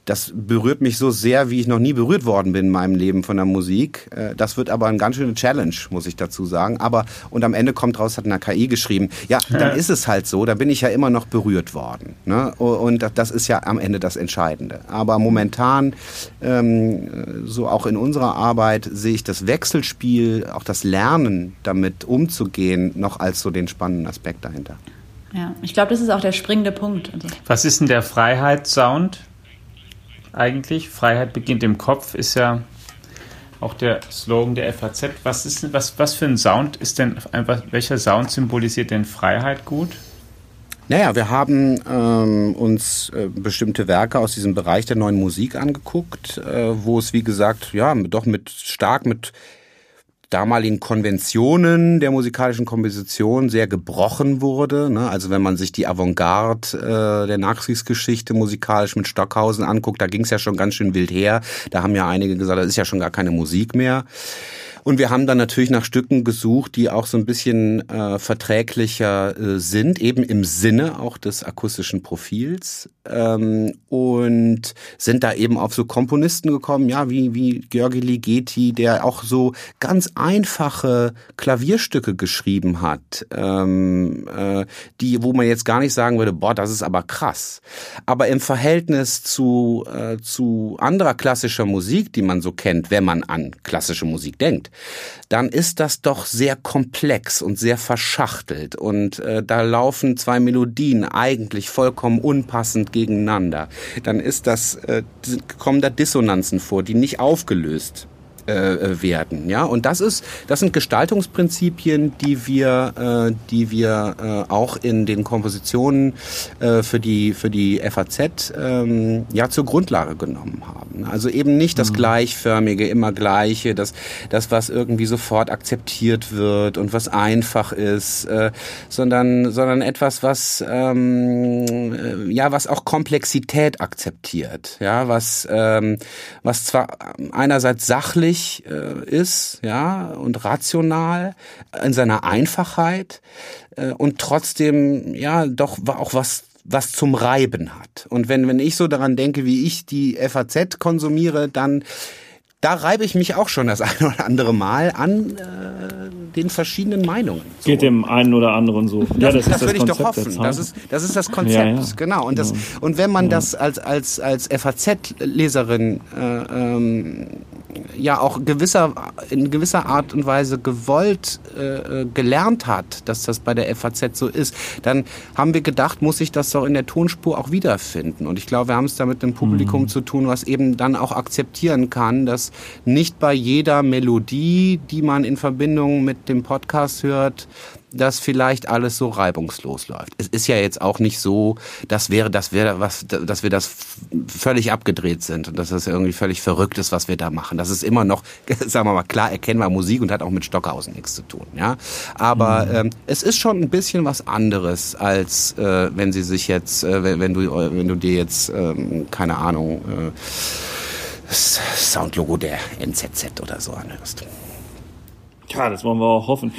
das 0.06 0.34
berührt 0.36 0.82
mich 0.82 0.98
so 0.98 1.12
sehr, 1.12 1.50
wie 1.50 1.60
ich 1.60 1.68
noch 1.68 1.80
nie 1.80 1.94
berührt 1.94 2.26
worden 2.26 2.54
bin 2.54 2.68
in 2.68 2.72
meinem 2.72 2.96
Leben 2.96 3.24
von 3.24 3.38
der 3.38 3.46
Musik. 3.46 4.10
Äh, 4.16 4.36
das 4.36 4.58
wird 4.58 4.70
aber 4.70 4.88
eine 4.88 4.98
ganz 4.98 5.16
schöne 5.16 5.34
Challenge, 5.34 5.76
muss 5.92 6.06
ich 6.08 6.16
dazu 6.16 6.46
sagen. 6.46 6.78
Aber, 6.78 7.06
und 7.30 7.44
am 7.44 7.54
Ende 7.54 7.74
kommt 7.74 8.00
raus, 8.00 8.18
hat 8.18 8.26
eine 8.26 8.40
KI 8.40 8.68
geschrieben. 8.68 9.10
Ja, 9.28 9.40
dann 9.50 9.78
ist 9.78 9.90
es 9.90 10.08
halt 10.08 10.28
so, 10.28 10.46
da 10.46 10.56
bin 10.56 10.70
ich 10.70 10.82
ja 10.82 10.90
immer 10.90 11.10
noch 11.10 11.26
berührt 11.26 11.74
worden. 11.74 12.16
Ne? 12.26 12.54
Und 12.56 13.06
das 13.16 13.32
ist 13.32 13.48
ja 13.48 13.64
am 13.64 13.80
Ende 13.80 14.00
das 14.00 14.16
Entscheidende. 14.16 14.82
Aber 14.88 15.20
momentan, 15.20 15.94
ähm, 16.42 17.46
so 17.46 17.68
auch 17.68 17.86
in 17.86 17.98
unserer 17.98 18.36
Arbeit, 18.36 18.90
sehe 18.92 19.14
ich 19.14 19.24
das 19.24 19.48
Wechselspiel, 19.48 20.48
auch 20.52 20.64
das 20.64 20.84
Lernen 20.84 21.56
damit 21.64 22.04
umzugehen, 22.06 22.94
noch 22.96 23.20
als 23.20 23.42
so 23.42 23.52
den 23.52 23.68
spannenden 23.68 24.08
Aspekt 24.08 24.44
dahinter. 24.46 24.78
Ja, 25.34 25.54
ich 25.62 25.74
glaube, 25.74 25.92
das 25.92 26.02
ist 26.02 26.10
auch 26.10 26.22
der 26.22 26.32
springende 26.32 26.72
Punkt. 26.72 27.12
Also 27.14 27.28
Was 27.46 27.66
ist 27.66 27.82
denn 27.82 27.88
der 27.88 28.02
Freiheitssound? 28.02 29.20
Eigentlich. 30.40 30.90
Freiheit 30.90 31.34
beginnt 31.34 31.64
im 31.64 31.78
Kopf 31.78 32.16
ist 32.16 32.36
ja 32.36 32.62
auch 33.60 33.74
der 33.74 34.00
Slogan 34.10 34.56
der 34.56 34.74
FAZ. 34.74 35.10
Was, 35.24 35.46
ist, 35.46 35.74
was, 35.74 36.00
was 36.00 36.14
für 36.14 36.26
ein 36.26 36.38
Sound 36.38 36.78
ist 36.78 37.00
denn, 37.00 37.18
welcher 37.72 37.98
Sound 37.98 38.32
symbolisiert 38.32 38.92
denn 38.92 39.06
Freiheit 39.06 39.66
gut? 39.66 39.90
Naja, 40.88 41.14
wir 41.14 41.30
haben 41.30 41.80
ähm, 41.88 42.56
uns 42.56 43.12
äh, 43.16 43.28
bestimmte 43.28 43.88
Werke 43.88 44.18
aus 44.18 44.34
diesem 44.34 44.56
Bereich 44.56 44.88
der 44.88 44.96
neuen 44.96 45.20
Musik 45.20 45.56
angeguckt, 45.56 46.40
äh, 46.40 46.84
wo 46.84 46.98
es 46.98 47.14
wie 47.14 47.22
gesagt 47.22 47.74
ja 47.74 47.94
doch 47.94 48.26
mit 48.26 48.50
stark 48.50 49.06
mit 49.06 49.32
damaligen 50.30 50.80
Konventionen 50.80 52.00
der 52.00 52.12
musikalischen 52.12 52.66
Komposition 52.66 53.50
sehr 53.50 53.68
gebrochen 53.68 54.42
wurde. 54.42 54.90
Ne? 54.90 55.10
Also 55.10 55.30
wenn 55.30 55.42
man 55.42 55.58
sich 55.58 55.72
die 55.72 55.88
Avantgarde 55.88 56.78
äh, 56.78 57.28
der 57.28 57.38
Nachkriegsgeschichte 57.38 58.34
musikalisch 58.34 58.96
mit 58.96 59.08
Stockhausen 59.08 59.64
anguckt, 59.64 60.02
da 60.02 60.08
ging 60.08 60.22
es 60.22 60.30
ja 60.30 60.38
schon 60.38 60.56
ganz 60.56 60.76
schön 60.76 60.94
wild 60.94 61.10
her. 61.10 61.42
Da 61.72 61.82
haben 61.82 61.96
ja 61.96 62.08
einige 62.08 62.38
gesagt, 62.38 62.60
das 62.60 62.68
ist 62.68 62.76
ja 62.76 62.86
schon 62.86 63.00
gar 63.00 63.12
keine 63.12 63.32
Musik 63.32 63.74
mehr. 63.74 64.06
Und 64.84 64.98
wir 64.98 65.10
haben 65.10 65.28
dann 65.28 65.38
natürlich 65.38 65.70
nach 65.70 65.86
Stücken 65.86 66.24
gesucht, 66.24 66.76
die 66.76 66.90
auch 66.90 67.06
so 67.06 67.18
ein 67.18 67.26
bisschen 67.26 67.88
äh, 67.90 68.20
verträglicher 68.20 69.38
äh, 69.38 69.60
sind, 69.60 70.00
eben 70.00 70.24
im 70.24 70.44
Sinne 70.44 71.00
auch 71.00 71.18
des 71.18 71.44
akustischen 71.44 72.04
Profils. 72.04 72.90
Ähm, 73.06 73.74
und 73.90 74.74
sind 74.98 75.24
da 75.24 75.34
eben 75.34 75.58
auf 75.58 75.74
so 75.74 75.86
Komponisten 75.86 76.52
gekommen, 76.52 76.90
ja, 76.90 77.10
wie, 77.10 77.34
wie 77.34 77.60
Georgi 77.70 78.00
Ligeti, 78.00 78.74
der 78.74 79.04
auch 79.04 79.24
so 79.24 79.54
ganz 79.80 80.10
einfache 80.16 81.14
Klavierstücke 81.38 82.16
geschrieben 82.16 82.82
hat, 82.82 83.26
ähm, 83.36 84.28
äh, 84.28 84.66
die, 85.02 85.24
wo 85.24 85.34
man 85.34 85.48
jetzt 85.48 85.66
gar 85.66 85.80
nicht 85.80 85.94
sagen 85.94 86.18
würde, 86.18 86.34
boah, 86.34 86.54
das 86.54 86.72
ist 86.72 86.84
aber 86.84 87.04
krass. 87.04 87.62
Aber 88.06 88.28
im 88.28 88.40
Verhältnis 88.40 89.24
zu, 89.24 89.86
äh, 89.92 90.18
zu 90.18 90.78
anderer 90.80 91.14
klassischer 91.14 91.66
Musik, 91.66 92.14
die 92.14 92.22
man 92.22 92.42
so 92.42 92.52
kennt, 92.52 92.92
wenn 92.92 93.04
man 93.04 93.24
an 93.24 93.52
klassische 93.64 94.06
Musik 94.06 94.38
denkt, 94.40 94.69
dann 95.30 95.50
ist 95.50 95.80
das 95.80 96.02
doch 96.02 96.26
sehr 96.26 96.56
komplex 96.56 97.42
und 97.42 97.58
sehr 97.58 97.78
verschachtelt. 97.78 98.76
Und 98.76 99.20
äh, 99.20 99.44
da 99.44 99.62
laufen 99.62 100.18
zwei 100.18 100.40
Melodien 100.40 101.06
eigentlich 101.06 101.70
vollkommen 101.70 102.20
unpassend 102.20 102.92
gegeneinander. 102.92 103.70
Dann 104.04 104.20
ist 104.20 104.48
das, 104.48 104.76
äh, 104.76 105.04
kommen 105.58 105.82
da 105.82 105.90
Dissonanzen 105.90 106.60
vor, 106.60 106.84
die 106.84 106.96
nicht 106.96 107.20
aufgelöst 107.20 108.08
äh, 108.50 109.02
werden. 109.02 109.50
Ja, 109.50 109.64
und 109.64 109.86
das 109.86 110.02
ist, 110.02 110.24
das 110.48 110.60
sind 110.60 110.74
Gestaltungsprinzipien, 110.74 112.14
die 112.20 112.48
wir, 112.48 113.30
äh, 113.30 113.36
die 113.50 113.72
wir 113.72 114.16
äh, 114.22 114.52
auch 114.52 114.78
in 114.78 115.06
den 115.06 115.24
Kompositionen 115.24 116.14
äh, 116.60 116.84
für 116.84 117.00
die 117.00 117.34
für 117.34 117.50
die 117.50 117.80
FAZ 117.80 118.54
ähm, 118.58 119.26
ja 119.34 119.50
zur 119.50 119.66
Grundlage 119.66 120.16
genommen 120.16 120.64
haben. 120.66 121.06
Also 121.06 121.30
eben 121.30 121.58
nicht 121.58 121.80
das 121.80 121.92
mhm. 121.92 121.96
gleichförmige, 121.96 122.88
immer 122.88 123.12
gleiche, 123.12 123.76
das 123.76 123.94
das 124.30 124.52
was 124.52 124.70
irgendwie 124.70 125.06
sofort 125.06 125.50
akzeptiert 125.50 126.32
wird 126.32 126.78
und 126.78 126.94
was 126.94 127.08
einfach 127.08 127.72
ist, 127.72 128.26
äh, 128.26 128.52
sondern 128.90 129.52
sondern 129.52 129.82
etwas, 129.82 130.24
was 130.24 130.64
ähm, 130.68 131.66
äh, 131.94 132.32
ja 132.32 132.52
was 132.52 132.68
auch 132.68 132.86
Komplexität 132.86 133.82
akzeptiert, 133.82 134.78
ja 134.80 135.08
was 135.08 135.48
ähm, 135.50 135.98
was 136.44 136.66
zwar 136.66 136.88
einerseits 137.32 137.86
sachlich 137.88 138.39
sachlich 138.40 138.64
äh, 138.66 139.06
ist, 139.06 139.60
ja, 139.64 140.12
und 140.12 140.44
rational 140.46 141.36
in 141.84 141.94
seiner 141.94 142.24
Einfachheit 142.24 143.22
äh, 143.76 143.92
und 143.92 144.20
trotzdem 144.20 145.14
ja 145.16 145.46
doch 145.46 145.78
auch 145.88 146.14
was 146.14 146.44
was 146.66 146.92
zum 146.92 147.16
Reiben 147.16 147.72
hat. 147.80 148.06
Und 148.10 148.30
wenn 148.30 148.48
wenn 148.48 148.60
ich 148.60 148.76
so 148.76 148.88
daran 148.88 149.16
denke, 149.16 149.46
wie 149.46 149.66
ich 149.66 149.86
die 149.86 150.16
FAZ 150.16 150.80
konsumiere, 150.80 151.50
dann 151.50 151.84
da 152.62 152.74
reibe 152.74 153.06
ich 153.06 153.16
mich 153.16 153.36
auch 153.36 153.48
schon 153.48 153.68
das 153.68 153.82
eine 153.82 154.14
oder 154.14 154.26
andere 154.26 154.54
Mal 154.54 154.92
an 154.96 155.38
äh, 155.38 156.36
den 156.36 156.50
verschiedenen 156.50 157.06
Meinungen. 157.06 157.42
So. 157.60 157.66
Geht 157.66 157.82
dem 157.82 158.06
einen 158.06 158.34
oder 158.34 158.54
anderen 158.54 158.88
so. 158.88 159.04
Das, 159.04 159.18
ja, 159.18 159.32
das, 159.32 159.46
das, 159.46 159.54
das 159.54 159.62
würde 159.62 159.78
ich 159.78 159.86
doch 159.86 160.00
hoffen. 160.00 160.38
Das 160.42 160.60
ist, 160.60 160.76
das 160.90 161.04
ist 161.04 161.16
das 161.16 161.32
Konzept, 161.32 161.66
ja, 161.66 161.82
ja. 161.82 161.86
genau. 161.96 162.28
Und, 162.28 162.38
das, 162.38 162.54
und 162.82 162.98
wenn 162.98 163.12
man 163.12 163.30
das 163.30 163.56
als, 163.56 163.80
als, 163.80 164.20
als 164.20 164.48
FAZ-Leserin 164.48 166.02
äh, 166.16 166.22
ähm, 166.22 167.28
ja 167.98 168.20
auch 168.20 168.44
gewisser, 168.44 168.94
in 169.30 169.52
gewisser 169.52 169.86
Art 169.86 170.14
und 170.14 170.26
Weise 170.26 170.58
gewollt 170.58 171.40
äh, 171.58 172.06
gelernt 172.06 172.68
hat, 172.68 173.08
dass 173.08 173.24
das 173.24 173.40
bei 173.40 173.54
der 173.54 173.76
FAZ 173.76 174.18
so 174.18 174.28
ist, 174.28 174.56
dann 174.82 175.06
haben 175.36 175.54
wir 175.54 175.62
gedacht, 175.62 176.02
muss 176.02 176.22
ich 176.22 176.32
das 176.32 176.52
doch 176.52 176.66
in 176.66 176.74
der 176.74 176.86
Tonspur 176.86 177.38
auch 177.38 177.52
wiederfinden. 177.52 178.28
Und 178.28 178.40
ich 178.40 178.48
glaube, 178.48 178.70
wir 178.70 178.76
haben 178.76 178.86
es 178.86 178.96
da 178.96 179.06
mit 179.06 179.24
einem 179.24 179.34
Publikum 179.34 179.84
mhm. 179.84 179.88
zu 179.88 180.02
tun, 180.02 180.28
was 180.28 180.44
eben 180.44 180.78
dann 180.78 180.96
auch 180.96 181.12
akzeptieren 181.12 181.90
kann, 181.90 182.26
dass 182.26 182.52
nicht 182.86 183.20
bei 183.20 183.34
jeder 183.34 183.84
Melodie, 183.84 184.80
die 184.90 185.02
man 185.02 185.24
in 185.24 185.38
Verbindung 185.38 186.04
mit 186.04 186.30
dem 186.30 186.44
Podcast 186.44 187.04
hört, 187.04 187.48
dass 187.92 188.20
vielleicht 188.20 188.70
alles 188.70 188.98
so 188.98 189.10
reibungslos 189.10 189.88
läuft. 189.88 190.14
Es 190.18 190.28
ist 190.28 190.48
ja 190.48 190.56
jetzt 190.58 190.82
auch 190.82 191.00
nicht 191.00 191.20
so, 191.20 191.56
dass 191.88 192.10
wäre, 192.10 192.30
dass 192.30 192.52
wir 192.52 192.80
was, 192.80 193.06
dass 193.08 193.44
wir 193.44 193.50
das 193.50 193.70
völlig 194.28 194.72
abgedreht 194.72 195.24
sind 195.24 195.48
und 195.48 195.58
dass 195.58 195.70
das 195.70 195.88
irgendwie 195.88 196.14
völlig 196.14 196.42
verrückt 196.42 196.78
ist, 196.78 196.92
was 196.92 197.08
wir 197.08 197.18
da 197.18 197.30
machen. 197.30 197.58
Das 197.58 197.70
ist 197.70 197.84
immer 197.84 198.06
noch, 198.06 198.24
sagen 198.66 198.88
wir 198.88 198.94
mal, 198.94 199.04
klar 199.04 199.32
erkennbar 199.32 199.70
Musik 199.70 200.02
und 200.02 200.12
hat 200.12 200.22
auch 200.22 200.30
mit 200.30 200.46
Stockhausen 200.46 200.94
nichts 200.94 201.16
zu 201.16 201.22
tun. 201.24 201.46
Ja, 201.56 201.78
aber 202.16 202.66
mhm. 202.66 202.76
ähm, 202.76 202.90
es 203.08 203.24
ist 203.24 203.38
schon 203.38 203.62
ein 203.62 203.70
bisschen 203.70 204.06
was 204.06 204.28
anderes 204.28 204.96
als 204.96 205.58
äh, 205.58 205.90
wenn 205.96 206.14
sie 206.14 206.24
sich 206.24 206.48
jetzt, 206.48 206.84
äh, 206.84 207.20
wenn 207.20 207.34
du, 207.34 207.52
wenn 207.52 207.88
du 207.88 207.96
dir 207.96 208.14
jetzt 208.14 208.50
ähm, 208.50 209.08
keine 209.12 209.38
Ahnung 209.38 209.82
äh, 209.88 210.12
Soundlogo 211.32 212.38
der 212.38 212.58
NZZ 212.80 213.42
oder 213.42 213.60
so 213.62 213.74
anhörst. 213.74 214.26
Ja, 215.52 215.70
das 215.70 215.84
wollen 215.84 216.00
wir 216.00 216.06
auch 216.06 216.28
hoffen. 216.28 216.52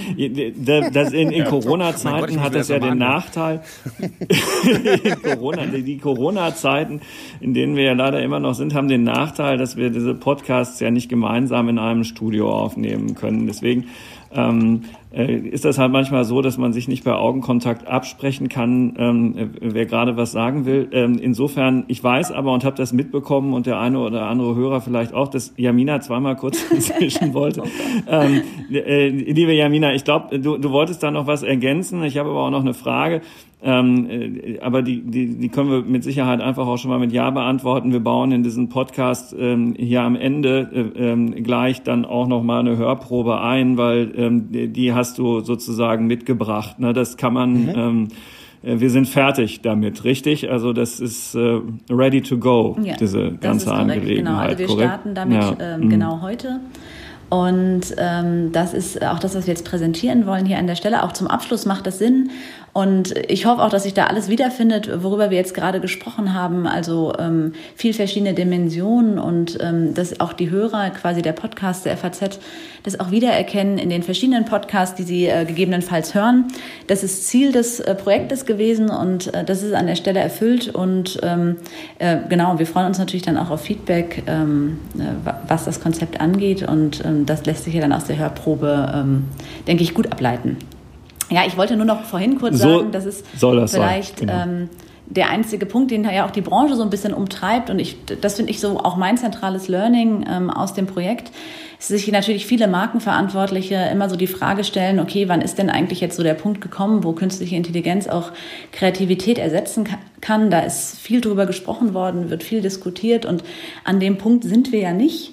Das 0.92 1.12
in, 1.12 1.30
in 1.30 1.44
Corona-Zeiten 1.44 2.40
hat 2.42 2.54
das 2.54 2.68
ja 2.68 2.78
den 2.78 2.98
Nachteil. 2.98 3.62
Corona, 5.22 5.66
die 5.66 5.98
Corona-Zeiten, 5.98 7.00
in 7.40 7.54
denen 7.54 7.76
wir 7.76 7.84
ja 7.84 7.92
leider 7.92 8.22
immer 8.22 8.40
noch 8.40 8.54
sind, 8.54 8.74
haben 8.74 8.88
den 8.88 9.04
Nachteil, 9.04 9.58
dass 9.58 9.76
wir 9.76 9.90
diese 9.90 10.14
Podcasts 10.14 10.80
ja 10.80 10.90
nicht 10.90 11.08
gemeinsam 11.08 11.68
in 11.68 11.78
einem 11.78 12.04
Studio 12.04 12.50
aufnehmen 12.50 13.14
können. 13.14 13.46
Deswegen 13.46 13.86
ähm, 14.32 14.82
äh, 15.12 15.34
ist 15.34 15.64
das 15.64 15.78
halt 15.78 15.90
manchmal 15.90 16.24
so, 16.24 16.40
dass 16.40 16.56
man 16.56 16.72
sich 16.72 16.86
nicht 16.86 17.02
bei 17.02 17.14
Augenkontakt 17.14 17.88
absprechen 17.88 18.48
kann, 18.48 18.94
ähm, 18.96 19.36
äh, 19.36 19.46
wer 19.60 19.86
gerade 19.86 20.16
was 20.16 20.30
sagen 20.30 20.66
will. 20.66 20.88
Ähm, 20.92 21.18
insofern, 21.20 21.84
ich 21.88 22.02
weiß 22.02 22.30
aber 22.30 22.52
und 22.52 22.64
habe 22.64 22.76
das 22.76 22.92
mitbekommen 22.92 23.52
und 23.52 23.66
der 23.66 23.80
eine 23.80 23.98
oder 23.98 24.26
andere 24.26 24.54
Hörer 24.54 24.80
vielleicht 24.80 25.14
auch, 25.14 25.28
dass 25.28 25.52
Jamina 25.56 26.00
zweimal 26.00 26.36
kurz 26.36 26.62
inzwischen 26.70 27.34
wollte. 27.34 27.62
Ähm, 28.08 28.42
äh, 28.80 29.08
liebe 29.08 29.52
Jamina, 29.52 29.94
ich 29.94 30.04
glaube, 30.04 30.38
du, 30.38 30.58
du 30.58 30.70
wolltest 30.70 31.02
da 31.02 31.10
noch 31.10 31.26
was 31.26 31.42
ergänzen. 31.42 32.02
Ich 32.04 32.18
habe 32.18 32.30
aber 32.30 32.40
auch 32.40 32.50
noch 32.50 32.60
eine 32.60 32.74
Frage. 32.74 33.22
Ähm, 33.62 34.06
äh, 34.08 34.58
aber 34.60 34.82
die, 34.82 35.02
die, 35.02 35.38
die 35.38 35.48
können 35.48 35.70
wir 35.70 35.82
mit 35.82 36.02
Sicherheit 36.02 36.40
einfach 36.40 36.66
auch 36.66 36.78
schon 36.78 36.90
mal 36.90 36.98
mit 36.98 37.12
Ja 37.12 37.30
beantworten. 37.30 37.92
Wir 37.92 38.00
bauen 38.00 38.32
in 38.32 38.42
diesen 38.42 38.68
Podcast 38.68 39.34
ähm, 39.38 39.74
hier 39.76 40.02
am 40.02 40.16
Ende 40.16 40.70
äh, 40.72 41.10
ähm, 41.10 41.42
gleich 41.42 41.82
dann 41.82 42.04
auch 42.04 42.26
noch 42.26 42.42
mal 42.42 42.60
eine 42.60 42.76
Hörprobe 42.76 43.40
ein, 43.40 43.76
weil 43.76 44.12
ähm, 44.16 44.50
die, 44.50 44.68
die 44.68 44.94
hast 44.94 45.18
du 45.18 45.40
sozusagen 45.40 46.06
mitgebracht. 46.06 46.78
Ne? 46.78 46.92
Das 46.92 47.16
kann 47.16 47.34
man. 47.34 47.52
Mhm. 47.52 47.72
Ähm, 47.74 48.08
äh, 48.62 48.80
wir 48.80 48.90
sind 48.90 49.08
fertig 49.08 49.60
damit, 49.62 50.04
richtig? 50.04 50.50
Also 50.50 50.72
das 50.72 51.00
ist 51.00 51.34
äh, 51.34 51.60
ready 51.90 52.22
to 52.22 52.38
go, 52.38 52.76
ja, 52.82 52.96
diese 52.96 53.32
ganze 53.32 53.72
Angelegenheit. 53.72 54.16
Genau, 54.24 54.38
also 54.38 54.58
wir 54.58 54.66
korrekt? 54.66 54.88
starten 54.88 55.14
damit 55.14 55.42
ja. 55.42 55.56
ähm, 55.74 55.80
mhm. 55.80 55.88
genau 55.90 56.20
heute. 56.22 56.60
Und 57.30 57.82
ähm, 57.96 58.50
das 58.50 58.74
ist 58.74 59.02
auch 59.04 59.20
das, 59.20 59.36
was 59.36 59.46
wir 59.46 59.54
jetzt 59.54 59.64
präsentieren 59.64 60.26
wollen 60.26 60.46
hier 60.46 60.58
an 60.58 60.66
der 60.66 60.74
Stelle. 60.74 61.04
Auch 61.04 61.12
zum 61.12 61.28
Abschluss 61.28 61.64
macht 61.64 61.86
das 61.86 61.98
Sinn, 61.98 62.30
und 62.72 63.14
ich 63.28 63.46
hoffe 63.46 63.62
auch, 63.62 63.70
dass 63.70 63.82
sich 63.82 63.94
da 63.94 64.06
alles 64.06 64.28
wiederfindet, 64.28 65.02
worüber 65.02 65.30
wir 65.30 65.36
jetzt 65.36 65.54
gerade 65.54 65.80
gesprochen 65.80 66.34
haben. 66.34 66.68
Also 66.68 67.12
ähm, 67.18 67.52
viel 67.74 67.92
verschiedene 67.94 68.32
Dimensionen 68.32 69.18
und 69.18 69.58
ähm, 69.60 69.92
dass 69.94 70.20
auch 70.20 70.32
die 70.32 70.50
Hörer 70.50 70.90
quasi 70.90 71.20
der 71.20 71.32
Podcast 71.32 71.84
der 71.84 71.96
FAZ 71.96 72.38
das 72.82 72.98
auch 72.98 73.10
wiedererkennen 73.10 73.78
in 73.78 73.90
den 73.90 74.02
verschiedenen 74.02 74.44
Podcasts, 74.44 74.94
die 74.94 75.02
sie 75.02 75.26
äh, 75.26 75.44
gegebenenfalls 75.44 76.14
hören. 76.14 76.46
Das 76.86 77.02
ist 77.02 77.26
Ziel 77.26 77.52
des 77.52 77.80
äh, 77.80 77.94
Projektes 77.94 78.46
gewesen 78.46 78.88
und 78.88 79.34
äh, 79.34 79.44
das 79.44 79.62
ist 79.62 79.74
an 79.74 79.86
der 79.86 79.96
Stelle 79.96 80.20
erfüllt. 80.20 80.68
Und 80.68 81.18
ähm, 81.22 81.56
äh, 81.98 82.18
genau, 82.28 82.58
wir 82.58 82.66
freuen 82.66 82.86
uns 82.86 82.98
natürlich 82.98 83.22
dann 83.22 83.36
auch 83.36 83.50
auf 83.50 83.62
Feedback, 83.62 84.22
ähm, 84.26 84.78
äh, 84.96 85.30
was 85.48 85.64
das 85.64 85.80
Konzept 85.80 86.20
angeht. 86.20 86.62
Und 86.62 87.04
ähm, 87.04 87.26
das 87.26 87.44
lässt 87.46 87.64
sich 87.64 87.74
ja 87.74 87.80
dann 87.80 87.92
aus 87.92 88.04
der 88.04 88.16
Hörprobe, 88.16 88.92
ähm, 88.94 89.24
denke 89.66 89.82
ich, 89.82 89.92
gut 89.92 90.10
ableiten. 90.10 90.56
Ja, 91.30 91.42
ich 91.46 91.56
wollte 91.56 91.76
nur 91.76 91.86
noch 91.86 92.02
vorhin 92.04 92.38
kurz 92.38 92.58
so 92.58 92.78
sagen, 92.78 92.92
dass 92.92 93.06
es 93.06 93.22
das 93.40 93.70
vielleicht 93.72 94.18
genau. 94.18 94.32
ähm, 94.32 94.68
der 95.06 95.28
einzige 95.28 95.66
Punkt, 95.66 95.90
den 95.90 96.04
ja 96.04 96.24
auch 96.24 96.30
die 96.30 96.40
Branche 96.40 96.76
so 96.76 96.82
ein 96.82 96.90
bisschen 96.90 97.12
umtreibt 97.12 97.68
und 97.68 97.78
ich, 97.78 97.96
das 98.20 98.36
finde 98.36 98.50
ich 98.52 98.60
so 98.60 98.78
auch 98.78 98.96
mein 98.96 99.16
zentrales 99.16 99.66
Learning 99.66 100.24
ähm, 100.28 100.50
aus 100.50 100.72
dem 100.72 100.86
Projekt, 100.86 101.32
ist 101.80 101.88
sich 101.88 102.12
natürlich 102.12 102.46
viele 102.46 102.68
Markenverantwortliche 102.68 103.74
immer 103.90 104.08
so 104.08 104.16
die 104.16 104.28
Frage 104.28 104.64
stellen, 104.64 105.00
okay, 105.00 105.28
wann 105.28 105.40
ist 105.40 105.58
denn 105.58 105.70
eigentlich 105.70 106.00
jetzt 106.00 106.16
so 106.16 106.22
der 106.22 106.34
Punkt 106.34 106.60
gekommen, 106.60 107.02
wo 107.02 107.12
künstliche 107.12 107.56
Intelligenz 107.56 108.06
auch 108.06 108.30
Kreativität 108.70 109.38
ersetzen 109.38 109.88
kann? 110.20 110.50
Da 110.50 110.60
ist 110.60 110.98
viel 110.98 111.20
drüber 111.20 111.46
gesprochen 111.46 111.94
worden, 111.94 112.30
wird 112.30 112.44
viel 112.44 112.60
diskutiert 112.60 113.24
und 113.24 113.42
an 113.82 113.98
dem 113.98 114.18
Punkt 114.18 114.44
sind 114.44 114.72
wir 114.72 114.80
ja 114.80 114.92
nicht. 114.92 115.32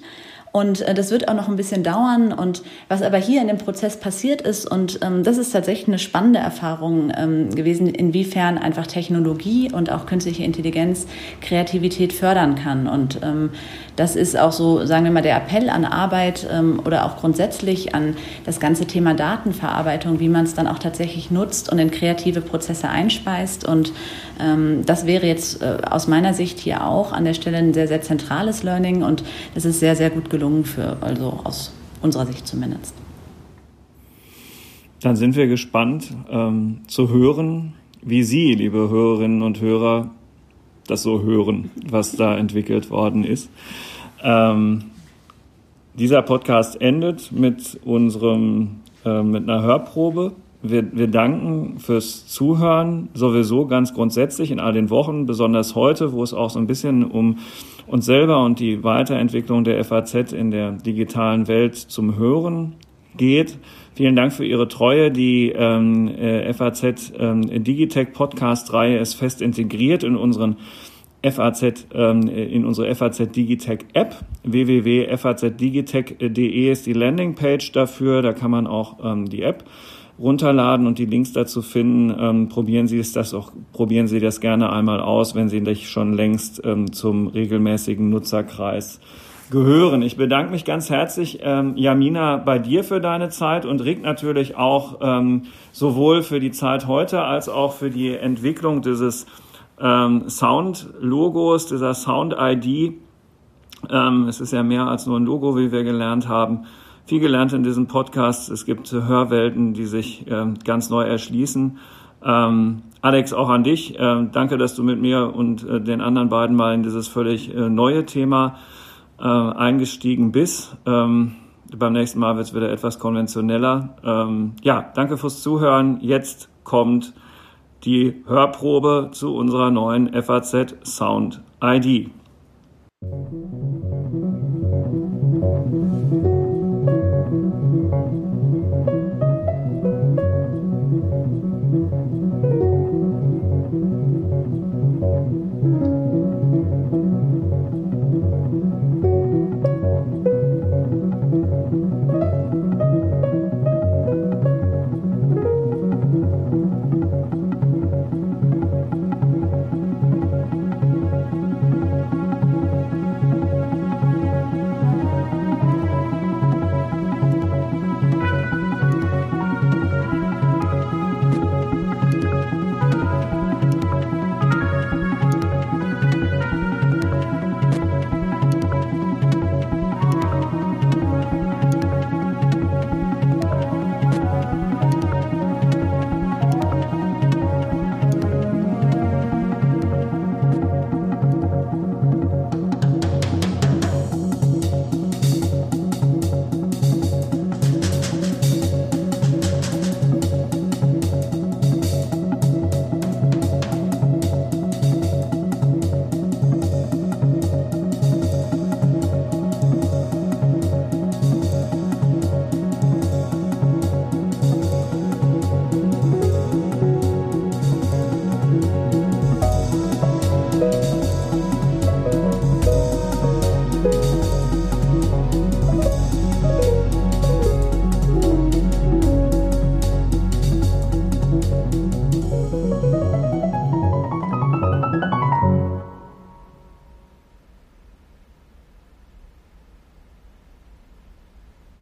Und 0.52 0.80
äh, 0.82 0.94
das 0.94 1.10
wird 1.10 1.28
auch 1.28 1.34
noch 1.34 1.48
ein 1.48 1.56
bisschen 1.56 1.82
dauern. 1.82 2.32
Und 2.32 2.62
was 2.88 3.02
aber 3.02 3.18
hier 3.18 3.40
in 3.40 3.48
dem 3.48 3.58
Prozess 3.58 3.98
passiert 3.98 4.42
ist, 4.42 4.70
und 4.70 5.00
ähm, 5.02 5.22
das 5.22 5.38
ist 5.38 5.52
tatsächlich 5.52 5.88
eine 5.88 5.98
spannende 5.98 6.38
Erfahrung 6.38 7.12
ähm, 7.16 7.54
gewesen, 7.54 7.88
inwiefern 7.88 8.58
einfach 8.58 8.86
Technologie 8.86 9.70
und 9.72 9.92
auch 9.92 10.06
künstliche 10.06 10.44
Intelligenz 10.44 11.06
Kreativität 11.40 12.12
fördern 12.12 12.54
kann. 12.54 12.86
Und 12.86 13.20
ähm, 13.22 13.50
das 13.96 14.16
ist 14.16 14.38
auch 14.38 14.52
so, 14.52 14.86
sagen 14.86 15.04
wir 15.04 15.10
mal, 15.10 15.22
der 15.22 15.36
Appell 15.36 15.68
an 15.68 15.84
Arbeit 15.84 16.46
ähm, 16.50 16.80
oder 16.84 17.04
auch 17.04 17.16
grundsätzlich 17.16 17.94
an 17.94 18.16
das 18.44 18.60
ganze 18.60 18.86
Thema 18.86 19.14
Datenverarbeitung, 19.14 20.20
wie 20.20 20.28
man 20.28 20.44
es 20.44 20.54
dann 20.54 20.66
auch 20.66 20.78
tatsächlich 20.78 21.30
nutzt 21.30 21.70
und 21.70 21.78
in 21.78 21.90
kreative 21.90 22.40
Prozesse 22.40 22.88
einspeist. 22.88 23.66
Und 23.66 23.92
ähm, 24.40 24.84
das 24.86 25.06
wäre 25.06 25.26
jetzt 25.26 25.62
äh, 25.62 25.78
aus 25.88 26.08
meiner 26.08 26.32
Sicht 26.32 26.58
hier 26.58 26.84
auch 26.84 27.12
an 27.12 27.24
der 27.24 27.34
Stelle 27.34 27.58
ein 27.58 27.74
sehr, 27.74 27.88
sehr 27.88 28.02
zentrales 28.02 28.62
Learning 28.62 29.02
und 29.02 29.24
das 29.54 29.64
ist 29.64 29.80
sehr, 29.80 29.96
sehr 29.96 30.10
gut 30.10 30.30
gelungen 30.30 30.37
für, 30.64 30.96
also 31.00 31.40
aus 31.44 31.72
unserer 32.02 32.26
Sicht 32.26 32.46
zumindest. 32.46 32.94
Dann 35.00 35.16
sind 35.16 35.36
wir 35.36 35.46
gespannt 35.46 36.12
ähm, 36.30 36.80
zu 36.88 37.08
hören, 37.08 37.74
wie 38.02 38.22
Sie, 38.22 38.54
liebe 38.54 38.88
Hörerinnen 38.88 39.42
und 39.42 39.60
Hörer, 39.60 40.10
das 40.86 41.02
so 41.02 41.22
hören, 41.22 41.70
was 41.88 42.16
da 42.16 42.36
entwickelt 42.36 42.90
worden 42.90 43.24
ist. 43.24 43.50
Ähm, 44.22 44.84
dieser 45.94 46.22
Podcast 46.22 46.80
endet 46.80 47.32
mit 47.32 47.78
unserem 47.84 48.80
äh, 49.04 49.22
mit 49.22 49.48
einer 49.48 49.62
Hörprobe. 49.62 50.32
Wir, 50.62 50.96
wir 50.96 51.06
danken 51.06 51.78
fürs 51.78 52.26
Zuhören 52.26 53.08
sowieso 53.14 53.66
ganz 53.66 53.94
grundsätzlich 53.94 54.50
in 54.50 54.58
all 54.58 54.72
den 54.72 54.90
Wochen, 54.90 55.26
besonders 55.26 55.76
heute, 55.76 56.12
wo 56.12 56.22
es 56.22 56.34
auch 56.34 56.50
so 56.50 56.58
ein 56.58 56.66
bisschen 56.66 57.04
um 57.04 57.38
uns 57.88 58.06
selber 58.06 58.42
und 58.44 58.60
die 58.60 58.84
Weiterentwicklung 58.84 59.64
der 59.64 59.82
FAZ 59.84 60.32
in 60.32 60.50
der 60.50 60.72
digitalen 60.72 61.48
Welt 61.48 61.76
zum 61.76 62.16
Hören 62.16 62.76
geht. 63.16 63.58
Vielen 63.94 64.16
Dank 64.16 64.32
für 64.32 64.44
Ihre 64.44 64.68
Treue. 64.68 65.10
Die 65.10 65.50
ähm, 65.50 66.08
äh, 66.08 66.52
FAZ 66.52 67.12
ähm, 67.18 67.64
Digitech 67.64 68.12
Podcast 68.12 68.72
Reihe 68.72 68.98
ist 68.98 69.14
fest 69.14 69.42
integriert 69.42 70.04
in 70.04 70.14
unseren 70.16 70.56
FAZ, 71.22 71.86
ähm, 71.94 72.28
in 72.28 72.64
unsere 72.64 72.94
FAZ 72.94 73.32
Digitech 73.32 73.80
App. 73.92 74.14
www.fazdigitech.de 74.44 76.70
ist 76.70 76.86
die 76.86 76.92
Landingpage 76.92 77.72
dafür. 77.72 78.22
Da 78.22 78.32
kann 78.32 78.52
man 78.52 78.68
auch 78.68 79.04
ähm, 79.04 79.28
die 79.28 79.42
App 79.42 79.64
runterladen 80.18 80.86
und 80.86 80.98
die 80.98 81.06
Links 81.06 81.32
dazu 81.32 81.62
finden. 81.62 82.14
Ähm, 82.18 82.48
probieren 82.48 82.88
Sie 82.88 82.98
es 82.98 83.12
das 83.12 83.34
auch, 83.34 83.52
probieren 83.72 84.08
Sie 84.08 84.20
das 84.20 84.40
gerne 84.40 84.72
einmal 84.72 85.00
aus, 85.00 85.34
wenn 85.34 85.48
Sie 85.48 85.60
nicht 85.60 85.88
schon 85.88 86.12
längst 86.14 86.60
ähm, 86.64 86.92
zum 86.92 87.28
regelmäßigen 87.28 88.08
Nutzerkreis 88.08 89.00
gehören. 89.50 90.02
Ich 90.02 90.16
bedanke 90.16 90.50
mich 90.50 90.64
ganz 90.64 90.90
herzlich, 90.90 91.40
ähm, 91.42 91.74
Jamina, 91.76 92.36
bei 92.36 92.58
dir 92.58 92.84
für 92.84 93.00
deine 93.00 93.30
Zeit 93.30 93.64
und 93.64 93.82
Rick 93.82 94.02
natürlich 94.02 94.56
auch 94.56 94.98
ähm, 95.00 95.44
sowohl 95.72 96.22
für 96.22 96.40
die 96.40 96.50
Zeit 96.50 96.86
heute 96.86 97.22
als 97.22 97.48
auch 97.48 97.72
für 97.72 97.90
die 97.90 98.14
Entwicklung 98.14 98.82
dieses 98.82 99.26
ähm, 99.80 100.28
Sound-Logos, 100.28 101.66
dieser 101.66 101.94
Sound-ID. 101.94 102.94
Ähm, 103.90 104.26
es 104.28 104.40
ist 104.40 104.52
ja 104.52 104.62
mehr 104.62 104.86
als 104.86 105.06
nur 105.06 105.18
ein 105.18 105.24
Logo, 105.24 105.56
wie 105.56 105.72
wir 105.72 105.84
gelernt 105.84 106.28
haben. 106.28 106.66
Viel 107.08 107.20
gelernt 107.20 107.54
in 107.54 107.62
diesem 107.62 107.86
Podcast. 107.86 108.50
Es 108.50 108.66
gibt 108.66 108.92
Hörwelten, 108.92 109.72
die 109.72 109.86
sich 109.86 110.26
ähm, 110.28 110.58
ganz 110.62 110.90
neu 110.90 111.04
erschließen. 111.04 111.78
Ähm, 112.22 112.82
Alex, 113.00 113.32
auch 113.32 113.48
an 113.48 113.64
dich. 113.64 113.96
Ähm, 113.98 114.28
danke, 114.30 114.58
dass 114.58 114.74
du 114.74 114.82
mit 114.82 115.00
mir 115.00 115.34
und 115.34 115.66
äh, 115.66 115.80
den 115.80 116.02
anderen 116.02 116.28
beiden 116.28 116.54
mal 116.54 116.74
in 116.74 116.82
dieses 116.82 117.08
völlig 117.08 117.54
äh, 117.54 117.70
neue 117.70 118.04
Thema 118.04 118.56
äh, 119.18 119.24
eingestiegen 119.24 120.32
bist. 120.32 120.76
Beim 120.84 121.92
nächsten 121.92 122.18
Mal 122.18 122.36
wird 122.36 122.46
es 122.46 122.54
wieder 122.54 122.70
etwas 122.70 122.98
konventioneller. 122.98 124.54
Ja, 124.62 124.92
danke 124.94 125.16
fürs 125.16 125.42
Zuhören. 125.42 125.98
Jetzt 126.00 126.48
kommt 126.62 127.14
die 127.84 128.22
Hörprobe 128.26 129.10
zu 129.12 129.34
unserer 129.34 129.70
neuen 129.70 130.10
FAZ 130.22 130.76
Sound 130.84 131.42
ID. 131.62 132.10